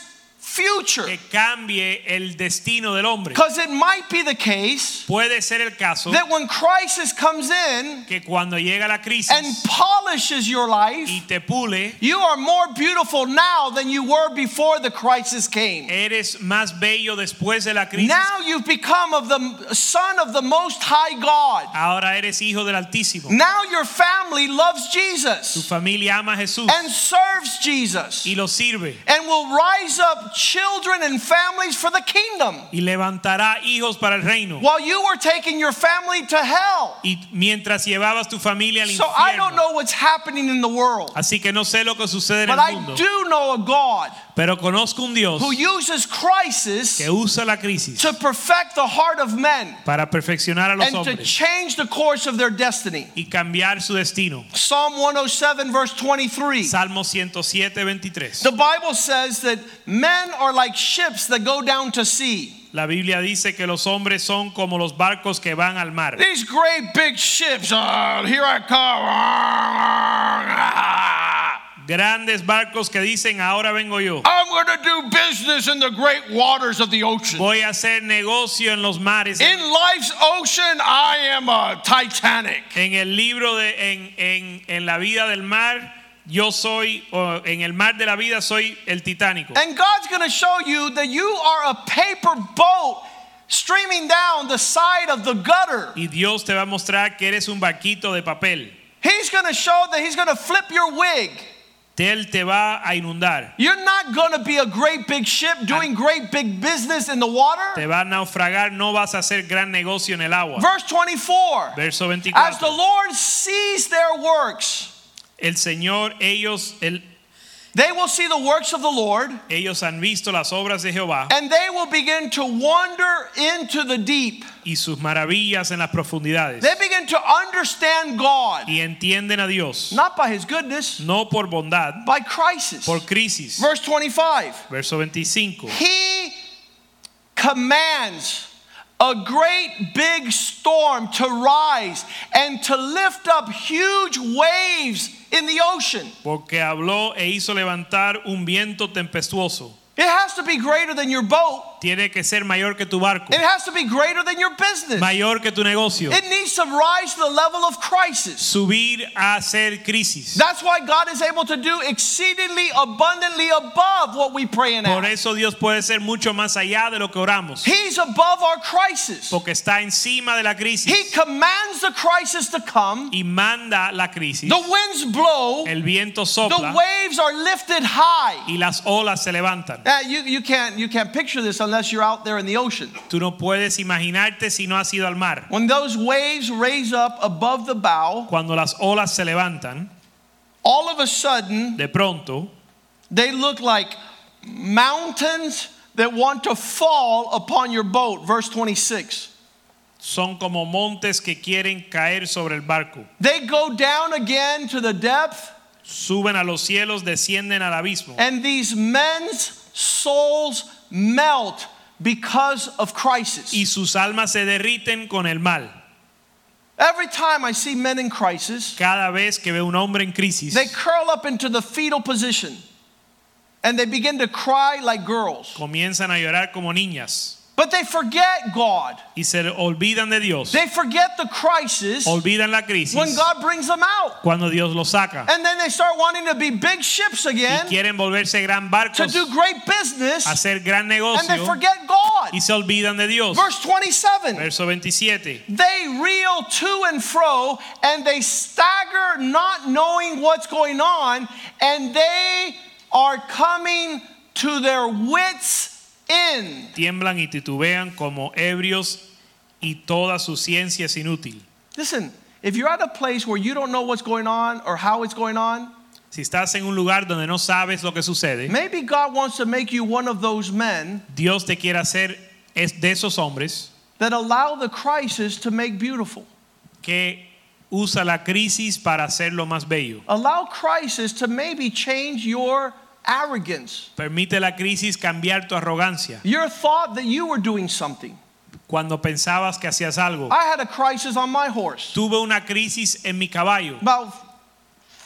[0.61, 1.04] future.
[1.04, 3.34] que cambie el destino del hombre.
[3.34, 8.04] Because it might be the case Puede ser el caso that when crisis comes in
[8.06, 8.98] que cuando llega la
[9.30, 14.34] and polishes your life, y te pule, you are more beautiful now than you were
[14.34, 15.88] before the crisis came.
[15.88, 18.08] eres más bello después de la crisis.
[18.08, 21.66] Now you've become of the son of the most high God.
[21.74, 23.30] Ahora eres hijo del Altísimo.
[23.30, 28.46] Now your family loves Tu Jesus familia ama a Jesús and serves Jesus y lo
[28.46, 34.16] sirve and will rise up children and families for the kingdom y levantará hijos para
[34.16, 34.59] el reino.
[34.61, 36.96] while you were taking your family to hell.
[37.05, 41.12] Y mientras llevabas tu familia al So I don't know what's happening in the world,
[41.14, 44.11] Así que no sé lo que sucede en but el I do know a God
[44.41, 49.20] pero conozco un Dios who uses crisis que usa la crisis to perfect the heart
[49.20, 53.07] of men para perfeccionar a los and to change the course of their destiny.
[53.14, 54.47] y cambiar su destino.
[54.55, 56.62] Psalm 107, verse 23.
[56.62, 58.43] Salmo 107, 23.
[58.43, 62.57] The Bible says that men are like ships that go down to sea.
[62.72, 66.16] La Biblia dice que los hombres son como los barcos que van al mar.
[66.16, 69.01] These great big ships, uh, here I come.
[71.91, 74.22] Grandes barcos que dicen, ahora vengo yo.
[74.24, 77.41] I'm going to do business in the great waters of the ocean.
[77.41, 79.41] Voy a hacer negocio en los mares.
[79.41, 82.62] In life's ocean, I am a Titanic.
[82.76, 85.80] En el libro de en, en, en la vida del mar,
[86.28, 89.53] yo soy, o en el mar de la vida soy el titánico.
[89.57, 93.03] And God's going to show you that you are a paper boat
[93.49, 95.88] streaming down the side of the gutter.
[95.97, 98.70] Y Dios te va a mostrar que eres un barquito de papel.
[99.03, 101.32] He's going to show that He's going to flip your wig.
[102.01, 103.55] Él te va a inundar.
[103.59, 106.01] You're not going to be a great big ship doing ah.
[106.01, 107.74] great big business in the water.
[107.74, 110.61] Te va a naufragar, no vas a hacer gran negocio en el agua.
[110.61, 112.40] Verse 24 Verso 24.
[112.40, 114.88] As the Lord sees their works,
[115.38, 117.03] El Señor, ellos, el-
[117.75, 121.29] they will see the works of the Lord ellos han visto las obras de Jehová
[121.33, 124.45] and they will begin to wander into the deep.
[124.64, 126.61] y sus maravillas en las profundidades.
[126.61, 131.47] They begin to understand God, Y entienden a Dios, not by His goodness, no por
[131.47, 132.85] bondad, by crisis.
[132.85, 133.59] por crisis.
[133.59, 135.68] Verse 25 Verso 25.
[135.71, 136.35] He
[137.35, 138.49] commands
[139.01, 146.07] a great big storm to rise and to lift up huge waves in the ocean.
[146.22, 149.72] Porque habló e hizo levantar un viento tempestuoso.
[149.96, 151.70] It has to be greater than your boat.
[151.81, 155.01] Tiene que ser mayor que tu barco, It has to be greater than your business.
[155.01, 156.12] mayor que tu negocio.
[156.12, 158.41] It needs to rise to the level of crisis.
[158.41, 160.35] Subir a ser crisis.
[160.35, 165.05] That's why God is able to do exceedingly abundantly above what we pray and Por
[165.05, 167.64] eso Dios puede ser mucho más allá de lo que oramos.
[167.64, 169.31] He's above our crisis.
[169.31, 170.93] Porque está encima de la crisis.
[170.93, 173.11] He commands the crisis to come.
[173.12, 174.49] y manda la crisis.
[174.51, 175.64] The winds blow.
[175.66, 176.72] El viento sopla.
[176.72, 178.37] The waves are lifted high.
[178.47, 179.81] y las olas se levantan.
[179.87, 182.89] Uh, you, you, can't, you can't picture this unless you're out there in the ocean.
[183.09, 185.47] Tú no puedes imaginarte si no has ido al mar.
[185.51, 189.89] When those waves raise up above the bow, Cuando las olas se levantan,
[190.64, 192.49] all of a sudden de pronto
[193.11, 193.89] they look like
[194.45, 198.27] mountains that want to fall upon your boat.
[198.27, 199.29] Verse 26.
[199.99, 203.05] son como montes que quieren caer sobre el barco.
[203.21, 205.53] They go down again to the depth,
[205.85, 208.14] Suben a los cielos, descienden al abismo.
[208.18, 211.66] and these men's souls melt
[212.01, 213.53] because of crisis.
[213.53, 215.68] Y sus almas se derriten con el mal.
[216.78, 220.55] Every time I see men in crisis, Cada vez que veo un hombre en crisis,
[220.55, 222.57] they curl up into the fetal position
[223.62, 225.55] and they begin to cry like girls.
[225.57, 228.96] comienzan a llorar como niñas But they forget God.
[229.14, 230.50] y se olvidan de Dios.
[230.50, 234.22] They forget the crisis Olvidan la crisis when God brings them out.
[234.22, 235.28] cuando Dios los saca.
[235.28, 239.06] And then they start wanting to be big ships Y again quieren volverse gran to
[239.06, 241.20] do great business, hacer gran negocio.
[241.20, 242.30] and they forget God.
[242.32, 243.36] y se olvidan de Dios.
[243.36, 245.42] Verse 27 Verso 27.
[245.50, 251.28] They reel to and fro and they stagger, not knowing what's going on,
[251.61, 252.56] and they
[252.90, 254.00] are coming
[254.36, 255.70] to their wits'
[256.11, 256.74] end.
[256.74, 258.98] Tiemblan y titubean como ebrios
[259.61, 261.40] y toda su ciencia es inútil.
[261.76, 265.02] Listen, if you're at a place where you don't know what's going on or how
[265.02, 265.72] it's going on,
[266.11, 269.46] Si estás en un lugar donde no sabes lo que sucede, maybe God wants to
[269.46, 272.16] make you one of those men Dios te quiere hacer
[272.52, 276.26] es de esos hombres that allow the crisis to make beautiful.
[276.82, 277.26] que
[277.70, 280.02] usa la crisis para hacerlo más bello.
[280.08, 282.74] Allow crisis to maybe change your
[283.07, 286.20] arrogance, Permite la crisis cambiar tu arrogancia.
[286.24, 288.16] your thought that you were doing something.
[288.68, 293.05] Cuando pensabas que hacías algo, I had a crisis on my horse tuve una crisis
[293.05, 293.78] en mi caballo.
[293.80, 294.12] about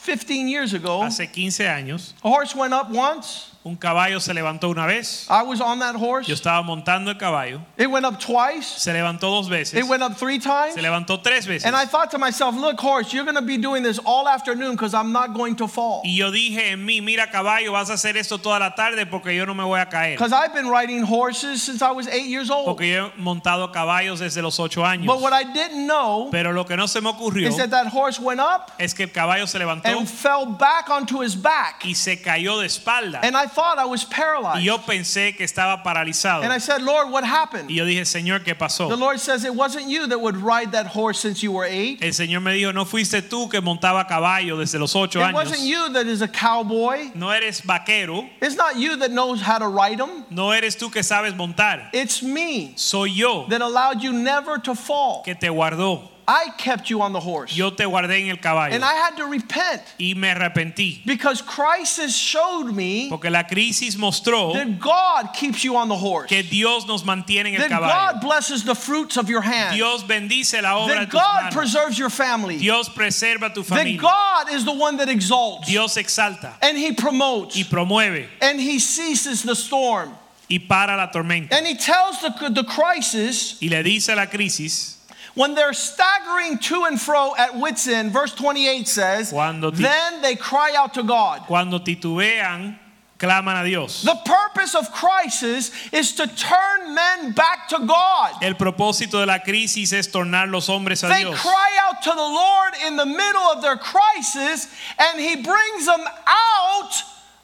[0.03, 1.01] 15 years ago.
[1.01, 3.51] Hace 15 años, A horse went up once.
[3.65, 5.25] Un caballo se levantó una vez.
[5.27, 6.27] I was on that horse.
[6.27, 7.61] Yo estaba montando el caballo.
[7.77, 8.67] It went up twice.
[8.77, 9.73] Se levantó dos veces.
[9.73, 10.75] It went up three times.
[10.75, 11.65] Se levantó tres veces.
[11.65, 14.73] And I thought to myself, look, horse, you're going to be doing this all afternoon
[14.73, 16.03] because I'm not going to fall.
[16.05, 19.35] Y yo dije en mí, mira caballo, vas a hacer esto toda la tarde porque
[19.35, 20.15] yo no me voy a caer.
[20.15, 22.67] Because I've been riding horses since I was eight years old.
[22.67, 25.07] Porque yo he montado caballos desde los ocho años.
[25.07, 27.87] But what I didn't know Pero lo que no se me ocurrió is that that
[27.87, 31.83] horse went up es que el caballo se levantó and fell back onto his back.
[31.83, 33.21] y se cayó de espalda.
[33.23, 34.63] And I thought I was Y paralyzed.
[34.63, 36.43] yo pensé que estaba paralizado.
[36.43, 37.69] And I said, Lord, what happened?
[37.71, 38.89] Y yo dije, Señor, ¿qué pasó?
[38.89, 38.97] The?
[38.97, 42.03] Lord says, it wasn't you that would ride that horse since you were eight.
[42.03, 45.33] El Señor me dijo, no fuiste tú que montaba caballo desde los ocho It años.
[45.33, 47.11] wasn't you that is a cowboy.
[47.15, 48.27] No eres vaquero.
[48.41, 50.25] It's not you that knows how to ride them.
[50.29, 51.89] No eres tú que sabes montar.
[51.93, 55.21] It's me Soy yo that allowed you never to fall.
[55.23, 56.09] que te guardó.
[56.27, 57.55] I kept you on the horse.
[57.55, 58.73] Yo te guardé en el caballo.
[58.73, 61.05] And I had to repent Y me arrepentí.
[61.05, 66.27] because crisis showed me Porque la crisis mostró that God keeps you on the horse.
[66.29, 67.79] que Dios nos mantiene en el That
[68.13, 69.75] God blesses the fruits of your hand.
[69.75, 71.53] Dios bendice la obra de That tus God manos.
[71.53, 72.57] preserves your family.
[72.57, 74.01] Dios preserva tu familia.
[74.01, 74.45] That.
[74.47, 78.79] God is the one that exalts Dios exalta and He promotes y promueve and He
[78.79, 80.11] ceases the storm.
[80.49, 81.51] y para la tormenta.
[81.53, 84.97] And He tells the, the crisis Y le dice a la crisis,
[85.33, 90.73] when they're staggering to and fro at wits' end, verse 28 says, Then they cry
[90.77, 91.41] out to God.
[91.47, 92.77] cuando titubean,
[93.17, 94.01] claman a Dios.
[94.03, 98.33] The purpose of crisis is to turn men back to God.
[98.43, 101.41] El propósito de la crisis es tornar los hombres a They Dios.
[101.41, 104.67] cry out to the Lord in the middle of their crisis,
[104.99, 106.91] and He brings them out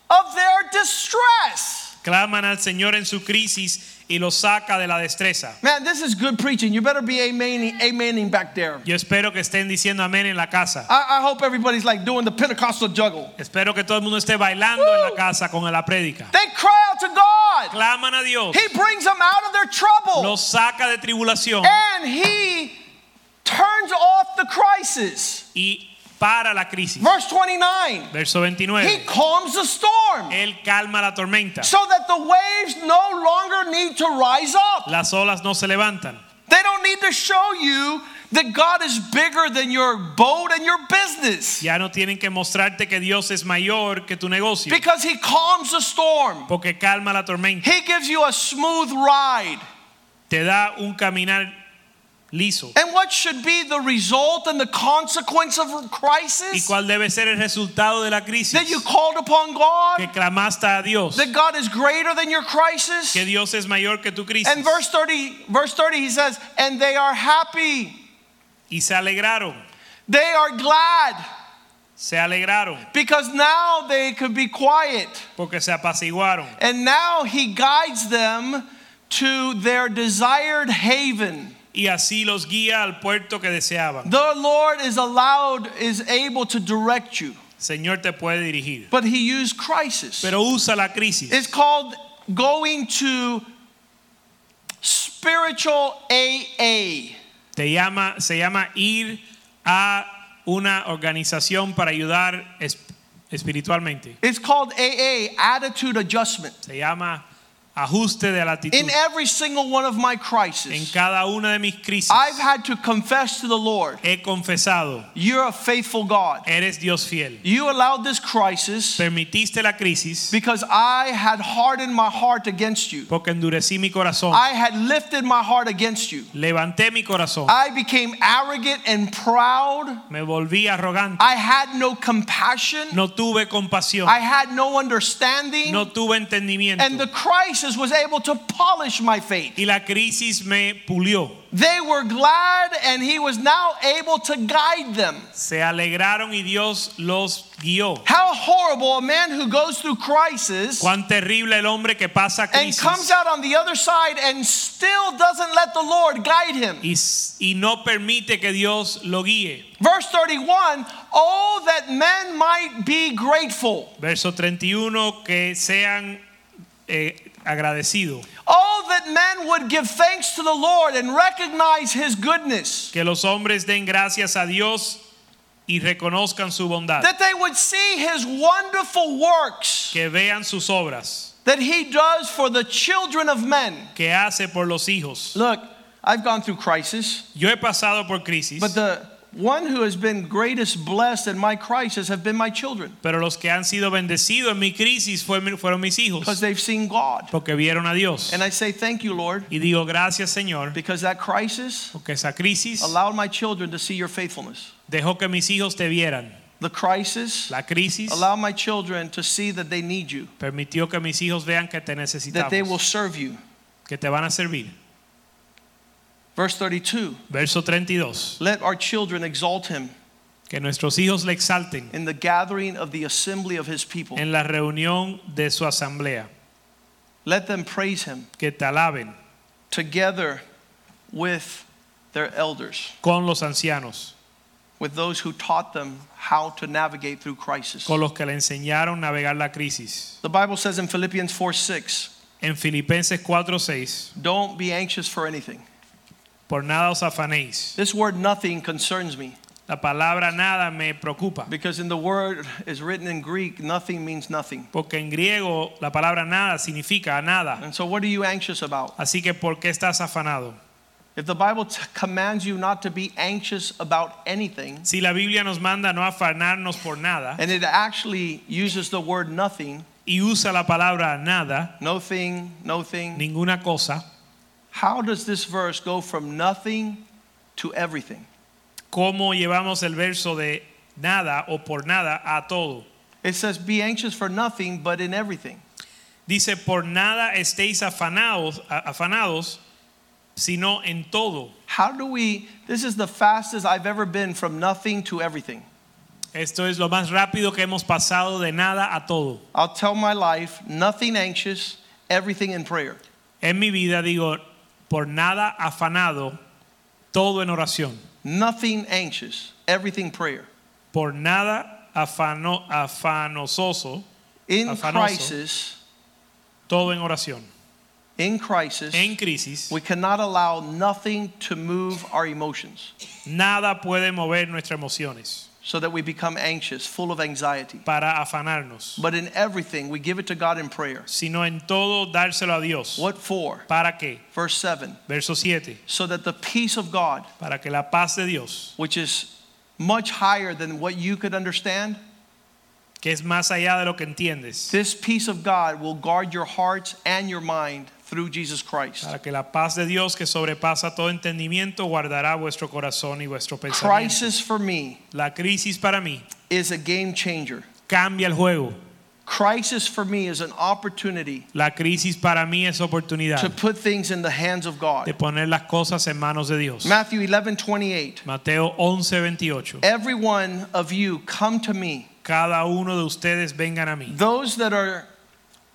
[0.09, 1.97] of their distress.
[2.03, 5.55] Claman al Señor en su crisis y los saca de la destreza.
[5.61, 6.73] Man, this is good preaching.
[6.73, 8.81] You better be amening, amening back there.
[8.83, 10.85] Yo espero que estén diciendo amén en la casa.
[10.89, 13.31] I, I hope everybody's like doing the Pentecostal juggle.
[13.37, 16.29] Espero que todo el mundo esté bailando en la casa con la prédica.
[16.31, 17.71] They cry out to God.
[17.71, 18.55] Claman a Dios.
[18.55, 20.23] He brings them out of their trouble.
[20.23, 22.71] Los saca de tribulación And He
[23.45, 25.49] turns off the crisis.
[25.55, 25.90] y
[26.21, 27.01] para la crisis.
[27.01, 28.13] Verse 29.
[28.13, 31.65] Verso He calms the storm Él calma la tormenta.
[31.65, 34.87] so that the waves no longer need to rise up.
[34.87, 36.15] Las olas no se levantan.
[36.47, 38.01] They don't need to show you
[38.33, 41.63] that God is bigger than your boat and your business.
[41.63, 44.69] Ya no tienen que mostrarte que Dios es mayor que tu negocio.
[44.69, 46.45] Because he calms the storm.
[46.47, 47.63] Porque calma la tormenta.
[47.63, 49.59] He gives you a smooth ride.
[50.29, 51.60] Te da un caminar
[52.31, 52.71] liso.
[52.75, 56.41] And what should be the result and the consequence of crisis?
[56.41, 56.67] ¿Y crisis?
[56.67, 58.53] cuál debe ser el resultado de la crisis?
[58.53, 61.17] That you called upon God, Que clamaste a Dios.
[61.17, 63.13] that God is greater than your crisis.
[63.13, 64.47] Que Dios es mayor que tu crisis.
[64.47, 67.93] And verse 30, verse 30 he says, "And they are happy.
[68.71, 69.55] Y se alegraron.
[70.07, 71.15] They are glad
[71.95, 72.77] Se alegraron.
[72.93, 76.47] because now they could be quiet." Porque se apaciguaron.
[76.61, 78.67] And now he guides them
[79.09, 81.55] to their desired haven.
[81.73, 84.09] Y así los guía al puerto que deseaban.
[84.09, 87.33] The Lord is allowed, is able to direct you.
[87.57, 88.89] Señor te puede dirigir.
[88.89, 90.21] But he used crisis.
[90.21, 91.31] Pero usa la crisis.
[91.31, 91.93] It's called
[92.33, 93.41] going to
[94.81, 97.15] spiritual AA.
[97.55, 99.19] Te llama, se llama ir
[99.65, 100.05] a
[100.45, 102.77] una organización para ayudar es-
[103.31, 104.15] espiritualmente.
[104.23, 106.55] It's called AA, attitude adjustment.
[106.63, 107.23] Se llama
[107.75, 108.77] ajuste de la actitud.
[108.77, 112.65] In every single one of my En crises, cada una de mis crisis I've had
[112.65, 116.41] to confess to the Lord, he confesado, you're a faithful God.
[116.47, 117.31] eres Dios fiel.
[117.43, 123.05] You allowed this crisis Permitiste la crisis because I had hardened my heart against you.
[123.05, 124.33] porque endurecí mi corazón.
[124.33, 126.23] I had lifted my heart against you.
[126.33, 127.47] Levanté mi corazón.
[127.49, 129.87] I became arrogant and proud.
[130.11, 131.17] Me volví arrogante.
[131.21, 132.89] I had no compassion.
[132.93, 134.07] No tuve compasión.
[134.07, 135.71] I had no understanding.
[135.71, 136.81] No tuve entendimiento.
[136.81, 139.57] And the crisis was able to polish my faith.
[139.57, 141.31] Y la crisis me pulió.
[141.53, 145.17] They were glad, and He was now able to guide them.
[145.33, 148.01] Se alegraron y Dios los guió.
[148.05, 152.51] How horrible a man who goes through crisis Cuán terrible el hombre que pasa and
[152.51, 156.77] crisis comes out on the other side and still doesn't let the Lord guide him.
[156.81, 156.95] y,
[157.39, 159.65] y no permite que Dios lo guíe.
[159.81, 163.89] Verse 31 Oh, that men might be grateful.
[163.99, 166.17] Verso 31, que sean
[166.87, 168.25] eh, agradecidos.
[168.47, 172.91] Oh, that men would give thanks to the Lord and recognize his goodness.
[172.91, 174.99] Que los hombres den gracias a Dios
[175.67, 177.01] y reconozcan su bondad.
[177.03, 182.49] That they would see his wonderful works Que vean sus obras that he does for
[182.49, 183.75] the children of men.
[183.95, 185.35] que hace por los hijos.
[185.35, 185.59] Look,
[186.03, 190.27] I've gone through crisis, Yo he pasado por crisis, but the one who has been
[190.27, 194.51] greatest blessed in my crisis have been my children pero los que han sido bendecidos
[194.51, 197.29] en mi crisis fueron, mis hijos because they've seen God.
[197.31, 198.33] porque vieron a Dios.
[198.33, 202.33] And I say thank you, Lord, Y digo gracias Señor because that crisis porque esa
[202.33, 204.73] crisis allowed my children to see your faithfulness.
[204.89, 206.31] dejó que mis hijos te vieran.
[206.59, 210.99] The crisis La crisis allowed my children to see that they need you, permitió que
[210.99, 213.37] mis hijos vean que te that they will serve you.
[213.87, 214.67] que te van a servir.
[216.41, 218.37] Verse 32 Verso 32.
[218.39, 219.91] Let our children exalt him
[220.49, 224.17] Que nuestros hijos le exalten in the gathering of the assembly of his people.
[224.17, 226.25] en la reunión de su asamblea.
[227.25, 229.13] Let them praise him Que te alaben
[229.69, 230.41] together
[231.13, 231.63] with
[232.13, 234.13] their elders, con los ancianos,
[234.79, 237.85] with those who taught them how to navigate through crisis.
[237.85, 240.17] con los que le enseñaron a navegar la crisis.
[240.23, 242.09] The Bible says in Philippians 4 6,
[242.41, 245.61] En Filipenses 4:6, don't be anxious for anything.
[246.51, 247.73] Por nada os afanéis.
[247.77, 249.37] This word nothing concerns me
[249.69, 254.29] La palabra nada me preocupa, because in the word is written in Greek, nothing means
[254.29, 254.67] nothing.
[254.69, 257.57] porque en griego la palabra nada significa nada.
[257.63, 258.97] And so, what are you anxious about?
[258.97, 260.53] Así que ¿por qué estás afanado?
[261.15, 265.57] If the Bible commands you not to be anxious about anything, Si la Biblia nos
[265.57, 270.65] manda no afanarnos por nada and it actually uses the word nothing, y usa la
[270.65, 274.03] palabra nada, no thing, no thing, ninguna cosa,
[274.71, 277.05] how does this verse go from nothing
[277.57, 278.25] to everything?
[278.91, 280.63] ¿cómo llevamos el verso de
[280.97, 282.83] nada o por nada a todo?
[283.23, 285.61] It says, Be anxious for nothing, but in everything.
[286.27, 289.57] Dice, por nada estéis afanados, afanados,
[290.35, 291.51] sino en todo.
[291.65, 292.47] How do we?
[292.67, 295.63] This is the fastest I've ever been from nothing to everything.
[296.33, 299.41] Esto es lo más rápido que hemos pasado de nada a todo.
[299.53, 301.77] I'll tell my life, nothing anxious,
[302.09, 302.95] everything in prayer.
[303.41, 304.39] En mi vida digo,
[304.91, 306.37] por nada afanado,
[307.13, 307.97] todo en oración.
[308.25, 310.45] Nothing anxious, everything prayer.
[310.91, 311.65] Por nada
[311.95, 314.03] afano, afanososo,
[314.49, 315.07] In Afanoso.
[315.07, 315.75] crisis,
[316.67, 317.41] todo en oración.
[318.17, 322.91] in crisis, En crisis, we cannot allow nothing to move our emotions.
[323.25, 325.45] nada puede mover nuestras emociones.
[325.63, 327.79] So that we become anxious, full of anxiety.
[327.85, 331.03] para afanarnos, But in everything, we give it to God in prayer.
[331.05, 332.97] sino en todo dárselo a Dios.
[332.97, 333.61] What for?
[333.67, 334.19] ¿Para qué?
[334.33, 335.77] Verse 7 Verso 7.
[335.85, 339.37] so that the peace of God, Para que la paz de Dios, which is
[339.77, 341.95] much higher than what you could understand,
[342.99, 346.45] que es más allá de lo que entiendes, this peace of God will guard your
[346.45, 349.05] hearts and your mind through Jesus Christ.
[349.05, 353.57] para que la paz de Dios que sobrepasa todo entendimiento guardará vuestro corazón y vuestro
[353.57, 353.87] pensamiento.
[353.89, 357.63] Crisis for me La crisis para mí is a game changer.
[357.87, 358.73] cambia el juego.
[359.25, 364.21] Crisis for me is an opportunity La crisis para mí es to put things in
[364.23, 365.05] the hands of de God.
[365.17, 366.85] poner las cosas en manos de Dios.
[366.85, 368.25] Matthew 11 28.
[368.25, 369.79] Mateo 11, 28.
[369.83, 374.17] Every one of you come to me, Cada uno de ustedes vengan a mí.
[374.17, 375.07] those that are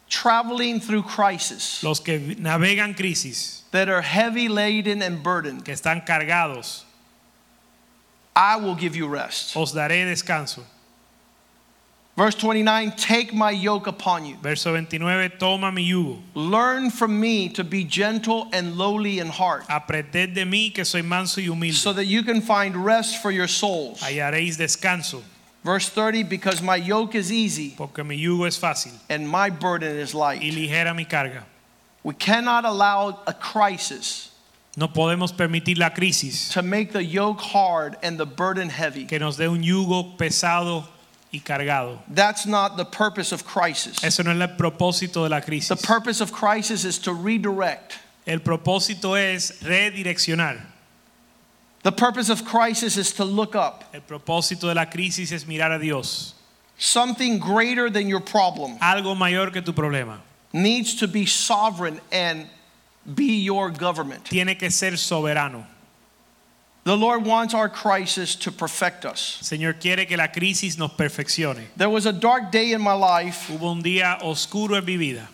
[0.08, 6.06] traveling through crisis, Los que navegan crisis, that are heavy laden and burdened, que están
[6.06, 6.84] cargados,
[8.34, 9.56] I will give you rest.
[9.56, 10.62] os daré descanso.
[12.16, 14.36] Verse 29 Take my yoke upon you.
[14.42, 16.22] Verso 29, toma mi yugo.
[16.34, 21.02] Learn from me to be gentle and lowly in heart, Aprended de mí que soy
[21.02, 21.74] manso y humilde.
[21.74, 24.00] so that you can find rest for your souls.
[24.00, 25.22] Hallaréis descanso,
[25.66, 29.96] Verse 30 Because my yoke is easy porque mi yugo es fácil and my burden
[29.98, 30.42] is y light.
[30.42, 31.42] ligera mi carga.
[32.04, 34.30] We cannot allow a crisis
[34.76, 39.06] No podemos permitir la crisis to make the yoke hard and the burden heavy.
[39.06, 40.84] que nos dé un yugo pesado
[41.32, 41.98] y cargado.
[42.08, 44.04] That's not the purpose of crisis.
[44.04, 47.98] Eso no es el propósito de la The purpose of crisis is to redirect.
[48.24, 50.75] El propósito es redireccionar.
[51.86, 53.84] The purpose of crisis is to look up.
[53.94, 56.34] El propósito de la crisis es mirar a Dios.
[56.76, 60.18] Something greater than your problem Algo mayor que tu problema.
[60.52, 62.48] needs to be sovereign and
[63.14, 64.24] be your government.
[64.24, 65.64] Tiene que ser soberano.
[66.82, 69.38] The Lord wants our crisis to perfect us.
[69.44, 71.66] Señor quiere que la crisis nos perfeccione.
[71.76, 73.48] There was a dark day in my life.
[73.48, 75.28] Hubo un día oscuro en mi vida.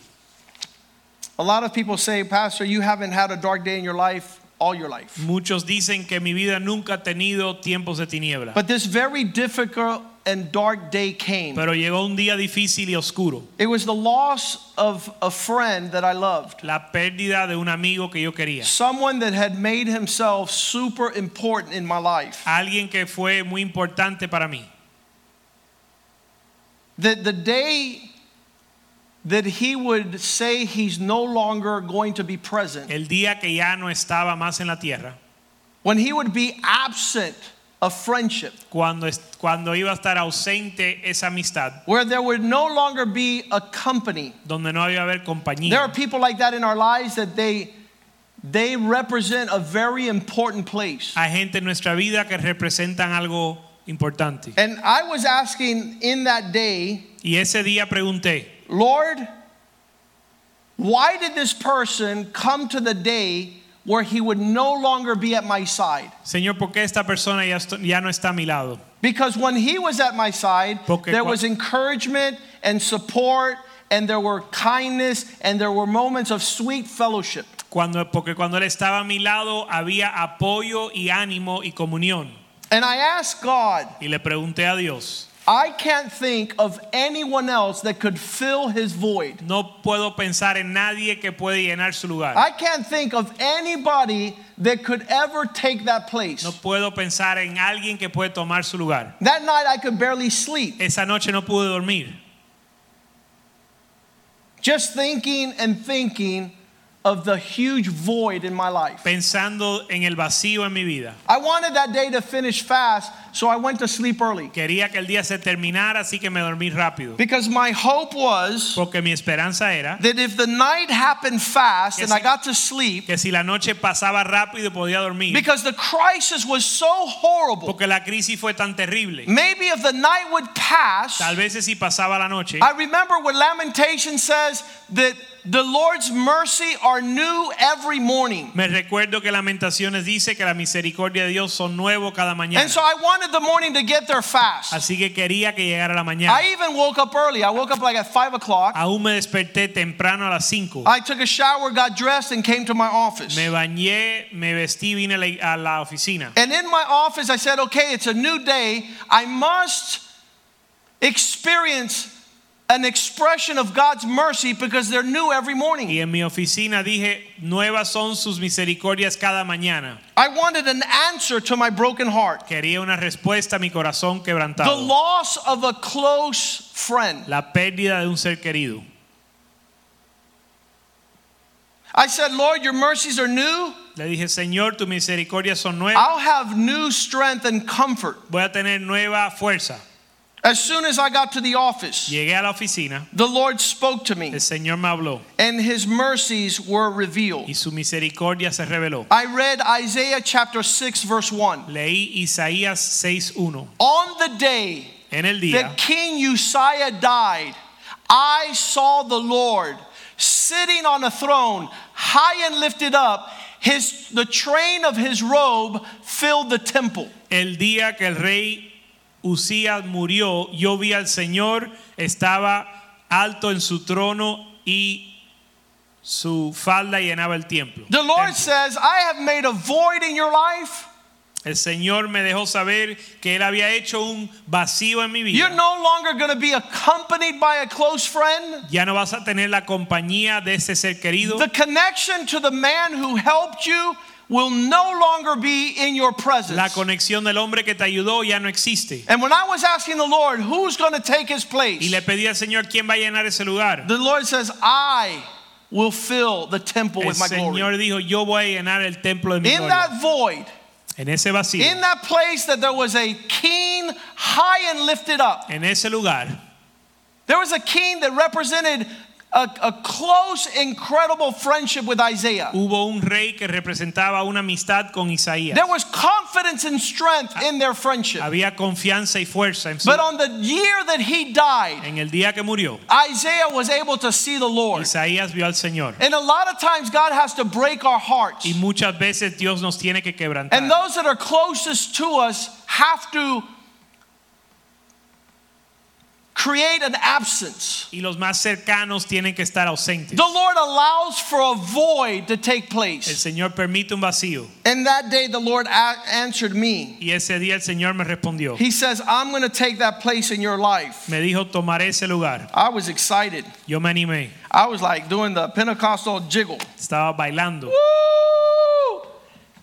[1.39, 4.39] A lot of people say, Pastor, you haven't had a dark day in your life
[4.59, 5.17] all your life.
[5.19, 8.53] Muchos dicen que mi vida nunca ha tenido tiempos de tiniebla.
[8.53, 11.55] But this very difficult and dark day came.
[11.55, 13.43] Pero llegó un día difícil y oscuro.
[13.57, 16.63] It was the loss of a friend that I loved.
[16.63, 18.63] La pérdida de un amigo que yo quería.
[18.63, 22.43] Someone that had made himself super important in my life.
[22.45, 24.63] Alguien que fue muy importante para mí.
[26.97, 28.12] The, the day
[29.25, 33.75] that he would say he's no longer going to be present, El día que ya
[33.75, 35.13] no estaba más en la tierra.
[35.83, 37.35] when he would be absent
[37.81, 39.09] of friendship, Cuando,
[39.39, 41.81] cuando iba a estar ausente esa amistad.
[41.85, 44.33] where there would no longer be a company.
[44.47, 45.69] Donde no había haber compañía.
[45.69, 47.73] There are people like that in our lives that they
[48.45, 51.13] they represent a very important place.
[51.15, 53.57] Hay gente en nuestra vida que representan algo
[53.87, 54.53] importante.
[54.57, 59.27] And I was asking in that day, Y ese día pregunté, Lord,
[60.77, 63.53] why did this person come to the day
[63.85, 66.11] where he would no longer be at my side?
[66.25, 68.79] Señor, ¿por qué esta persona ya, ya no está a mi lado?
[69.01, 73.57] Because when he was at my side, Porque there was encouragement and support,
[73.91, 77.45] and there were kindness, and there were moments of sweet fellowship.
[77.69, 82.29] Cuando, porque cuando él estaba a mi lado había apoyo y ánimo y comunión.
[82.71, 87.81] And I asked God, Y le pregunté a Dios, I can't think of anyone else
[87.81, 89.41] that could fill his void.
[89.41, 92.35] no puedo pensar en nadie que puede llenar su lugar.
[92.37, 96.43] I can't think of anybody that could ever take that place.
[96.43, 99.15] No puedo pensar en alguien que puede tomar su lugar.
[99.19, 100.75] That night I could barely sleep.
[100.79, 102.13] Esa noche no pude dormir.
[104.61, 106.53] Just thinking and thinking
[107.03, 109.03] of the huge void in my life.
[109.03, 111.15] Pensando en el vacío en mi vida.
[111.27, 114.47] I wanted that day to finish fast, so I went to sleep early.
[114.49, 117.17] Quería que el día se terminara, así que me dormí rápido.
[117.17, 122.07] Because my hope was Porque mi esperanza era that if the night happened fast and
[122.09, 125.33] Que I got to sleep, que si la noche pasaba rápido podía dormir.
[125.33, 129.25] because the crisis was so horrible, Porque la crisis fue tan terrible.
[129.27, 132.59] maybe if the night would pass, Tal vez si pasaba la noche.
[132.61, 135.15] I remember what Lamentation says that
[135.45, 138.51] the Lord's mercy are new every morning.
[138.53, 142.61] Me recuerdo que Lamentaciones dice que la misericordia de Dios son nuevos cada mañana.
[142.61, 144.73] And so I wanted the morning to get there fast.
[144.73, 146.29] Así que quería que llegara la mañana.
[146.29, 147.43] I even woke up early.
[147.43, 148.75] I woke up like at 5 o'clock.
[148.75, 150.83] Aún me desperté temprano a las 5.
[150.85, 153.35] I took a shower, got dressed, and came to my office.
[153.35, 156.31] Me bañé, me vestí, vine a la, a la oficina.
[156.35, 158.85] And in my office, I said, okay, it's a new day.
[159.09, 160.01] I must
[161.01, 162.12] experience
[162.73, 165.87] an expression of God's mercy because they're new every morning.
[165.89, 169.99] Y en mi oficina dije, nuevas son sus misericordias cada mañana.
[170.17, 170.81] I wanted an
[171.11, 172.47] answer to my broken heart.
[172.47, 174.65] Quería una respuesta a mi corazón quebrantado.
[174.65, 177.27] The loss of a close friend.
[177.27, 178.83] La pérdida de un ser querido.
[181.95, 183.71] I said, Lord, your mercies are new.
[183.95, 185.95] Le dije, Señor, tus misericordias son nuevas.
[185.95, 188.17] I'll have new strength and comfort.
[188.31, 189.79] Voy a tener nueva fuerza.
[190.45, 193.05] As soon as I got to the office, Llegué a la oficina.
[193.13, 197.47] the Lord spoke to me, El Señor me habló and his mercies were revealed.
[197.47, 199.05] y su misericordia se reveló.
[199.09, 201.67] I read Isaiah chapter 6, verse 1.
[201.67, 203.67] Leí Isaías 6:1.
[203.79, 207.55] On the day En el that King Uzziah died,
[208.09, 209.77] I saw the Lord
[210.17, 213.29] sitting on a throne, high and lifted up.
[213.61, 217.07] His, the train of his robe filled the temple.
[217.31, 218.72] El día que el rey
[219.23, 222.67] Usías murió, yo vi al Señor, estaba
[223.09, 225.09] alto en su trono y
[226.01, 227.85] su falda llenaba el templo.
[227.89, 228.35] The Lord Templo.
[228.35, 230.87] says, I have made a void in your life.
[231.45, 235.55] El Señor me dejó saber que él había hecho un vacío en mi You're vida.
[235.57, 238.65] no longer going to be accompanied by a close friend.
[238.69, 241.37] Ya no vas a tener la compañía de ese ser querido.
[241.37, 243.95] The connection to the man who helped you
[244.33, 246.57] will no longer be in your presence.
[246.57, 249.03] La conexión del hombre que te ayudó ya no existe.
[249.07, 251.79] And when I was asking the Lord, who's going to take his place?
[251.81, 253.85] Y le pedí al Señor quién va a llenar ese lugar.
[253.87, 255.23] The Lord says, I
[255.69, 257.59] will fill the temple El with my glory.
[257.61, 259.69] Señor dijo, yo voy a llenar el templo de mi In gloria.
[259.69, 260.45] that void,
[260.97, 265.45] En ese vacío, in that place that there was a king high and lifted up,
[265.49, 266.27] en ese lugar,
[267.27, 268.87] there was a king that represented
[269.33, 272.51] a, a close, incredible friendship with Isaiah.
[272.53, 275.55] hubo un rey que representaba una amistad con Isaías.
[275.55, 278.21] There was confidence and strength in their friendship.
[278.21, 282.09] Había confianza y fuerza en, su- But on the year that he died, en el
[282.09, 282.79] día que murió.
[283.09, 284.83] Isaiah was able to see the Lord.
[284.83, 285.95] Isaías vio al Señor.
[285.99, 288.45] And a lot of times God has to break our hearts.
[288.45, 290.53] Y muchas veces Dios nos tiene que quebrantar.
[290.53, 293.43] And those that are closest to us have to
[296.43, 297.87] create an absence.
[297.91, 300.17] y los más cercanos tienen que estar ausentes.
[300.17, 303.05] The Lord allows for a void to take El place.
[303.15, 304.47] Señor permite un vacío.
[304.65, 306.97] And that day the Lord answered me.
[306.99, 308.57] Y ese día el Señor me respondió.
[308.57, 311.07] He says, I'm going to take that place in your life.
[311.07, 312.49] Me dijo, tomaré ese lugar.
[312.53, 313.45] I was excited.
[313.65, 314.29] Yo me animé.
[314.51, 316.57] I was like doing the Pentecostal jiggle.
[316.77, 317.67] Estaba bailando.
[317.67, 319.07] Woo!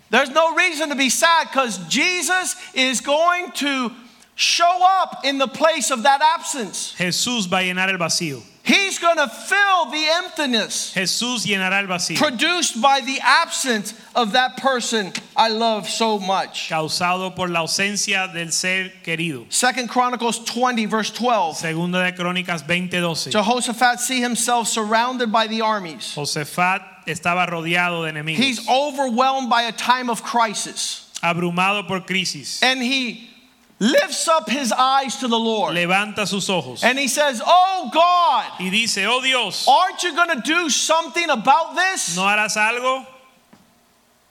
[0.09, 3.93] There's no reason to be sad because Jesus is going to
[4.41, 6.95] show up in the place of that absence.
[6.97, 8.43] Jesús va a llenar el vacío.
[8.63, 12.17] He's going to fill the emptiness Jesús llenará el vacío.
[12.17, 16.69] produced by the absence of that person I love so much.
[16.71, 19.51] Causado por la ausencia del ser querido.
[19.53, 21.59] Second Chronicles 20 verse 12.
[21.59, 23.33] Segunda de Crónicas 20:12.
[23.33, 26.15] Jehoshaphat see himself surrounded by the armies.
[26.15, 28.37] Josafat estaba rodeado de enemigos.
[28.37, 31.11] He's overwhelmed by a time of crisis.
[31.23, 32.63] abrumado por crisis.
[32.63, 33.30] And he
[33.81, 35.75] lifts up his eyes to the Lord.
[35.75, 40.37] Levanta sus ojos And he says, Oh God, y dice, oh Dios, aren't you going
[40.37, 42.17] to do something about this?
[42.17, 43.07] ¿no harás algo?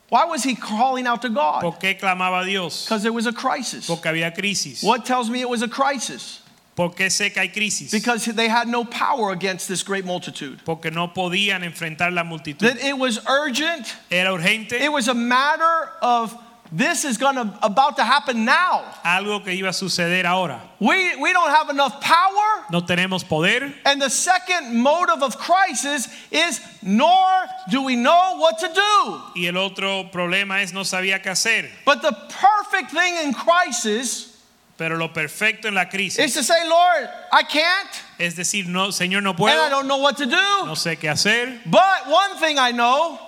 [0.09, 1.61] Why was he calling out to God?
[1.61, 2.85] ¿Por qué clamaba a Dios?
[2.85, 3.87] Because there was a crisis.
[3.87, 4.81] Porque había crisis.
[4.81, 6.41] What tells me it was a crisis?
[6.75, 7.91] ¿Por qué sé que hay crisis?
[7.91, 10.63] Because they had no power against this great multitude.
[10.63, 12.59] Porque no podían enfrentar la multitud.
[12.59, 13.95] That it was urgent.
[14.09, 16.35] Era urgente, It was a matter of
[16.71, 18.83] this is going to about to happen now.
[19.03, 20.61] algo que iba a suceder ahora.
[20.79, 22.65] We we don't have enough power.
[22.71, 23.73] No tenemos poder.
[23.85, 27.27] And the second motive of crisis is nor
[27.69, 29.21] do we know what to do.
[29.35, 31.69] Y el otro problema es no sabía qué hacer.
[31.85, 34.29] But the perfect thing in crisis
[34.79, 39.23] Pero lo perfecto en la is to say, Lord, I can't es decir, no, Señor,
[39.23, 39.51] no puedo.
[39.51, 40.65] and I don't know what to do.
[40.65, 41.59] no sé qué hacer.
[41.65, 43.19] But one thing I know,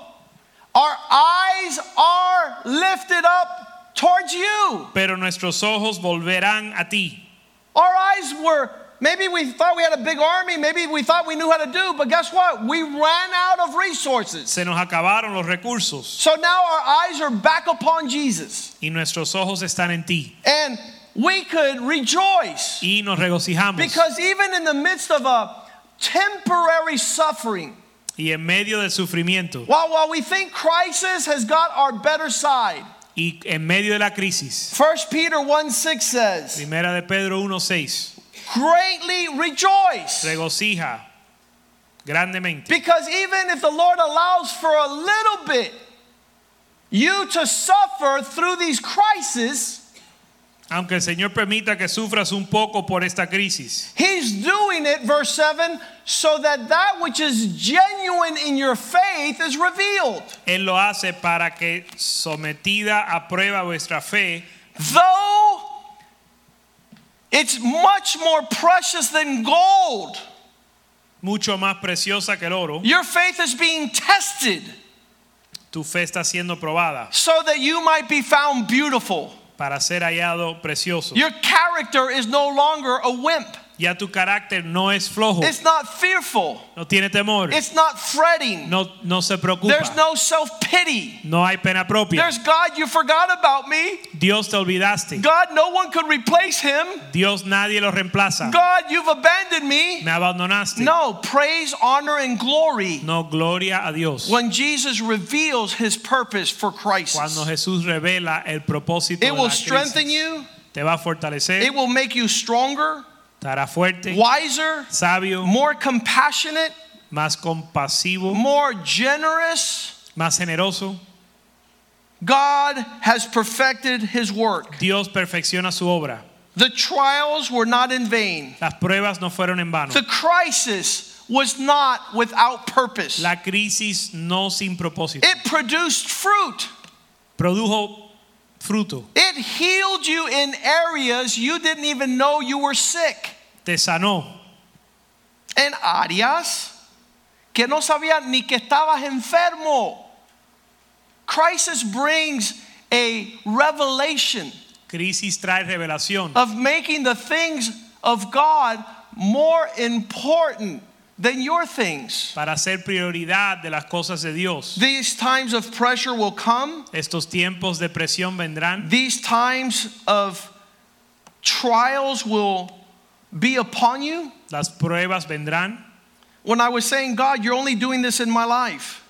[0.73, 4.88] our eyes are lifted up towards you.
[4.93, 7.27] Pero nuestros ojos volverán a ti.
[7.76, 8.69] Our eyes were
[8.99, 11.72] maybe we thought we had a big army, maybe we thought we knew how to
[11.72, 12.64] do, but guess what?
[12.65, 14.49] We ran out of resources.
[14.49, 18.76] Se nos acabaron los recursos So now our eyes are back upon Jesus.
[18.81, 20.35] y nuestros ojos están en ti.
[20.45, 20.77] And
[21.15, 23.77] we could rejoice Y nos regocijamos.
[23.77, 25.64] because even in the midst of a
[25.99, 27.76] temporary suffering,
[28.22, 32.85] Y en medio del sufrimiento while, while we think crisis has got our better side,
[33.15, 34.72] y en medio de la crisis.
[34.77, 38.19] 1 Peter 1 6 says, Primera de Pedro 1:6.
[38.53, 40.23] greatly rejoice.
[40.23, 41.02] Regocija
[42.06, 42.68] grandemente.
[42.68, 45.73] Because even if the Lord allows for a little bit
[46.89, 49.80] you to suffer through these crises,
[50.72, 55.35] Aunque el Señor permita que sufras un poco por esta crisis, He's doing it, verse
[55.35, 60.23] 7, so that that which is genuine in your faith is revealed.
[60.48, 64.45] Él lo hace para que sometida a prueba vuestra fe,
[64.93, 65.61] Though
[67.31, 70.18] it's much more precious than gold,
[71.22, 74.64] mucho más preciosa que el oro, your faith is being tested
[75.69, 79.34] tu fe está siendo probada so that you might be found beautiful.
[79.61, 81.13] Para ser hallado precioso.
[81.13, 83.45] Your character is no longer a wimp.
[83.77, 86.61] Ya tu carácter no es flojo, It's not fearful.
[86.77, 88.69] no tiene temor, It's not fretting.
[88.69, 91.19] no, no se preocupa, There's no self pity.
[91.23, 92.22] no hay pena propia.
[92.22, 93.98] There's God, you forgot about me.
[94.18, 96.85] Dios te olvidaste, God, no one could replace him.
[97.11, 98.52] Dios nadie lo reemplaza.
[98.52, 100.03] God, you've abandoned me.
[100.03, 100.77] Me abandonaste.
[100.80, 104.30] No, praise, honor, and glory No, gloria a Dios.
[104.30, 107.15] when Jesus reveals his purpose for Christ.
[107.15, 110.98] Cuando Jesús revela el propósito It de will la strengthen crisis, you, te va a
[110.99, 113.03] fortalecer, it will make you stronger,
[113.41, 116.72] te hará fuerte, wiser, sabio, more compassionate,
[117.11, 120.09] más compasivo, more generous.
[120.15, 120.97] más generoso.
[122.23, 124.77] God has perfected his work.
[124.77, 126.19] Dios perfecciona su obra.
[126.55, 128.55] The trials were not in vain.
[128.61, 129.91] Las pruebas no fueron en vano.
[129.91, 133.19] The crisis was not without purpose.
[133.22, 135.23] La crisis no sin propósito.
[135.23, 136.68] It produced fruit.
[137.38, 138.00] Produjo
[138.61, 139.05] fruto.
[139.15, 143.29] It healed you in areas you didn't even know you were sick.
[143.65, 144.25] Te sanó.
[145.57, 146.71] En áreas
[147.53, 149.97] que no sabías ni que estabas enfermo.
[151.25, 152.61] Crisis brings
[152.91, 154.51] a revelation
[154.91, 157.71] Crisis trae revelación of making the things
[158.03, 158.83] of God
[159.15, 160.83] more important
[161.22, 162.31] than your things.
[162.34, 164.76] para ser prioridad de las cosas de Dios.
[164.76, 166.85] These times of pressure will come.
[166.93, 168.89] Estos tiempos de presión vendrán.
[168.89, 170.52] These times of
[171.41, 172.72] trials will
[173.38, 174.31] be upon you.
[174.52, 175.77] Las pruebas vendrán.
[176.43, 179.02] When I was saying, God, you're only doing this in my life,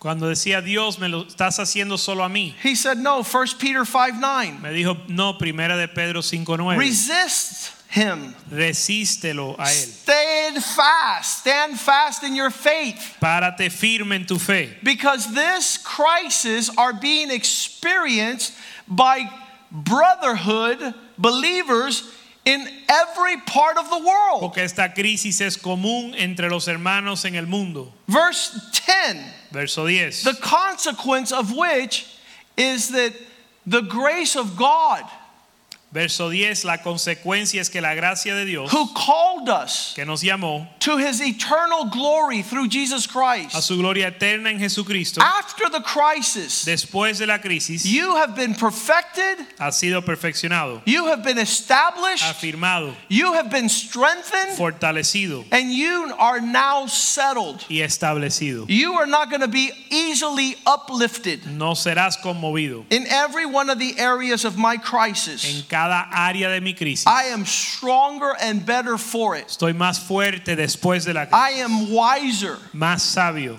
[0.00, 2.54] Cuando decía Dios, me lo estás haciendo solo a mí.
[2.62, 4.60] He said, No, 1 Peter 5 9.
[4.62, 6.78] Me dijo, no, primera de Pedro 5.9.
[6.78, 8.34] Resist him.
[8.50, 9.86] Resístelo a él.
[9.86, 11.40] Stand fast.
[11.40, 13.16] Stand fast in your faith.
[13.20, 14.70] Párate firme en tu fe.
[14.82, 18.54] Because this crisis are being experienced
[18.88, 19.28] by
[19.72, 22.08] brotherhood believers
[22.44, 24.40] in every part of the world.
[24.40, 27.92] Porque esta crisis es común entre los hermanos en el mundo.
[28.08, 30.22] Verse 10 Verso 10.
[30.22, 32.06] the consequence of which
[32.56, 33.12] is that
[33.66, 35.04] the grace of God,
[35.92, 36.64] Verso 10.
[36.64, 40.96] La consecuencia es que la gracia de Dios who called us que nos llamó to
[40.98, 46.64] his eternal glory through Jesus a Christ, su gloria eterna en Jesucristo, after the crisis,
[46.64, 49.09] después de la crisis, you have been perfected,
[49.58, 56.12] ha sido perfeccionado, you have been established, afirmado, you have been strengthened, fortalecido and you
[56.18, 57.64] are now settled.
[57.68, 58.66] y establecido.
[58.68, 62.84] You are not going to be easily uplifted No serás conmovido.
[62.90, 65.44] in every one of the areas of my crisis.
[65.44, 69.46] En cada área de mi crisis, I am stronger and better for it.
[69.48, 72.56] estoy más fuerte después de la crisis, I am wiser.
[72.72, 73.58] más sabio,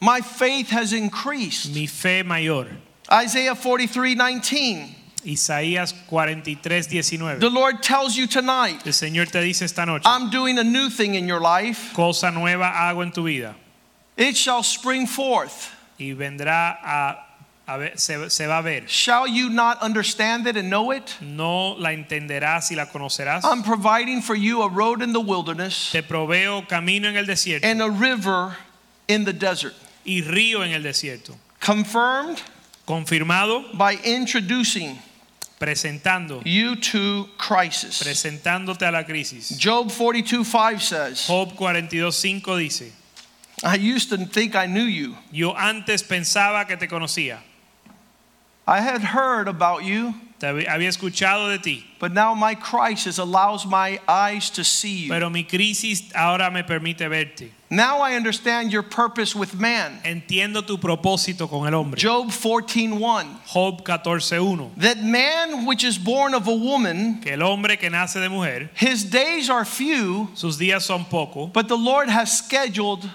[0.00, 1.74] My faith has increased.
[1.74, 2.66] mi fe mayor.
[3.10, 4.94] Isaiah 43 19.
[5.24, 7.40] Isaías 43, 19.
[7.40, 10.88] The Lord tells you tonight, El Señor te dice esta noche, I'm doing a new
[10.88, 11.92] thing in your life.
[11.94, 13.54] cosa nueva hago en tu vida
[14.16, 15.72] It shall spring forth.
[15.98, 17.16] y vendrá a,
[17.66, 18.82] a ver- se, se va a ver.
[18.86, 21.16] Shall you not understand it and know it?
[21.20, 23.42] No la entenderás y la conocerás.
[23.44, 27.64] I'm providing for you a road in the wilderness Te proveo camino en el desierto
[27.64, 28.56] and a river
[29.08, 29.74] in the desert.
[30.04, 31.34] y río en el desierto.
[31.60, 32.40] Confirmed
[32.86, 34.96] Confirmado, by introducing
[35.58, 38.00] presentando, you to crisis.
[38.02, 39.58] presentándote a la crisis.
[39.58, 42.92] Job 42 5 says, Job 42:5 dice,
[43.64, 45.16] I used to think I knew you.
[45.32, 47.38] yo antes pensaba que te conocía,
[48.66, 53.64] I had heard about you, te había escuchado de ti, but now my crisis allows
[53.64, 55.08] my eyes to see you.
[55.08, 57.50] pero mi crisis ahora me permite verte.
[57.68, 60.00] Now I understand your purpose with man.
[60.04, 61.98] Entiendo tu propósito con el hombre.
[62.00, 67.76] Job 14:1 Job 14:1 That man which is born of a woman, que el hombre
[67.76, 72.08] que nace de mujer, his days are few, sus días son pocos, but the Lord
[72.08, 73.10] has scheduled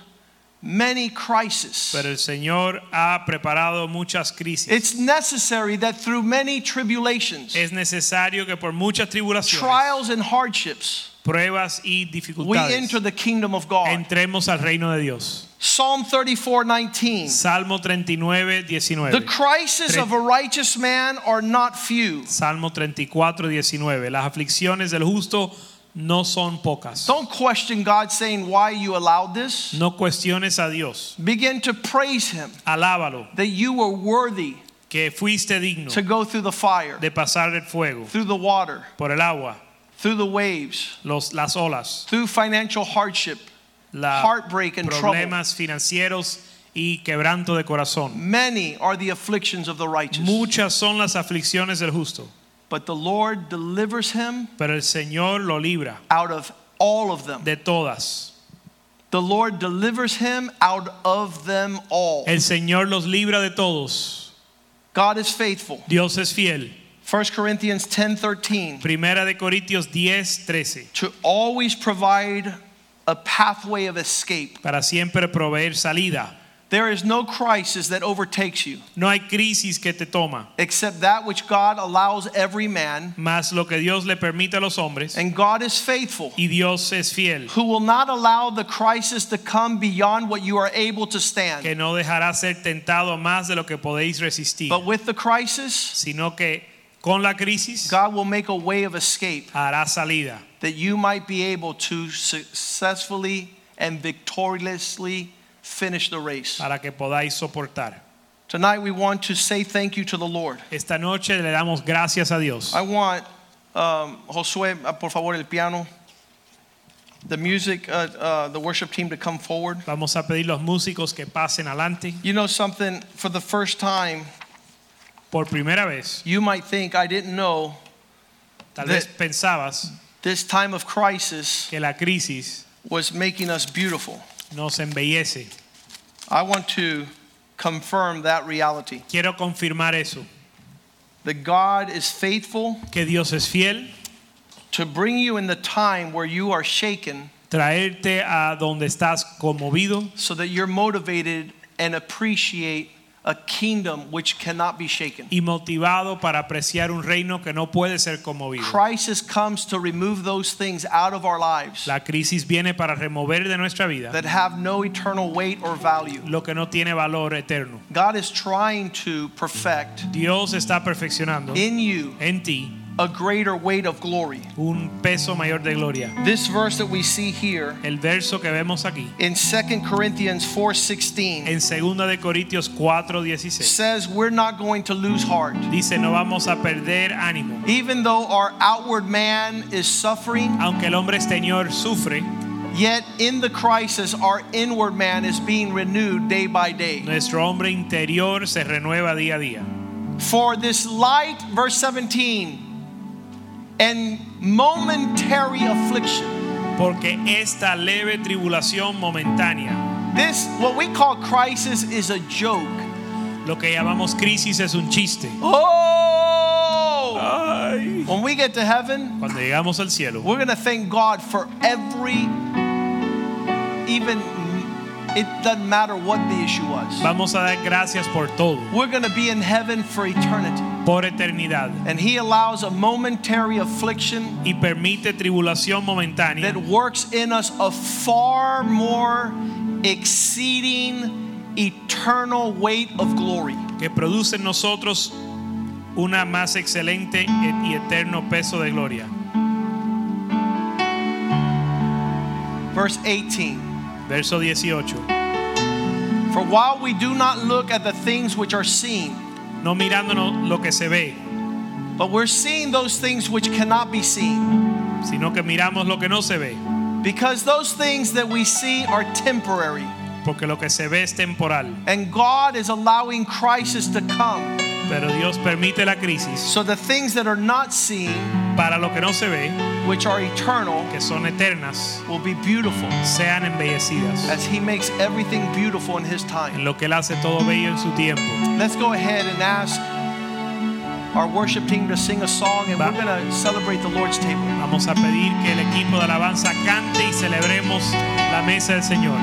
[0.61, 1.89] many crises.
[1.91, 4.67] pero el Señor ha preparado muchas crisis.
[4.69, 11.09] It's necessary that through many tribulations, Es necesario que por muchas tribulaciones, trials and hardships,
[11.23, 13.87] pruebas y dificultades, we enter the kingdom of God.
[13.87, 15.47] entremos al reino de Dios.
[15.59, 17.29] Psalm 34 19.
[17.29, 18.63] Salmo 39,
[19.11, 22.25] The crises of a righteous man are not few.
[22.25, 24.09] Salmo 34, 19.
[24.09, 25.55] Las aflicciones del justo
[25.93, 27.05] no son pocas.
[27.05, 29.73] Don't question God saying why you allowed this.
[29.77, 31.15] No cuestiones a Dios.
[31.21, 34.55] Begin to praise Him Alábalo, that you were worthy
[34.89, 38.83] que fuiste digno to go through the fire, de pasar el fuego, through the water,
[38.97, 39.55] por el agua,
[39.97, 43.37] through the waves, los, las olas, through financial hardship,
[43.93, 45.13] la heartbreak, and trouble.
[45.13, 46.45] problemas financieros
[46.75, 48.15] y quebranto de corazón.
[48.15, 52.27] Many are the afflictions of the righteous, Muchas son las aflicciones del justo,
[52.71, 57.43] but the Lord delivers him pero el Señor lo libra out of all of them.
[57.43, 58.31] de todas.
[59.11, 62.23] The Lord delivers him out of them all.
[62.27, 64.31] El Señor los libra de todos.
[64.93, 65.83] God is faithful.
[65.87, 66.71] Dios es fiel.
[67.05, 70.87] 1 Corinthians 10:13 Primera de Corintios 10, 13.
[70.93, 72.53] to always provide
[73.05, 74.61] a pathway of escape.
[74.61, 76.37] Para siempre proveer salida.
[76.71, 81.25] There is no crisis that overtakes you No hay crisis que te toma, except that
[81.25, 85.17] which God allows every man, más lo que Dios le permite a los hombres.
[85.17, 89.37] and God is faithful, Y Dios es fiel, who will not allow the crisis to
[89.37, 91.63] come beyond what you are able to stand.
[91.63, 95.75] que no dejará ser tentado más de lo que podéis resistir, But with the crisis,
[95.75, 96.61] sino que
[97.01, 101.27] con la crisis God will make a way of escape hará salida that you might
[101.27, 106.57] be able to successfully and victoriously finish the race.
[106.57, 107.95] para que podáis soportar.
[108.47, 110.59] Tonight we want to say thank you to the Lord.
[110.71, 112.73] Esta noche le damos gracias a Dios.
[112.73, 113.23] I want
[113.73, 115.87] um, Josué, uh, por favor, el piano,
[117.27, 119.77] the music, uh, uh, the worship team to come forward.
[119.85, 122.13] Vamos a pedir los músicos que pasen adelante.
[122.23, 124.25] You know something, for the first time,
[125.31, 127.77] Por primera vez, you might think, I didn't know
[128.75, 129.89] tal vez pensabas
[130.21, 134.21] this time of crisis que la crisis was making us beautiful.
[134.55, 135.47] Nos embellece.
[136.29, 137.05] I want to
[137.57, 139.03] confirm that reality.
[139.09, 140.25] Quiero confirmar eso,
[141.23, 143.85] That God is faithful que Dios es fiel,
[144.71, 150.09] to bring you in the time where you are shaken traerte a donde estás conmovido
[150.17, 152.89] so that you're motivated and appreciate
[153.23, 155.27] a kingdom which cannot be shaken.
[155.29, 158.63] y motivado para apreciar un reino que no puede ser conmovido.
[158.63, 163.43] Crisis comes to remove those things out of our lives La crisis viene para remover
[163.47, 166.19] de nuestra vida that have no eternal weight or value.
[166.25, 167.79] lo que no tiene valor eterno.
[167.93, 173.85] God is trying to perfect Dios está perfeccionando in you en ti a greater weight
[173.85, 174.41] of glory.
[174.57, 176.11] un peso mayor de gloria.
[176.25, 181.47] This verse that we see here El verso que vemos aquí in 2 Corinthians 4:16
[181.47, 185.55] en 2 de Corintios 4:16 says we're not going to lose heart.
[185.71, 187.67] dice no vamos a perder ánimo.
[187.67, 192.21] Even though our outward man is suffering, Aunque el hombre exterior sufre,
[192.75, 197.01] yet in the crisis our inward man is being renewed day by day.
[197.01, 199.63] nuestro hombre interior se renueva día a día.
[200.19, 202.70] For this light, verse 17,
[203.81, 206.25] and momentary affliction.
[206.77, 212.67] Porque esta leve tribulación momentánea, This, what we call crisis, is a joke.
[213.45, 215.27] lo que llamamos crisis es un chiste.
[215.41, 217.17] Oh!
[217.19, 218.03] Ay.
[218.05, 221.47] When we get to heaven, Cuando llegamos al cielo, we're going to thank God for
[221.61, 222.27] every,
[223.87, 224.21] even,
[225.17, 227.01] it doesn't matter what the issue was.
[227.01, 230.61] vamos a dar gracias por todo, We're going to be in heaven for eternity.
[230.85, 231.71] por eternidad.
[231.85, 237.69] And He allows a momentary affliction Y permite tribulación momentánea that works in us a
[237.71, 239.31] far more
[239.83, 243.55] exceeding eternal weight of glory.
[243.79, 245.11] que produce en nosotros
[245.97, 249.05] una más excelente y eterno peso de gloria.
[252.73, 253.57] Verse 18
[254.11, 254.73] Verso 18.
[256.33, 259.15] For while we do not look at the things which are seen,
[259.63, 261.15] No mirándonos lo que se ve,
[261.97, 265.01] but we're seeing those things which cannot be seen.
[265.05, 266.57] sino que miramos lo que no se ve,
[267.01, 269.87] Because those things that we see are temporary.
[270.25, 271.73] porque lo que se ve es temporal.
[271.87, 274.57] And God is allowing crisis to come.
[274.89, 278.11] Pero Dios permite la crisis So the things that are not seen,
[278.55, 279.49] para lo que no se ve,
[279.87, 284.29] which are eternal, que son eternas, will be beautiful sean embellecidas.
[284.29, 286.63] as He makes everything beautiful in His En time.
[286.63, 288.21] lo que Él hace todo bello en su tiempo.
[288.57, 289.79] Let's go ahead and ask
[291.15, 294.17] our worship team to sing a song, and Va- we're going to celebrate the Lord's
[294.19, 294.41] table.
[294.59, 297.83] Vamos a pedir que el equipo de alabanza cante y celebremos
[298.31, 299.17] la mesa del Señor.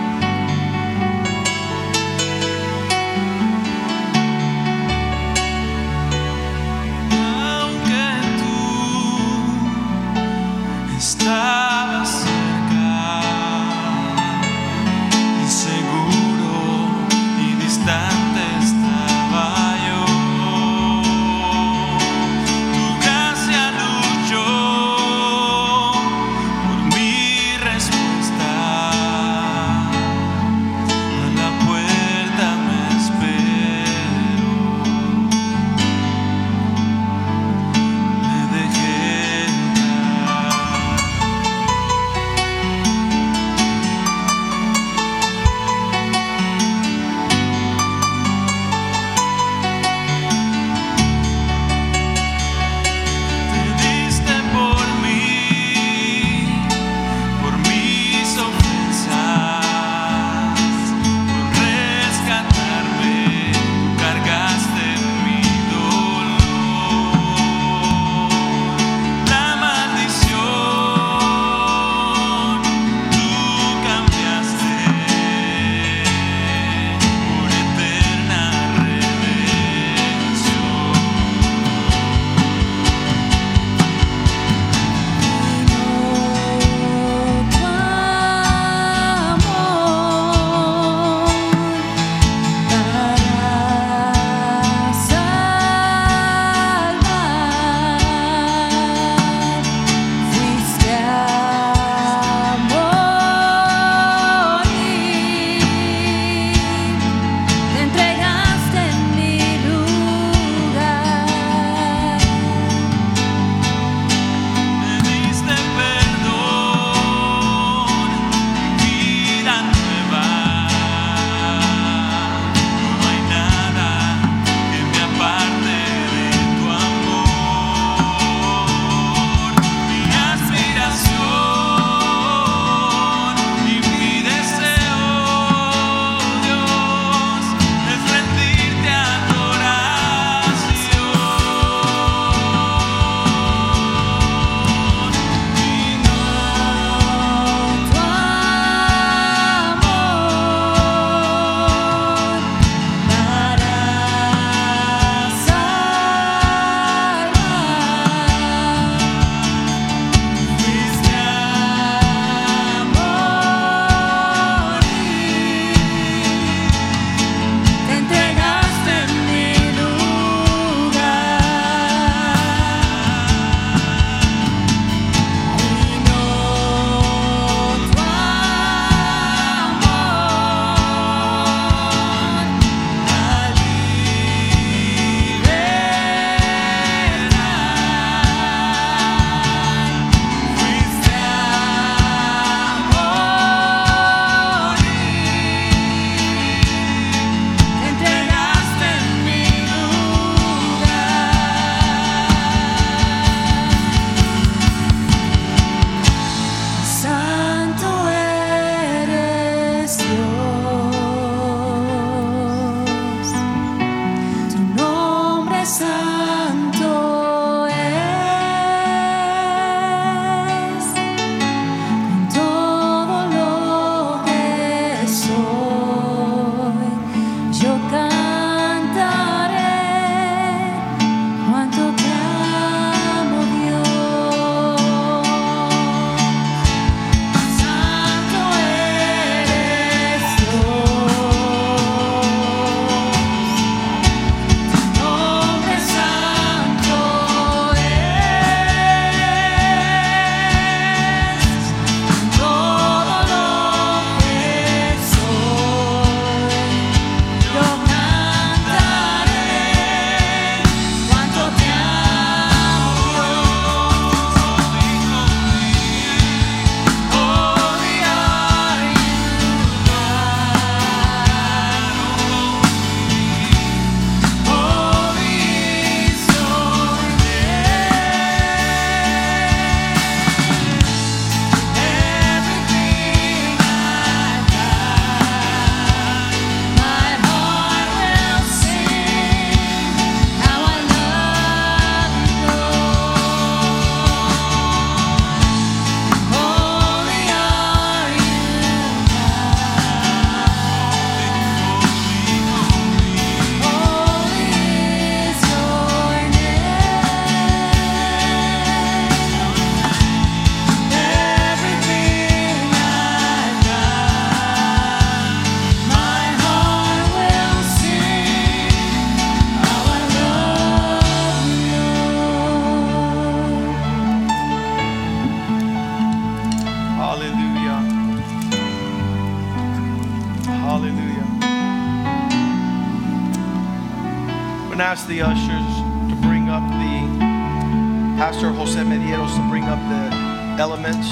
[334.98, 341.06] Ask the ushers to bring up the Pastor Jose Medeiros to bring up the elements.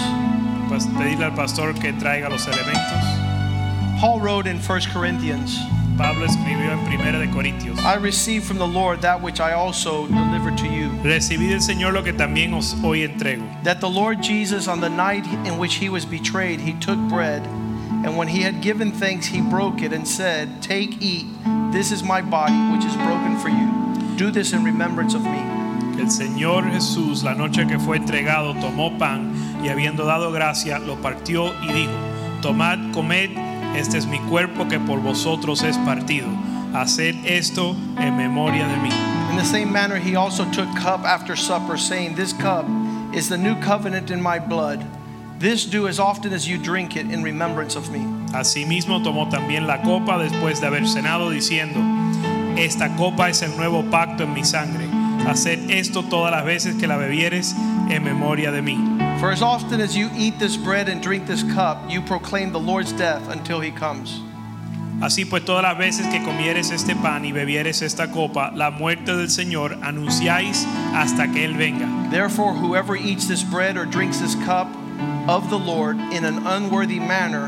[0.67, 4.01] Pues pedirle al pastor que traiga los elementos.
[4.01, 5.57] Paul wrote in 1 Corinthians,
[5.97, 7.79] Pablo escribió en 1 de Corintios.
[7.85, 10.89] I received from the Lord that which I also delivered to you.
[11.05, 13.47] Recibí del Señor lo que también os hoy entrego.
[13.63, 17.47] That the Lord Jesus, on the night in which he was betrayed, he took bread,
[18.05, 21.27] and when he had given thanks, he broke it and said, Take, eat,
[21.71, 23.76] this is my body, which is broken for you.
[24.17, 25.39] Do this in remembrance of me.
[26.01, 30.97] El Señor Jesús, la noche que fue entregado, tomó pan y habiendo dado gracia, lo
[30.97, 31.93] partió y dijo,
[32.41, 33.31] Tomad, comed,
[33.77, 36.29] este es mi cuerpo que por vosotros es partido.
[36.73, 38.91] Haced esto en memoria de mí.
[39.31, 42.65] In the same manner, he also took cup after supper, saying, This cup
[43.13, 44.83] is the new covenant in my blood.
[45.39, 48.01] This do as often as you drink it in remembrance of me.
[48.33, 51.81] Asimismo tomó también la copa después de haber cenado, diciendo,
[52.57, 54.89] Esta copa es el nuevo pacto en mi sangre.
[55.27, 57.55] Haced esto todas las veces que la bebieres
[57.91, 58.79] en memoria de mí.
[59.21, 62.59] For as often as you eat this bread and drink this cup, you proclaim the
[62.59, 64.23] Lord's death until he comes.
[65.03, 69.15] Así pues, todas las veces que comieres este pan y bebieres esta copa, la muerte
[69.15, 71.87] del Señor anunciáis hasta que Él venga.
[72.11, 74.69] Therefore, whoever eats this bread or drinks this cup
[75.29, 77.45] of the Lord in an unworthy manner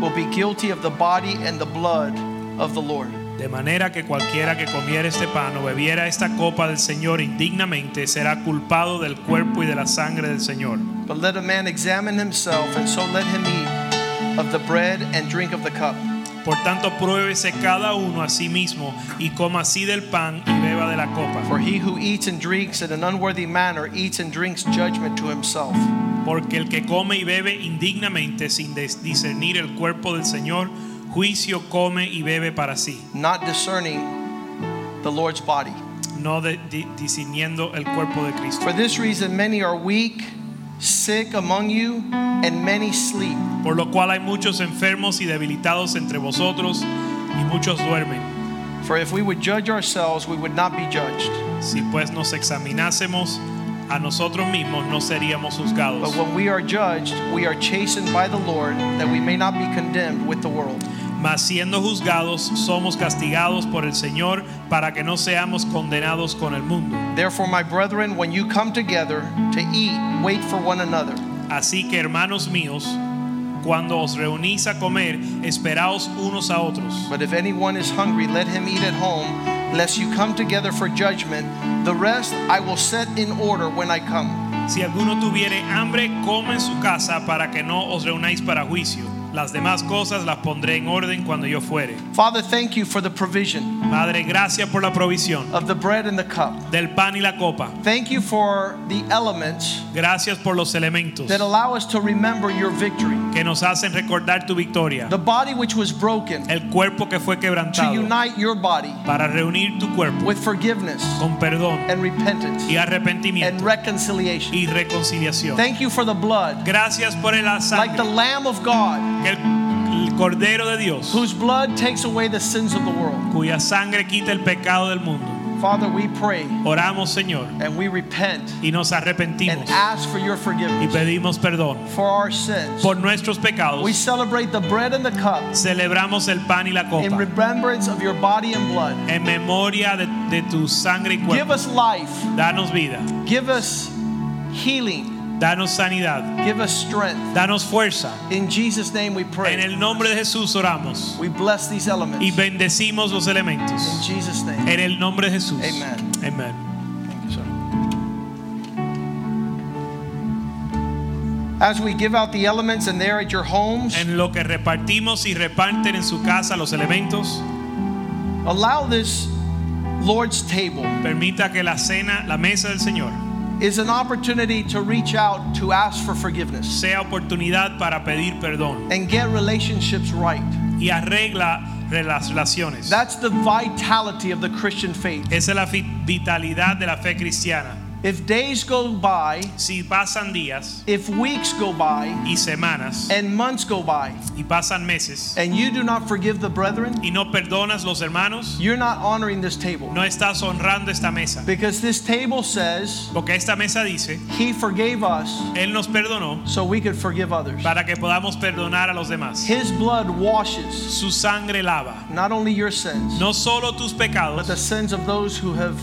[0.00, 2.16] will be guilty of the body and the blood
[2.60, 3.21] of the Lord.
[3.38, 8.06] De manera que cualquiera que comiera este pan o bebiera esta copa del Señor indignamente
[8.06, 10.78] será culpado del cuerpo y de la sangre del Señor.
[11.06, 15.28] But let a man examine himself, and so let him eat of the bread and
[15.28, 15.96] drink of the cup.
[16.44, 20.90] Por tanto, pruébese cada uno a sí mismo y coma así del pan y beba
[20.90, 21.42] de la copa.
[21.48, 25.28] For he who eats and drinks in an unworthy manner eats and drinks judgment to
[25.28, 25.76] himself.
[26.24, 30.68] Porque el que come y bebe indignamente sin discernir el cuerpo del Señor,
[31.12, 34.00] juicio come y bebe para sí, not discerning
[35.02, 35.72] the Lord's body.
[36.18, 36.58] no de-
[36.96, 38.62] discerniendo el cuerpo de Cristo.
[38.62, 40.22] For this reason, many are weak,
[40.78, 43.36] sick among you, and many sleep.
[43.64, 48.20] Por lo cual hay muchos enfermos y debilitados entre vosotros y muchos duermen.
[48.84, 51.30] For if we would judge ourselves, we would not be judged.
[51.60, 53.38] Si pues nos examinásemos
[53.90, 56.02] a nosotros mismos, no seríamos juzgados.
[56.02, 59.54] But when we are judged, we are chastened by the Lord, that we may not
[59.54, 60.82] be condemned with the world.
[61.22, 66.62] Mas siendo juzgados, somos castigados por el Señor para que no seamos condenados con el
[66.62, 66.96] mundo.
[67.14, 69.22] Therefore, my brethren, when you come together
[69.52, 69.92] to eat,
[70.24, 71.14] wait for one another.
[71.48, 72.84] Así que hermanos míos,
[73.62, 77.08] cuando os reunís a comer, esperaos unos a otros.
[77.08, 79.28] But if anyone is hungry, let him eat at home,
[79.76, 81.46] lest you come together for judgment.
[81.84, 84.28] The rest I will set in order when I come.
[84.68, 89.11] Si alguno tuviere hambre, coma en su casa para que no os reunáis para juicio.
[89.32, 91.96] Las demás cosas las pondré en orden cuando yo fuere.
[92.12, 96.18] Father, thank you for the provision Madre, gracias por la provisión of the bread and
[96.18, 96.52] the cup.
[96.70, 97.70] del pan y la copa.
[97.82, 102.70] Thank you for the elements Gracias por los elementos that allow us to remember your
[102.70, 103.16] victory.
[103.32, 105.08] que nos hacen recordar tu victoria.
[105.08, 109.78] The body which was broken El cuerpo que fue to unite your body para reunir
[109.78, 114.54] tu cuerpo with forgiveness con perdón and repentance y and arrepentimiento reconciliation.
[114.54, 115.56] y reconciliación.
[115.56, 119.62] Thank you for the blood, Gracias por el like the Lamb of God, el,
[120.16, 123.16] Cordero de Dios, whose blood takes away the sins of the world.
[123.32, 125.26] cuya sangre quita el pecado del mundo.
[125.60, 130.34] Father, we pray Oramos, Señor, and we repent y nos and arrepentimos ask for your
[130.34, 132.82] y forgiveness pedimos perdón for our sins.
[132.82, 133.94] por nuestros We pecados.
[133.94, 138.02] celebrate the bread and the cup Celebramos el pan y la in copa remembrance of
[138.02, 138.96] your body and blood.
[139.08, 141.52] en memoria de, de tu sangre y Give cuerpo.
[141.54, 143.88] us life, Danos vida, give us
[144.52, 145.11] healing,
[145.42, 147.34] danos sanidad, give us strength.
[147.34, 148.12] danos fuerza.
[148.30, 149.54] In Jesus' name we En pray.
[149.60, 152.24] el nombre de Jesús oramos We bless these elements.
[152.24, 153.72] y bendecimos los elementos.
[153.72, 154.68] In Jesus' name.
[154.72, 155.60] En el nombre de Jesús.
[155.60, 156.12] Amen.
[156.24, 156.54] Amén.
[157.08, 157.42] Thank you, sir.
[161.60, 165.26] As we give out the elements and they're at your homes, En lo que repartimos
[165.26, 167.40] y reparten en su casa los elementos,
[168.46, 169.26] allow this
[170.02, 173.10] Lord's table permita que la cena, la mesa del Señor,
[173.62, 178.90] is an opportunity to reach out to ask for forgiveness sea oportunidad para pedir perdón
[178.90, 180.42] and get relationships right.
[180.80, 182.90] y arregla relaciones.
[182.90, 185.30] That's the vitality of the Christian faith.
[185.30, 187.81] Esa es la vitalidad de la fe cristiana.
[188.02, 193.64] If days go by, Si pasan días if weeks go by, y semanas and months
[193.64, 197.84] go by, y pasan meses and you do not forgive the brethren, y no perdonas
[197.84, 199.92] los hermanos, you're not honoring this table.
[199.92, 201.42] no estás honrando esta mesa.
[201.46, 206.64] Because this table says Porque esta mesa dice, he forgave us Él nos perdonó so
[206.64, 207.62] we could forgive others.
[207.62, 209.46] para que podamos perdonar a los demás.
[209.46, 214.46] His blood washes Su sangre lava not only your sins, no solo tus pecados, but
[214.48, 215.76] the sins of those who have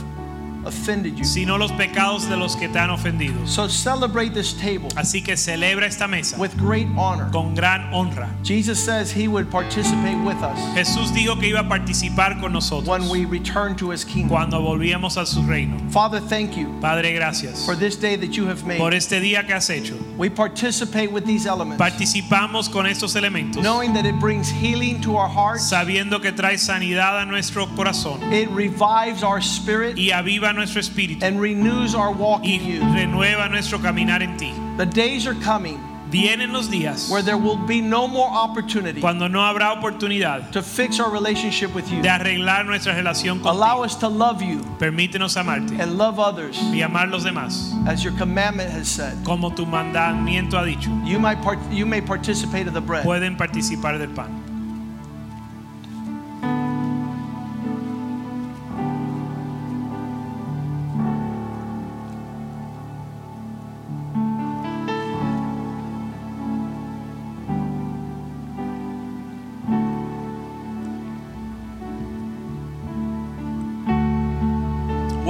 [0.66, 1.24] offended you.
[1.24, 3.46] sino los pecados de los que te han ofendido.
[3.48, 7.30] So celebrate this table Así que celebra esta mesa with great honor.
[7.32, 8.30] con gran honra.
[8.44, 12.88] Jesus says he would participate with us Jesús dijo que iba a participar con nosotros
[12.88, 14.30] when we return to his kingdom.
[14.30, 15.78] cuando volvíamos a su reino.
[15.90, 18.78] Father, thank you Padre, gracias for this day that you have made.
[18.80, 19.96] por este día que has hecho.
[20.18, 25.16] We participate with these elements, Participamos con estos elementos, knowing that it brings healing to
[25.16, 30.49] our hearts, sabiendo que trae sanidad a nuestro corazón it revives our spirit, y aviva
[30.54, 32.82] nuestro espíritu and renews our walk y in you.
[32.94, 34.52] renueva nuestro caminar en ti.
[34.78, 39.28] The days are coming Vienen los días where there will be no more opportunity cuando
[39.28, 42.02] no habrá oportunidad to fix our relationship with you.
[42.02, 46.82] de arreglar nuestra relación Allow us to love you Permítenos amarte and love others y
[46.82, 49.14] amar los demás, as your commandment has said.
[49.24, 50.90] como tu mandamiento ha dicho.
[51.06, 53.06] You might part, you may participate of the bread.
[53.06, 54.39] Pueden participar del pan.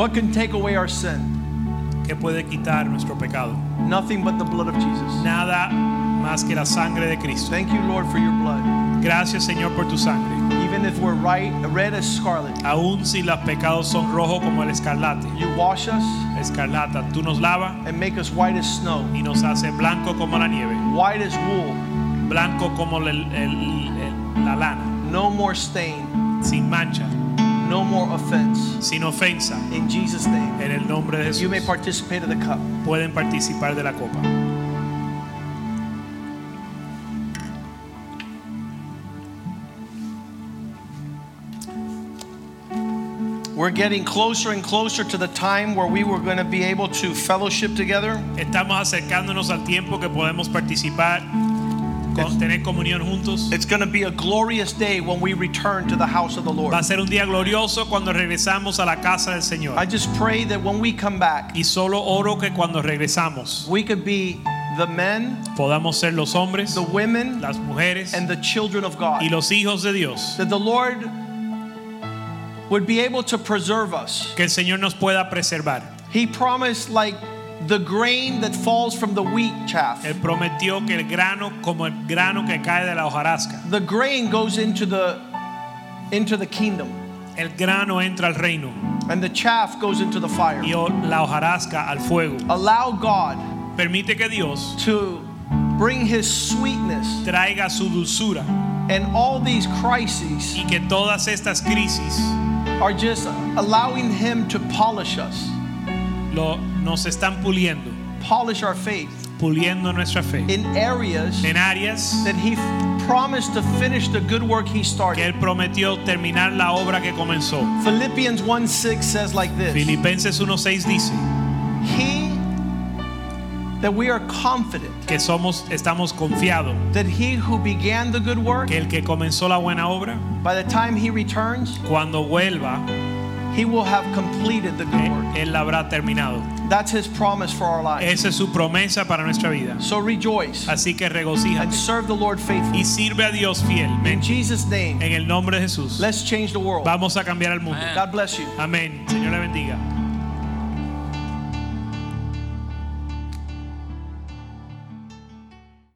[0.09, 1.37] What can take away our sin?
[2.07, 3.53] que puede quitar nuestro pecado.
[3.87, 5.13] Nothing but the blood of Jesus.
[5.23, 7.51] Nada más que la sangre de Cristo.
[7.51, 9.03] Thank you, Lord, for your blood.
[9.03, 10.33] Gracias Señor por tu sangre.
[10.65, 14.69] Even if we're right, red as scarlet, Aun si los pecados son rojos como el
[14.69, 16.03] escarlate, you wash us
[16.39, 20.39] escarlata, tú nos lava and make us white as snow, y nos hace blanco como
[20.39, 21.75] la nieve, white as wool,
[22.27, 27.05] blanco como el- el- el- la lana, no more stain, sin mancha,
[27.69, 28.59] no more offense.
[28.85, 29.55] sin ofensa.
[29.71, 31.41] In Jesus' name, En el nombre de Jesús.
[31.41, 32.59] you may participate of the cup.
[32.85, 34.19] pueden participar de la copa.
[43.55, 46.87] We're getting closer and closer to the time where we were going to be able
[46.87, 48.11] to fellowship together.
[48.37, 51.21] Estamos acercándonos al tiempo que podemos participar,
[52.15, 53.51] tener comunión juntos.
[53.51, 56.51] It's going to be a glorious day when we return to the house of the
[56.51, 56.73] Lord.
[56.73, 59.77] Va a ser un día glorioso cuando regresamos a la casa del Señor.
[59.77, 63.83] I just pray that when we come back, Y solo oro que cuando regresamos we
[63.83, 64.39] could be
[64.77, 69.21] the men, podamos ser los hombres, the women, las mujeres and the children of God.
[69.21, 70.37] y los hijos de Dios.
[70.37, 71.09] That the Lord
[72.69, 74.33] would be able to preserve us.
[74.35, 75.81] Que el Señor nos pueda preservar.
[76.11, 77.15] He promised, like
[77.69, 81.93] the grain that falls from the wheat chaff, Él prometió que el grano, como el
[82.07, 85.21] grano que cae de la hojarasca, the grain goes into the
[86.11, 86.89] into the kingdom,
[87.37, 88.73] el grano entra al reino
[89.09, 90.61] and the chaff goes into the fire.
[90.63, 90.71] y
[91.07, 92.37] la hojarasca al fuego.
[92.49, 93.37] Allow God
[93.79, 95.25] Permite que Dios to
[95.77, 98.43] bring His sweetness traiga su dulzura
[98.89, 102.19] and all these crises y que todas estas crisis
[102.81, 103.25] are just
[103.55, 105.47] allowing Him to polish us,
[106.33, 107.91] lo, nos están puliendo,
[108.27, 112.55] polish our faith puliendo nuestra fe in areas en áreas that He
[113.07, 115.21] promised to finish the good work He started.
[115.21, 115.25] que.
[115.25, 117.61] Él prometió terminar la obra que comenzó.
[117.83, 121.11] Philippians 1 6 says like this Filipenses 1:6 dice
[121.97, 122.29] He
[123.81, 128.67] that we are confident que somos estamos confiados that He who began the good work,
[128.67, 132.77] que el que comenzó la buena obra by the time He returns, cuando vuelva
[133.59, 135.35] He will have completed the good work.
[135.35, 136.41] él la habrá terminado.
[136.69, 138.05] That's His promise for our lives.
[138.09, 139.81] Esa es su promesa para nuestra vida.
[139.81, 142.79] So rejoice Así que and regocíjate serve the Lord faithfully.
[142.79, 145.99] y sirve a Dios In Jesus' name, en el nombre de Jesús.
[145.99, 146.85] let's change the world.
[146.85, 147.81] Vamos a cambiar el mundo.
[147.95, 148.45] God bless you.
[148.57, 149.03] Amén.
[149.09, 149.98] Señor le bendiga.